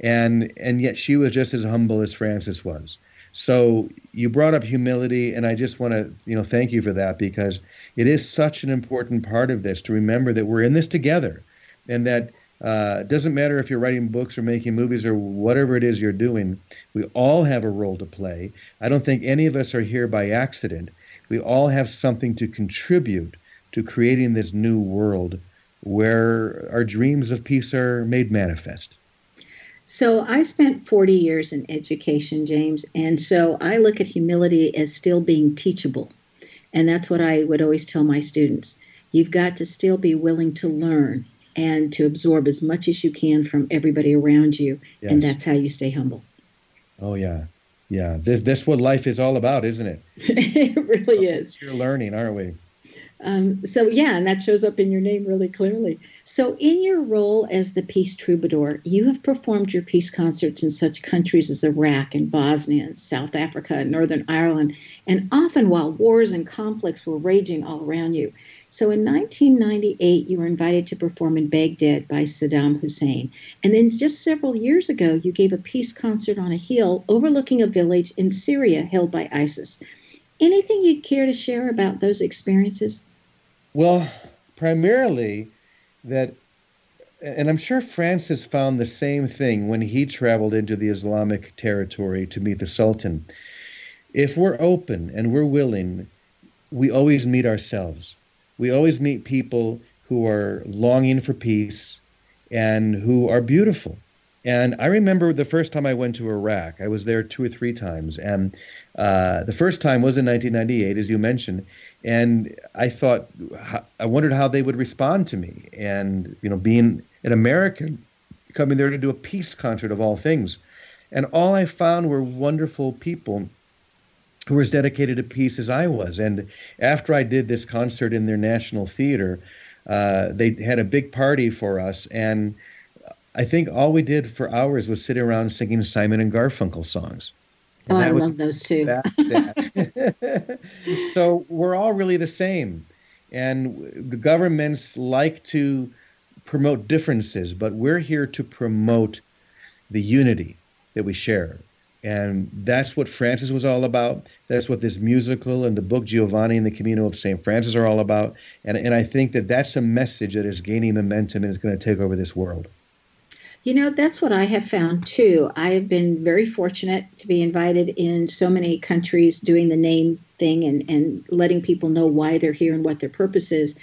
And 0.00 0.52
and 0.56 0.80
yet 0.80 0.98
she 0.98 1.16
was 1.16 1.32
just 1.32 1.54
as 1.54 1.64
humble 1.64 2.02
as 2.02 2.12
Francis 2.12 2.64
was. 2.64 2.98
So 3.38 3.90
you 4.12 4.30
brought 4.30 4.54
up 4.54 4.64
humility, 4.64 5.34
and 5.34 5.46
I 5.46 5.54
just 5.54 5.78
want 5.78 5.92
to, 5.92 6.10
you 6.24 6.34
know, 6.34 6.42
thank 6.42 6.72
you 6.72 6.80
for 6.80 6.94
that 6.94 7.18
because 7.18 7.60
it 7.94 8.06
is 8.06 8.26
such 8.26 8.64
an 8.64 8.70
important 8.70 9.28
part 9.28 9.50
of 9.50 9.62
this 9.62 9.82
to 9.82 9.92
remember 9.92 10.32
that 10.32 10.46
we're 10.46 10.62
in 10.62 10.72
this 10.72 10.88
together, 10.88 11.42
and 11.86 12.06
that 12.06 12.30
uh, 12.64 13.00
it 13.00 13.08
doesn't 13.08 13.34
matter 13.34 13.58
if 13.58 13.68
you're 13.68 13.78
writing 13.78 14.08
books 14.08 14.38
or 14.38 14.42
making 14.42 14.74
movies 14.74 15.04
or 15.04 15.14
whatever 15.14 15.76
it 15.76 15.84
is 15.84 16.00
you're 16.00 16.12
doing. 16.12 16.58
We 16.94 17.04
all 17.12 17.44
have 17.44 17.62
a 17.62 17.68
role 17.68 17.98
to 17.98 18.06
play. 18.06 18.52
I 18.80 18.88
don't 18.88 19.04
think 19.04 19.22
any 19.22 19.44
of 19.44 19.54
us 19.54 19.74
are 19.74 19.82
here 19.82 20.08
by 20.08 20.30
accident. 20.30 20.88
We 21.28 21.38
all 21.38 21.68
have 21.68 21.90
something 21.90 22.34
to 22.36 22.48
contribute 22.48 23.36
to 23.72 23.82
creating 23.82 24.32
this 24.32 24.54
new 24.54 24.78
world 24.78 25.38
where 25.82 26.70
our 26.72 26.84
dreams 26.84 27.30
of 27.30 27.44
peace 27.44 27.74
are 27.74 28.06
made 28.06 28.32
manifest. 28.32 28.96
So 29.88 30.26
I 30.28 30.42
spent 30.42 30.84
40 30.84 31.12
years 31.12 31.52
in 31.52 31.64
education, 31.68 32.44
James, 32.44 32.84
and 32.96 33.20
so 33.20 33.56
I 33.60 33.76
look 33.76 34.00
at 34.00 34.08
humility 34.08 34.76
as 34.76 34.92
still 34.92 35.20
being 35.20 35.54
teachable. 35.54 36.10
And 36.72 36.88
that's 36.88 37.08
what 37.08 37.20
I 37.20 37.44
would 37.44 37.62
always 37.62 37.84
tell 37.84 38.02
my 38.02 38.18
students. 38.18 38.76
You've 39.12 39.30
got 39.30 39.56
to 39.58 39.64
still 39.64 39.96
be 39.96 40.14
willing 40.14 40.52
to 40.54 40.68
learn 40.68 41.24
and 41.54 41.92
to 41.92 42.04
absorb 42.04 42.48
as 42.48 42.60
much 42.60 42.88
as 42.88 43.04
you 43.04 43.12
can 43.12 43.44
from 43.44 43.68
everybody 43.70 44.14
around 44.14 44.58
you, 44.58 44.80
yes. 45.00 45.12
and 45.12 45.22
that's 45.22 45.44
how 45.44 45.52
you 45.52 45.68
stay 45.68 45.90
humble. 45.90 46.22
Oh 47.00 47.14
yeah. 47.14 47.44
Yeah, 47.88 48.18
this 48.20 48.40
this 48.40 48.66
what 48.66 48.80
life 48.80 49.06
is 49.06 49.20
all 49.20 49.36
about, 49.36 49.64
isn't 49.64 49.86
it? 49.86 50.02
it 50.16 50.86
really 50.88 51.26
is. 51.26 51.62
You're 51.62 51.74
learning, 51.74 52.14
aren't 52.14 52.34
we? 52.34 52.54
Um, 53.22 53.64
so 53.64 53.84
yeah, 53.84 54.16
and 54.16 54.26
that 54.26 54.42
shows 54.42 54.62
up 54.62 54.78
in 54.78 54.92
your 54.92 55.00
name 55.00 55.24
really 55.24 55.48
clearly. 55.48 55.98
So 56.24 56.54
in 56.58 56.82
your 56.82 57.00
role 57.00 57.48
as 57.50 57.72
the 57.72 57.82
peace 57.82 58.14
troubadour, 58.14 58.82
you 58.84 59.06
have 59.06 59.22
performed 59.22 59.72
your 59.72 59.82
peace 59.82 60.10
concerts 60.10 60.62
in 60.62 60.70
such 60.70 61.00
countries 61.00 61.48
as 61.48 61.64
Iraq 61.64 62.14
and 62.14 62.30
Bosnia 62.30 62.84
and 62.84 63.00
South 63.00 63.34
Africa 63.34 63.74
and 63.74 63.90
Northern 63.90 64.24
Ireland, 64.28 64.74
and 65.06 65.28
often 65.32 65.70
while 65.70 65.92
wars 65.92 66.32
and 66.32 66.46
conflicts 66.46 67.06
were 67.06 67.16
raging 67.16 67.64
all 67.64 67.82
around 67.82 68.14
you. 68.14 68.32
So 68.68 68.90
in 68.90 69.04
1998, 69.04 70.28
you 70.28 70.38
were 70.38 70.46
invited 70.46 70.86
to 70.88 70.96
perform 70.96 71.38
in 71.38 71.48
Baghdad 71.48 72.06
by 72.08 72.24
Saddam 72.24 72.78
Hussein. 72.78 73.30
And 73.62 73.72
then 73.72 73.88
just 73.88 74.22
several 74.22 74.54
years 74.54 74.90
ago, 74.90 75.14
you 75.14 75.32
gave 75.32 75.54
a 75.54 75.58
peace 75.58 75.92
concert 75.92 76.38
on 76.38 76.52
a 76.52 76.56
hill 76.56 77.04
overlooking 77.08 77.62
a 77.62 77.66
village 77.66 78.12
in 78.18 78.30
Syria 78.30 78.82
held 78.82 79.10
by 79.10 79.30
ISIS. 79.32 79.82
Anything 80.40 80.82
you'd 80.82 81.02
care 81.02 81.26
to 81.26 81.32
share 81.32 81.68
about 81.68 82.00
those 82.00 82.20
experiences? 82.20 83.06
Well, 83.72 84.10
primarily 84.56 85.48
that, 86.04 86.34
and 87.22 87.48
I'm 87.48 87.56
sure 87.56 87.80
Francis 87.80 88.44
found 88.44 88.78
the 88.78 88.86
same 88.86 89.28
thing 89.28 89.68
when 89.68 89.80
he 89.80 90.06
traveled 90.06 90.54
into 90.54 90.76
the 90.76 90.88
Islamic 90.88 91.54
territory 91.56 92.26
to 92.28 92.40
meet 92.40 92.58
the 92.58 92.66
Sultan. 92.66 93.24
If 94.12 94.36
we're 94.36 94.60
open 94.60 95.10
and 95.14 95.32
we're 95.32 95.44
willing, 95.44 96.06
we 96.70 96.90
always 96.90 97.26
meet 97.26 97.46
ourselves. 97.46 98.16
We 98.58 98.70
always 98.70 99.00
meet 99.00 99.24
people 99.24 99.80
who 100.08 100.26
are 100.26 100.62
longing 100.66 101.20
for 101.20 101.34
peace 101.34 102.00
and 102.50 102.94
who 102.94 103.28
are 103.28 103.40
beautiful. 103.40 103.98
And 104.46 104.76
I 104.78 104.86
remember 104.86 105.32
the 105.32 105.44
first 105.44 105.72
time 105.72 105.86
I 105.86 105.94
went 105.94 106.14
to 106.16 106.30
Iraq. 106.30 106.80
I 106.80 106.86
was 106.86 107.04
there 107.04 107.24
two 107.24 107.42
or 107.42 107.48
three 107.48 107.72
times, 107.72 108.16
and 108.16 108.56
uh, 108.96 109.42
the 109.42 109.52
first 109.52 109.82
time 109.82 110.02
was 110.02 110.16
in 110.16 110.24
1998, 110.24 110.96
as 110.96 111.10
you 111.10 111.18
mentioned. 111.18 111.66
And 112.04 112.56
I 112.76 112.88
thought, 112.88 113.28
I 113.98 114.06
wondered 114.06 114.32
how 114.32 114.46
they 114.46 114.62
would 114.62 114.76
respond 114.76 115.26
to 115.28 115.36
me. 115.36 115.68
And 115.76 116.36
you 116.42 116.48
know, 116.48 116.56
being 116.56 117.02
an 117.24 117.32
American, 117.32 118.00
coming 118.54 118.78
there 118.78 118.88
to 118.88 118.96
do 118.96 119.10
a 119.10 119.14
peace 119.14 119.52
concert 119.52 119.90
of 119.90 120.00
all 120.00 120.16
things, 120.16 120.58
and 121.10 121.26
all 121.32 121.52
I 121.52 121.64
found 121.64 122.08
were 122.08 122.22
wonderful 122.22 122.92
people 122.92 123.48
who 124.46 124.54
were 124.54 124.60
as 124.60 124.70
dedicated 124.70 125.16
to 125.16 125.24
peace 125.24 125.58
as 125.58 125.68
I 125.68 125.88
was. 125.88 126.20
And 126.20 126.48
after 126.78 127.12
I 127.14 127.24
did 127.24 127.48
this 127.48 127.64
concert 127.64 128.12
in 128.12 128.26
their 128.26 128.36
national 128.36 128.86
theater, 128.86 129.40
uh, 129.88 130.28
they 130.30 130.52
had 130.52 130.78
a 130.78 130.84
big 130.84 131.10
party 131.10 131.50
for 131.50 131.80
us 131.80 132.06
and 132.06 132.54
I 133.36 133.44
think 133.44 133.68
all 133.68 133.92
we 133.92 134.00
did 134.00 134.26
for 134.26 134.50
hours 134.50 134.88
was 134.88 135.04
sit 135.04 135.18
around 135.18 135.50
singing 135.50 135.84
Simon 135.84 136.20
and 136.20 136.32
Garfunkel 136.32 136.86
songs. 136.86 137.34
And 137.88 137.98
oh, 137.98 138.00
I 138.00 138.08
love 138.08 138.38
those 138.38 138.62
too. 138.62 138.86
That, 138.86 139.04
that. 139.18 140.58
so 141.12 141.44
we're 141.50 141.76
all 141.76 141.92
really 141.92 142.16
the 142.16 142.26
same. 142.26 142.86
And 143.30 143.92
the 143.94 144.16
governments 144.16 144.96
like 144.96 145.44
to 145.44 145.92
promote 146.46 146.88
differences, 146.88 147.52
but 147.52 147.74
we're 147.74 147.98
here 147.98 148.26
to 148.26 148.42
promote 148.42 149.20
the 149.90 150.00
unity 150.00 150.56
that 150.94 151.04
we 151.04 151.12
share. 151.12 151.58
And 152.02 152.50
that's 152.52 152.96
what 152.96 153.08
Francis 153.08 153.50
was 153.50 153.66
all 153.66 153.84
about. 153.84 154.28
That's 154.48 154.68
what 154.68 154.80
this 154.80 154.96
musical 154.96 155.66
and 155.66 155.76
the 155.76 155.82
book 155.82 156.04
Giovanni 156.04 156.56
and 156.56 156.64
the 156.64 156.70
Camino 156.70 157.04
of 157.04 157.16
St. 157.16 157.42
Francis 157.44 157.74
are 157.74 157.86
all 157.86 158.00
about. 158.00 158.34
And, 158.64 158.78
and 158.78 158.94
I 158.94 159.02
think 159.02 159.32
that 159.32 159.48
that's 159.48 159.76
a 159.76 159.82
message 159.82 160.34
that 160.34 160.46
is 160.46 160.62
gaining 160.62 160.94
momentum 160.94 161.44
and 161.44 161.50
is 161.50 161.58
going 161.58 161.78
to 161.78 161.84
take 161.84 162.00
over 162.00 162.16
this 162.16 162.34
world. 162.34 162.68
You 163.66 163.74
know, 163.74 163.90
that's 163.90 164.22
what 164.22 164.30
I 164.30 164.44
have 164.44 164.64
found 164.64 165.08
too. 165.08 165.50
I 165.56 165.70
have 165.70 165.88
been 165.88 166.22
very 166.22 166.46
fortunate 166.46 167.04
to 167.18 167.26
be 167.26 167.42
invited 167.42 167.88
in 167.96 168.28
so 168.28 168.48
many 168.48 168.78
countries 168.78 169.40
doing 169.40 169.70
the 169.70 169.76
name 169.76 170.24
thing 170.38 170.62
and, 170.62 170.88
and 170.88 171.26
letting 171.32 171.60
people 171.60 171.88
know 171.88 172.06
why 172.06 172.38
they're 172.38 172.52
here 172.52 172.74
and 172.74 172.84
what 172.84 173.00
their 173.00 173.08
purpose 173.08 173.50
is. 173.50 173.74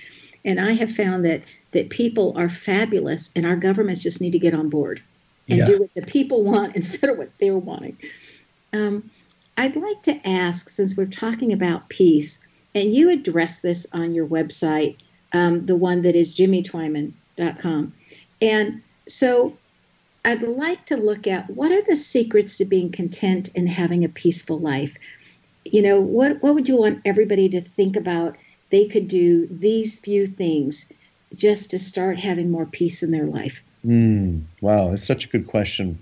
And 0.46 0.58
I 0.58 0.72
have 0.72 0.90
found 0.90 1.26
that 1.26 1.44
that 1.72 1.90
people 1.90 2.34
are 2.38 2.48
fabulous 2.48 3.30
and 3.36 3.46
our 3.46 3.58
governments 3.58 4.02
just 4.02 4.22
need 4.22 4.32
to 4.32 4.40
get 4.40 4.54
on 4.54 4.70
board 4.70 5.04
and 5.50 5.58
yeah. 5.58 5.66
do 5.66 5.80
what 5.80 5.94
the 5.96 6.04
people 6.04 6.46
want 6.46 6.74
instead 6.78 7.10
of 7.10 7.18
what 7.18 7.38
they're 7.40 7.58
wanting. 7.58 7.98
Um, 8.72 9.12
I'd 9.58 9.76
like 9.76 10.02
to 10.04 10.26
ask, 10.26 10.70
since 10.70 10.96
we're 10.96 11.08
talking 11.08 11.52
about 11.52 11.90
peace, 11.90 12.40
and 12.74 12.96
you 12.96 13.10
address 13.10 13.60
this 13.60 13.86
on 13.92 14.14
your 14.14 14.28
website, 14.28 14.96
um, 15.34 15.66
the 15.66 15.76
one 15.76 16.04
that 16.04 16.16
is 16.16 16.34
jimmytwyman.com. 16.34 17.94
And 18.42 18.82
so 19.10 19.58
I'd 20.26 20.44
like 20.44 20.86
to 20.86 20.96
look 20.96 21.28
at 21.28 21.50
what 21.50 21.72
are 21.72 21.82
the 21.82 21.98
secrets 21.98 22.56
to 22.58 22.66
being 22.66 22.92
content 22.92 23.50
and 23.56 23.68
having 23.68 24.06
a 24.06 24.10
peaceful 24.10 24.58
life. 24.58 24.98
You 25.66 25.82
know, 25.82 26.00
what 26.00 26.42
what 26.42 26.54
would 26.54 26.70
you 26.70 26.78
want 26.78 27.02
everybody 27.04 27.50
to 27.50 27.62
think 27.62 27.98
about? 27.98 28.38
They 28.70 28.88
could 28.88 29.08
do 29.10 29.48
these 29.48 30.00
few 30.00 30.26
things 30.26 30.86
just 31.36 31.70
to 31.72 31.80
start 31.80 32.20
having 32.20 32.50
more 32.50 32.66
peace 32.66 33.04
in 33.04 33.12
their 33.12 33.26
life. 33.26 33.64
Mm, 33.86 34.44
wow, 34.62 34.90
that's 34.90 35.04
such 35.04 35.26
a 35.26 35.30
good 35.30 35.48
question. 35.48 36.00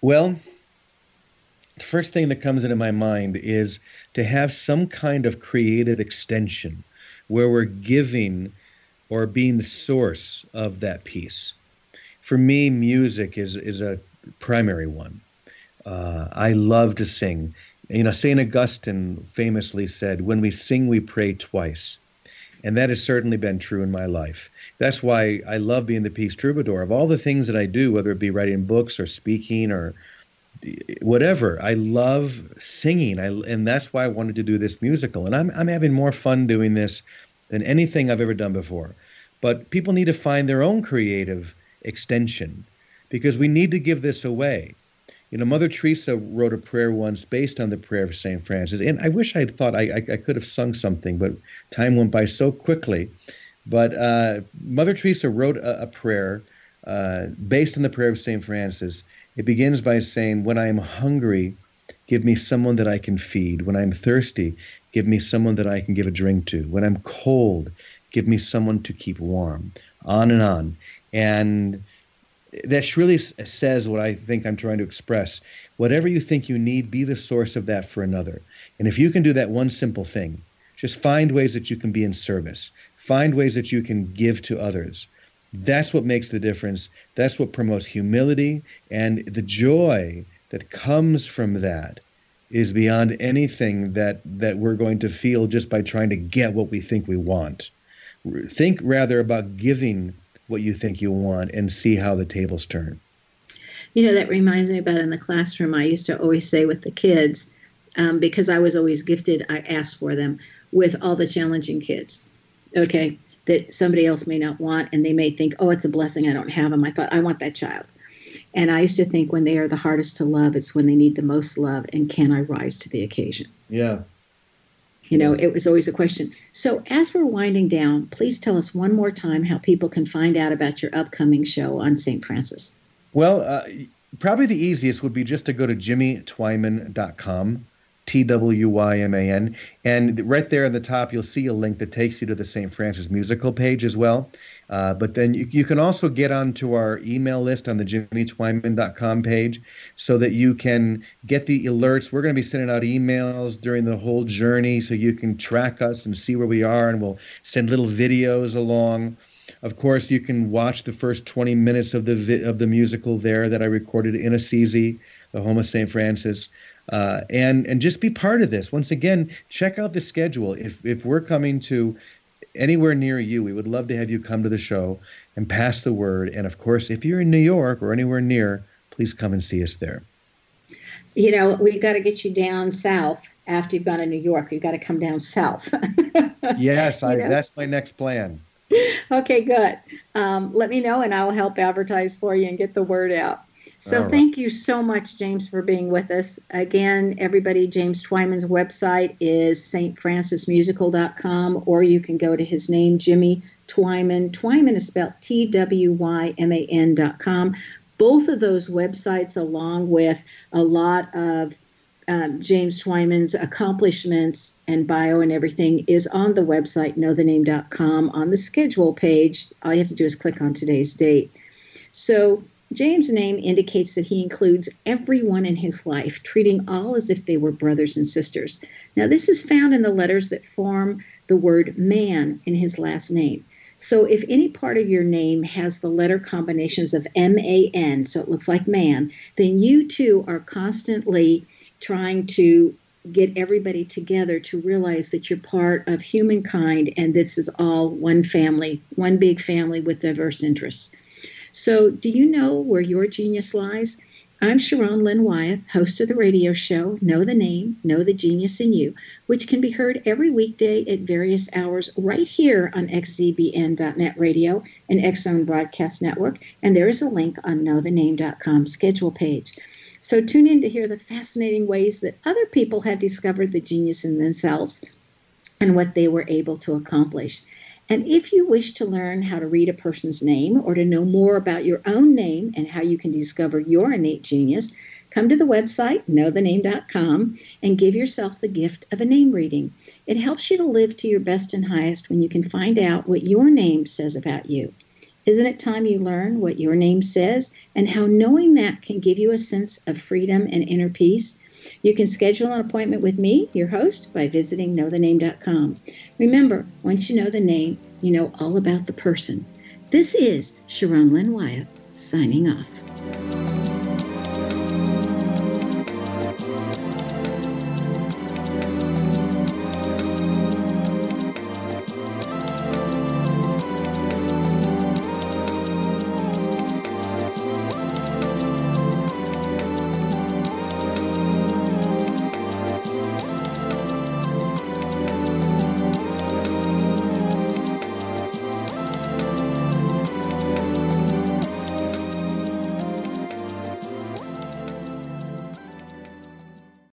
Well, 0.00 0.38
the 1.76 1.82
first 1.82 2.12
thing 2.12 2.28
that 2.28 2.40
comes 2.40 2.62
into 2.62 2.76
my 2.76 2.92
mind 2.92 3.36
is 3.36 3.80
to 4.14 4.22
have 4.22 4.52
some 4.52 4.86
kind 4.86 5.26
of 5.26 5.40
creative 5.40 5.98
extension 5.98 6.84
where 7.26 7.48
we're 7.50 7.64
giving 7.64 8.52
or 9.08 9.26
being 9.26 9.58
the 9.58 9.64
source 9.64 10.46
of 10.54 10.80
that 10.80 11.04
peace 11.04 11.54
for 12.22 12.38
me, 12.38 12.70
music 12.70 13.36
is 13.36 13.56
is 13.56 13.82
a 13.82 14.00
primary 14.38 14.86
one. 14.86 15.20
Uh, 15.84 16.28
I 16.32 16.52
love 16.52 16.94
to 16.96 17.04
sing. 17.04 17.54
You 17.88 18.04
know, 18.04 18.12
St. 18.12 18.40
Augustine 18.40 19.16
famously 19.32 19.86
said, 19.86 20.22
When 20.22 20.40
we 20.40 20.50
sing, 20.50 20.88
we 20.88 21.00
pray 21.00 21.34
twice. 21.34 21.98
And 22.64 22.76
that 22.76 22.90
has 22.90 23.02
certainly 23.02 23.36
been 23.36 23.58
true 23.58 23.82
in 23.82 23.90
my 23.90 24.06
life. 24.06 24.48
That's 24.78 25.02
why 25.02 25.40
I 25.48 25.56
love 25.56 25.84
being 25.84 26.04
the 26.04 26.10
Peace 26.10 26.36
Troubadour. 26.36 26.80
Of 26.80 26.92
all 26.92 27.08
the 27.08 27.18
things 27.18 27.48
that 27.48 27.56
I 27.56 27.66
do, 27.66 27.90
whether 27.90 28.12
it 28.12 28.20
be 28.20 28.30
writing 28.30 28.64
books 28.64 29.00
or 29.00 29.06
speaking 29.06 29.72
or 29.72 29.94
whatever, 31.02 31.60
I 31.60 31.74
love 31.74 32.54
singing. 32.58 33.18
I, 33.18 33.26
and 33.26 33.66
that's 33.66 33.92
why 33.92 34.04
I 34.04 34.08
wanted 34.08 34.36
to 34.36 34.44
do 34.44 34.58
this 34.58 34.80
musical. 34.80 35.26
And 35.26 35.34
I'm, 35.34 35.50
I'm 35.56 35.66
having 35.66 35.92
more 35.92 36.12
fun 36.12 36.46
doing 36.46 36.74
this 36.74 37.02
than 37.48 37.64
anything 37.64 38.10
I've 38.10 38.20
ever 38.20 38.34
done 38.34 38.52
before. 38.52 38.94
But 39.40 39.70
people 39.70 39.92
need 39.92 40.04
to 40.04 40.12
find 40.12 40.48
their 40.48 40.62
own 40.62 40.82
creative 40.82 41.56
extension 41.82 42.64
because 43.08 43.38
we 43.38 43.48
need 43.48 43.70
to 43.70 43.78
give 43.78 44.02
this 44.02 44.24
away. 44.24 44.74
You 45.30 45.38
know, 45.38 45.44
Mother 45.44 45.68
Teresa 45.68 46.16
wrote 46.16 46.52
a 46.52 46.58
prayer 46.58 46.90
once 46.90 47.24
based 47.24 47.58
on 47.58 47.70
the 47.70 47.78
prayer 47.78 48.04
of 48.04 48.14
St. 48.14 48.44
Francis. 48.44 48.80
And 48.80 49.00
I 49.00 49.08
wish 49.08 49.34
I'd 49.34 49.56
thought 49.56 49.74
I, 49.74 49.88
I, 49.88 50.12
I 50.12 50.16
could 50.18 50.36
have 50.36 50.46
sung 50.46 50.74
something, 50.74 51.16
but 51.16 51.32
time 51.70 51.96
went 51.96 52.10
by 52.10 52.26
so 52.26 52.52
quickly. 52.52 53.10
But 53.66 53.94
uh, 53.94 54.40
Mother 54.62 54.94
Teresa 54.94 55.30
wrote 55.30 55.56
a, 55.56 55.82
a 55.82 55.86
prayer 55.86 56.42
uh, 56.86 57.26
based 57.48 57.76
on 57.76 57.82
the 57.82 57.90
prayer 57.90 58.10
of 58.10 58.18
St. 58.18 58.44
Francis. 58.44 59.02
It 59.36 59.44
begins 59.44 59.80
by 59.80 60.00
saying, 60.00 60.44
When 60.44 60.58
I 60.58 60.68
am 60.68 60.78
hungry, 60.78 61.56
give 62.06 62.24
me 62.24 62.34
someone 62.34 62.76
that 62.76 62.88
I 62.88 62.98
can 62.98 63.18
feed. 63.18 63.62
When 63.62 63.76
I'm 63.76 63.92
thirsty, 63.92 64.56
give 64.92 65.06
me 65.06 65.18
someone 65.18 65.54
that 65.56 65.66
I 65.66 65.80
can 65.80 65.94
give 65.94 66.06
a 66.06 66.10
drink 66.10 66.46
to. 66.46 66.64
When 66.64 66.84
I'm 66.84 66.98
cold, 66.98 67.70
give 68.10 68.26
me 68.26 68.38
someone 68.38 68.82
to 68.82 68.92
keep 68.92 69.18
warm. 69.18 69.72
On 70.04 70.30
and 70.30 70.42
on. 70.42 70.76
And 71.12 71.82
that 72.64 72.96
really 72.96 73.18
says 73.18 73.88
what 73.88 74.00
I 74.00 74.14
think 74.14 74.44
I'm 74.44 74.56
trying 74.56 74.78
to 74.78 74.84
express. 74.84 75.40
Whatever 75.76 76.08
you 76.08 76.20
think 76.20 76.48
you 76.48 76.58
need, 76.58 76.90
be 76.90 77.04
the 77.04 77.16
source 77.16 77.56
of 77.56 77.66
that 77.66 77.88
for 77.88 78.02
another. 78.02 78.42
And 78.78 78.86
if 78.86 78.98
you 78.98 79.10
can 79.10 79.22
do 79.22 79.32
that 79.32 79.50
one 79.50 79.70
simple 79.70 80.04
thing, 80.04 80.42
just 80.76 81.00
find 81.00 81.32
ways 81.32 81.54
that 81.54 81.70
you 81.70 81.76
can 81.76 81.92
be 81.92 82.04
in 82.04 82.12
service, 82.12 82.70
find 82.96 83.34
ways 83.34 83.54
that 83.54 83.72
you 83.72 83.82
can 83.82 84.12
give 84.12 84.42
to 84.42 84.60
others. 84.60 85.06
That's 85.52 85.92
what 85.92 86.04
makes 86.04 86.30
the 86.30 86.40
difference. 86.40 86.88
That's 87.14 87.38
what 87.38 87.52
promotes 87.52 87.86
humility 87.86 88.62
and 88.90 89.24
the 89.26 89.42
joy 89.42 90.24
that 90.50 90.70
comes 90.70 91.26
from 91.26 91.60
that 91.60 92.00
is 92.50 92.72
beyond 92.72 93.16
anything 93.18 93.94
that 93.94 94.20
that 94.24 94.58
we're 94.58 94.74
going 94.74 94.98
to 94.98 95.08
feel 95.08 95.46
just 95.46 95.70
by 95.70 95.80
trying 95.80 96.10
to 96.10 96.16
get 96.16 96.52
what 96.52 96.70
we 96.70 96.80
think 96.80 97.08
we 97.08 97.16
want. 97.16 97.70
Think 98.46 98.78
rather 98.82 99.18
about 99.18 99.56
giving 99.56 100.14
what 100.52 100.60
you 100.62 100.72
think 100.72 101.00
you 101.00 101.10
want 101.10 101.50
and 101.50 101.72
see 101.72 101.96
how 101.96 102.14
the 102.14 102.24
tables 102.24 102.66
turn. 102.66 103.00
You 103.94 104.06
know, 104.06 104.14
that 104.14 104.28
reminds 104.28 104.70
me 104.70 104.78
about 104.78 104.98
in 104.98 105.10
the 105.10 105.18
classroom, 105.18 105.74
I 105.74 105.84
used 105.84 106.06
to 106.06 106.18
always 106.20 106.48
say 106.48 106.66
with 106.66 106.82
the 106.82 106.90
kids, 106.90 107.52
um, 107.96 108.20
because 108.20 108.48
I 108.48 108.58
was 108.58 108.76
always 108.76 109.02
gifted, 109.02 109.44
I 109.48 109.58
asked 109.60 109.98
for 109.98 110.14
them 110.14 110.38
with 110.70 110.94
all 111.02 111.16
the 111.16 111.26
challenging 111.26 111.80
kids. 111.80 112.24
Okay. 112.76 113.18
That 113.46 113.74
somebody 113.74 114.06
else 114.06 114.24
may 114.24 114.38
not 114.38 114.60
want, 114.60 114.88
and 114.92 115.04
they 115.04 115.12
may 115.12 115.30
think, 115.30 115.54
oh, 115.58 115.70
it's 115.70 115.84
a 115.84 115.88
blessing 115.88 116.28
I 116.28 116.32
don't 116.32 116.48
have 116.48 116.70
them. 116.70 116.84
I 116.84 116.92
thought, 116.92 117.12
I 117.12 117.18
want 117.18 117.40
that 117.40 117.56
child. 117.56 117.86
And 118.54 118.70
I 118.70 118.82
used 118.82 118.96
to 118.96 119.04
think 119.04 119.32
when 119.32 119.42
they 119.42 119.58
are 119.58 119.66
the 119.66 119.74
hardest 119.74 120.16
to 120.18 120.24
love, 120.24 120.54
it's 120.54 120.76
when 120.76 120.86
they 120.86 120.94
need 120.94 121.16
the 121.16 121.22
most 121.22 121.58
love. 121.58 121.84
And 121.92 122.08
can 122.08 122.30
I 122.30 122.42
rise 122.42 122.78
to 122.78 122.88
the 122.88 123.02
occasion? 123.02 123.46
Yeah. 123.68 124.02
You 125.08 125.18
know, 125.18 125.34
it 125.34 125.52
was 125.52 125.66
always 125.66 125.88
a 125.88 125.92
question. 125.92 126.32
So, 126.52 126.82
as 126.86 127.12
we're 127.12 127.26
winding 127.26 127.68
down, 127.68 128.06
please 128.06 128.38
tell 128.38 128.56
us 128.56 128.74
one 128.74 128.94
more 128.94 129.10
time 129.10 129.44
how 129.44 129.58
people 129.58 129.88
can 129.88 130.06
find 130.06 130.36
out 130.36 130.52
about 130.52 130.82
your 130.82 130.94
upcoming 130.94 131.44
show 131.44 131.80
on 131.80 131.96
St. 131.96 132.24
Francis. 132.24 132.72
Well, 133.12 133.42
uh, 133.42 133.64
probably 134.20 134.46
the 134.46 134.56
easiest 134.56 135.02
would 135.02 135.12
be 135.12 135.24
just 135.24 135.44
to 135.46 135.52
go 135.52 135.66
to 135.66 135.74
jimmytwyman.com, 135.74 137.66
T 138.06 138.24
W 138.24 138.68
Y 138.68 138.98
M 138.98 139.14
A 139.14 139.30
N. 139.30 139.56
And 139.84 140.20
right 140.28 140.48
there 140.48 140.64
at 140.64 140.72
the 140.72 140.80
top, 140.80 141.12
you'll 141.12 141.22
see 141.22 141.46
a 141.46 141.52
link 141.52 141.78
that 141.78 141.92
takes 141.92 142.20
you 142.20 142.26
to 142.26 142.34
the 142.34 142.44
St. 142.44 142.72
Francis 142.72 143.10
musical 143.10 143.52
page 143.52 143.84
as 143.84 143.96
well. 143.96 144.30
Uh, 144.70 144.94
but 144.94 145.14
then 145.14 145.34
you, 145.34 145.46
you, 145.50 145.64
can 145.64 145.78
also 145.78 146.08
get 146.08 146.32
onto 146.32 146.72
our 146.72 146.98
email 147.04 147.42
list 147.42 147.68
on 147.68 147.76
the 147.76 147.84
jimmytwyman.com 147.84 149.22
page 149.22 149.60
so 149.96 150.16
that 150.16 150.32
you 150.32 150.54
can 150.54 151.04
get 151.26 151.46
the 151.46 151.66
alerts. 151.66 152.10
We're 152.10 152.22
going 152.22 152.34
to 152.34 152.38
be 152.38 152.46
sending 152.46 152.70
out 152.70 152.82
emails 152.82 153.60
during 153.60 153.84
the 153.84 153.96
whole 153.96 154.24
journey 154.24 154.80
so 154.80 154.94
you 154.94 155.12
can 155.12 155.36
track 155.36 155.82
us 155.82 156.06
and 156.06 156.16
see 156.16 156.36
where 156.36 156.46
we 156.46 156.62
are, 156.62 156.88
and 156.88 157.02
we'll 157.02 157.18
send 157.42 157.70
little 157.70 157.86
videos 157.86 158.56
along. 158.56 159.16
Of 159.62 159.76
course, 159.76 160.10
you 160.10 160.20
can 160.20 160.50
watch 160.50 160.84
the 160.84 160.92
first 160.92 161.26
20 161.26 161.54
minutes 161.54 161.94
of 161.94 162.04
the 162.04 162.16
vi- 162.16 162.42
of 162.42 162.58
the 162.58 162.66
musical 162.66 163.18
there 163.18 163.48
that 163.48 163.60
I 163.60 163.66
recorded 163.66 164.14
in 164.14 164.32
Assisi, 164.32 164.98
the 165.32 165.42
home 165.42 165.58
of 165.58 165.66
St. 165.66 165.90
Francis. 165.90 166.48
Uh, 166.88 167.20
and 167.30 167.66
and 167.66 167.80
just 167.80 168.00
be 168.00 168.10
part 168.10 168.42
of 168.42 168.50
this. 168.50 168.72
Once 168.72 168.90
again, 168.90 169.30
check 169.48 169.78
out 169.78 169.92
the 169.92 170.00
schedule. 170.00 170.54
If 170.54 170.84
if 170.84 171.04
we're 171.04 171.20
coming 171.20 171.60
to 171.60 171.96
anywhere 172.54 172.94
near 172.94 173.20
you, 173.20 173.42
we 173.42 173.52
would 173.52 173.66
love 173.66 173.88
to 173.88 173.96
have 173.96 174.10
you 174.10 174.18
come 174.18 174.42
to 174.42 174.48
the 174.48 174.58
show 174.58 174.98
and 175.36 175.48
pass 175.48 175.82
the 175.82 175.92
word. 175.92 176.28
And 176.30 176.46
of 176.46 176.58
course, 176.58 176.90
if 176.90 177.04
you're 177.04 177.20
in 177.20 177.30
New 177.30 177.38
York 177.38 177.82
or 177.82 177.92
anywhere 177.92 178.20
near, 178.20 178.64
please 178.90 179.12
come 179.14 179.32
and 179.32 179.42
see 179.42 179.62
us 179.62 179.74
there. 179.74 180.02
You 181.14 181.30
know, 181.32 181.54
we've 181.54 181.80
got 181.80 181.94
to 181.94 182.00
get 182.00 182.24
you 182.24 182.32
down 182.32 182.72
south 182.72 183.22
after 183.46 183.76
you've 183.76 183.84
gone 183.84 183.98
to 183.98 184.06
New 184.06 184.16
York. 184.16 184.50
You've 184.52 184.62
got 184.62 184.72
to 184.72 184.78
come 184.78 184.98
down 184.98 185.20
south. 185.20 185.72
yes, 186.58 187.02
I, 187.02 187.16
that's 187.16 187.50
my 187.56 187.66
next 187.66 187.92
plan. 187.92 188.40
Okay, 189.10 189.42
good. 189.42 189.78
Um, 190.14 190.54
let 190.54 190.70
me 190.70 190.80
know, 190.80 191.02
and 191.02 191.14
I'll 191.14 191.30
help 191.30 191.58
advertise 191.58 192.16
for 192.16 192.34
you 192.34 192.48
and 192.48 192.56
get 192.56 192.72
the 192.72 192.82
word 192.82 193.12
out. 193.12 193.42
So 193.84 194.02
right. 194.02 194.10
thank 194.12 194.38
you 194.38 194.48
so 194.48 194.80
much, 194.80 195.18
James, 195.18 195.48
for 195.48 195.60
being 195.60 195.88
with 195.88 196.08
us. 196.12 196.38
Again, 196.50 197.16
everybody, 197.18 197.66
James 197.66 198.00
Twyman's 198.00 198.44
website 198.44 199.16
is 199.18 199.60
stfrancismusical.com, 199.60 201.64
or 201.66 201.82
you 201.82 201.98
can 201.98 202.16
go 202.16 202.36
to 202.36 202.44
his 202.44 202.68
name, 202.68 202.98
Jimmy 202.98 203.42
Twyman. 203.66 204.30
Twyman 204.30 204.76
is 204.76 204.86
spelled 204.86 205.14
T 205.20 205.46
W 205.46 205.90
Y 205.94 206.32
M 206.38 206.52
A 206.52 206.64
N.com. 206.66 207.56
Both 207.98 208.28
of 208.28 208.38
those 208.38 208.68
websites, 208.68 209.36
along 209.36 209.90
with 209.90 210.22
a 210.52 210.62
lot 210.62 211.12
of 211.12 211.52
um, 212.06 212.40
James 212.40 212.80
Twyman's 212.80 213.34
accomplishments 213.34 214.58
and 214.68 214.86
bio 214.86 215.18
and 215.18 215.32
everything 215.32 215.84
is 215.88 216.06
on 216.06 216.34
the 216.34 216.42
website 216.42 216.96
knowthename.com 216.96 218.10
on 218.10 218.30
the 218.30 218.36
schedule 218.36 218.94
page. 218.94 219.48
All 219.64 219.74
you 219.74 219.80
have 219.80 219.88
to 219.88 219.96
do 219.96 220.04
is 220.04 220.14
click 220.14 220.40
on 220.40 220.54
today's 220.54 220.94
date. 220.94 221.32
So 221.90 222.44
James' 222.72 223.12
name 223.12 223.38
indicates 223.38 223.94
that 223.94 224.06
he 224.06 224.22
includes 224.22 224.68
everyone 224.86 225.44
in 225.44 225.56
his 225.56 225.84
life, 225.84 226.22
treating 226.22 226.68
all 226.68 226.96
as 226.96 227.10
if 227.10 227.26
they 227.26 227.36
were 227.36 227.52
brothers 227.52 227.96
and 227.96 228.06
sisters. 228.06 228.60
Now, 228.96 229.06
this 229.06 229.28
is 229.28 229.42
found 229.42 229.74
in 229.74 229.82
the 229.82 229.92
letters 229.92 230.30
that 230.30 230.46
form 230.46 231.00
the 231.26 231.36
word 231.36 231.76
man 231.76 232.40
in 232.44 232.54
his 232.54 232.78
last 232.78 233.10
name. 233.10 233.44
So, 233.78 234.04
if 234.04 234.24
any 234.28 234.48
part 234.48 234.78
of 234.78 234.88
your 234.88 235.02
name 235.02 235.42
has 235.42 235.80
the 235.80 235.88
letter 235.88 236.18
combinations 236.18 236.94
of 236.94 237.06
M 237.16 237.38
A 237.38 237.70
N, 237.74 238.06
so 238.06 238.20
it 238.20 238.28
looks 238.28 238.46
like 238.46 238.68
man, 238.68 239.10
then 239.36 239.58
you 239.58 239.88
too 239.88 240.24
are 240.28 240.38
constantly 240.38 241.44
trying 241.80 242.26
to 242.28 242.74
get 243.10 243.36
everybody 243.36 243.84
together 243.84 244.38
to 244.38 244.60
realize 244.60 245.10
that 245.10 245.28
you're 245.28 245.38
part 245.40 245.88
of 245.88 246.00
humankind 246.00 246.92
and 246.96 247.12
this 247.12 247.36
is 247.36 247.50
all 247.58 247.88
one 247.88 248.22
family, 248.22 248.80
one 248.94 249.16
big 249.16 249.40
family 249.40 249.80
with 249.80 249.98
diverse 249.98 250.42
interests. 250.42 250.92
So, 251.54 251.90
do 251.90 252.08
you 252.08 252.24
know 252.24 252.58
where 252.58 252.80
your 252.80 253.06
genius 253.06 253.52
lies? 253.52 253.98
I'm 254.40 254.58
Sharon 254.58 255.04
Lynn 255.04 255.22
Wyeth, 255.22 255.60
host 255.70 256.00
of 256.00 256.08
the 256.08 256.14
radio 256.14 256.54
show 256.54 256.96
Know 257.02 257.24
the 257.24 257.34
Name, 257.34 257.76
Know 257.84 258.02
the 258.02 258.14
Genius 258.14 258.58
in 258.58 258.72
You, 258.72 258.94
which 259.26 259.46
can 259.46 259.60
be 259.60 259.70
heard 259.70 260.00
every 260.06 260.30
weekday 260.30 260.82
at 260.86 261.00
various 261.00 261.50
hours 261.54 261.90
right 261.98 262.26
here 262.26 262.72
on 262.74 262.88
xzbn.net 262.88 264.18
radio 264.18 264.64
and 264.88 265.18
Zone 265.18 265.44
Broadcast 265.44 266.00
Network. 266.00 266.38
And 266.62 266.74
there 266.74 266.88
is 266.88 267.02
a 267.02 267.10
link 267.10 267.36
on 267.44 267.66
knowthename.com 267.66 268.64
schedule 268.64 269.10
page. 269.10 269.52
So 270.00 270.22
tune 270.22 270.46
in 270.46 270.62
to 270.62 270.70
hear 270.70 270.88
the 270.88 270.96
fascinating 270.96 271.66
ways 271.66 272.00
that 272.00 272.18
other 272.24 272.46
people 272.46 272.80
have 272.80 272.98
discovered 272.98 273.52
the 273.52 273.60
genius 273.60 274.06
in 274.06 274.18
themselves 274.18 274.80
and 275.60 275.76
what 275.76 275.94
they 275.94 276.08
were 276.08 276.24
able 276.28 276.56
to 276.56 276.74
accomplish. 276.74 277.42
And 277.88 278.08
if 278.08 278.32
you 278.32 278.46
wish 278.46 278.72
to 278.74 278.84
learn 278.84 279.22
how 279.22 279.38
to 279.38 279.46
read 279.46 279.68
a 279.68 279.74
person's 279.74 280.22
name 280.22 280.60
or 280.64 280.74
to 280.74 280.84
know 280.84 281.04
more 281.04 281.36
about 281.36 281.64
your 281.64 281.82
own 281.84 282.14
name 282.14 282.52
and 282.56 282.68
how 282.68 282.80
you 282.80 282.96
can 282.96 283.10
discover 283.10 283.60
your 283.60 283.92
innate 283.92 284.22
genius, 284.22 284.70
come 285.10 285.28
to 285.28 285.36
the 285.36 285.44
website 285.44 286.06
knowthename.com 286.08 287.38
and 287.62 287.78
give 287.78 287.94
yourself 287.94 288.40
the 288.40 288.48
gift 288.48 288.86
of 288.92 289.00
a 289.00 289.04
name 289.04 289.32
reading. 289.32 289.74
It 290.06 290.16
helps 290.16 290.50
you 290.50 290.56
to 290.56 290.64
live 290.64 290.96
to 290.98 291.08
your 291.08 291.20
best 291.20 291.52
and 291.52 291.66
highest 291.66 292.08
when 292.08 292.20
you 292.22 292.28
can 292.28 292.42
find 292.42 292.78
out 292.78 293.08
what 293.08 293.24
your 293.24 293.50
name 293.50 293.84
says 293.84 294.16
about 294.16 294.48
you. 294.48 294.72
Isn't 295.24 295.46
it 295.46 295.60
time 295.60 295.86
you 295.86 296.00
learn 296.00 296.40
what 296.40 296.58
your 296.58 296.74
name 296.74 297.00
says 297.00 297.52
and 297.76 297.88
how 297.88 298.06
knowing 298.06 298.54
that 298.54 298.82
can 298.82 298.98
give 298.98 299.18
you 299.18 299.30
a 299.30 299.38
sense 299.38 299.78
of 299.86 300.02
freedom 300.02 300.48
and 300.50 300.68
inner 300.68 300.88
peace? 300.88 301.38
You 301.82 301.94
can 301.94 302.06
schedule 302.08 302.52
an 302.52 302.60
appointment 302.60 303.02
with 303.02 303.18
me, 303.18 303.48
your 303.52 303.68
host, 303.68 304.12
by 304.12 304.28
visiting 304.28 304.74
knowthename.com. 304.74 305.76
Remember, 306.18 306.66
once 306.82 307.08
you 307.08 307.16
know 307.16 307.30
the 307.30 307.40
name, 307.40 307.78
you 308.00 308.10
know 308.10 308.32
all 308.38 308.56
about 308.56 308.86
the 308.86 308.92
person. 308.92 309.44
This 309.90 310.14
is 310.14 310.54
Sharon 310.66 311.12
Lynn 311.12 311.32
Wyeth 311.32 311.68
signing 311.94 312.48
off. 312.48 313.51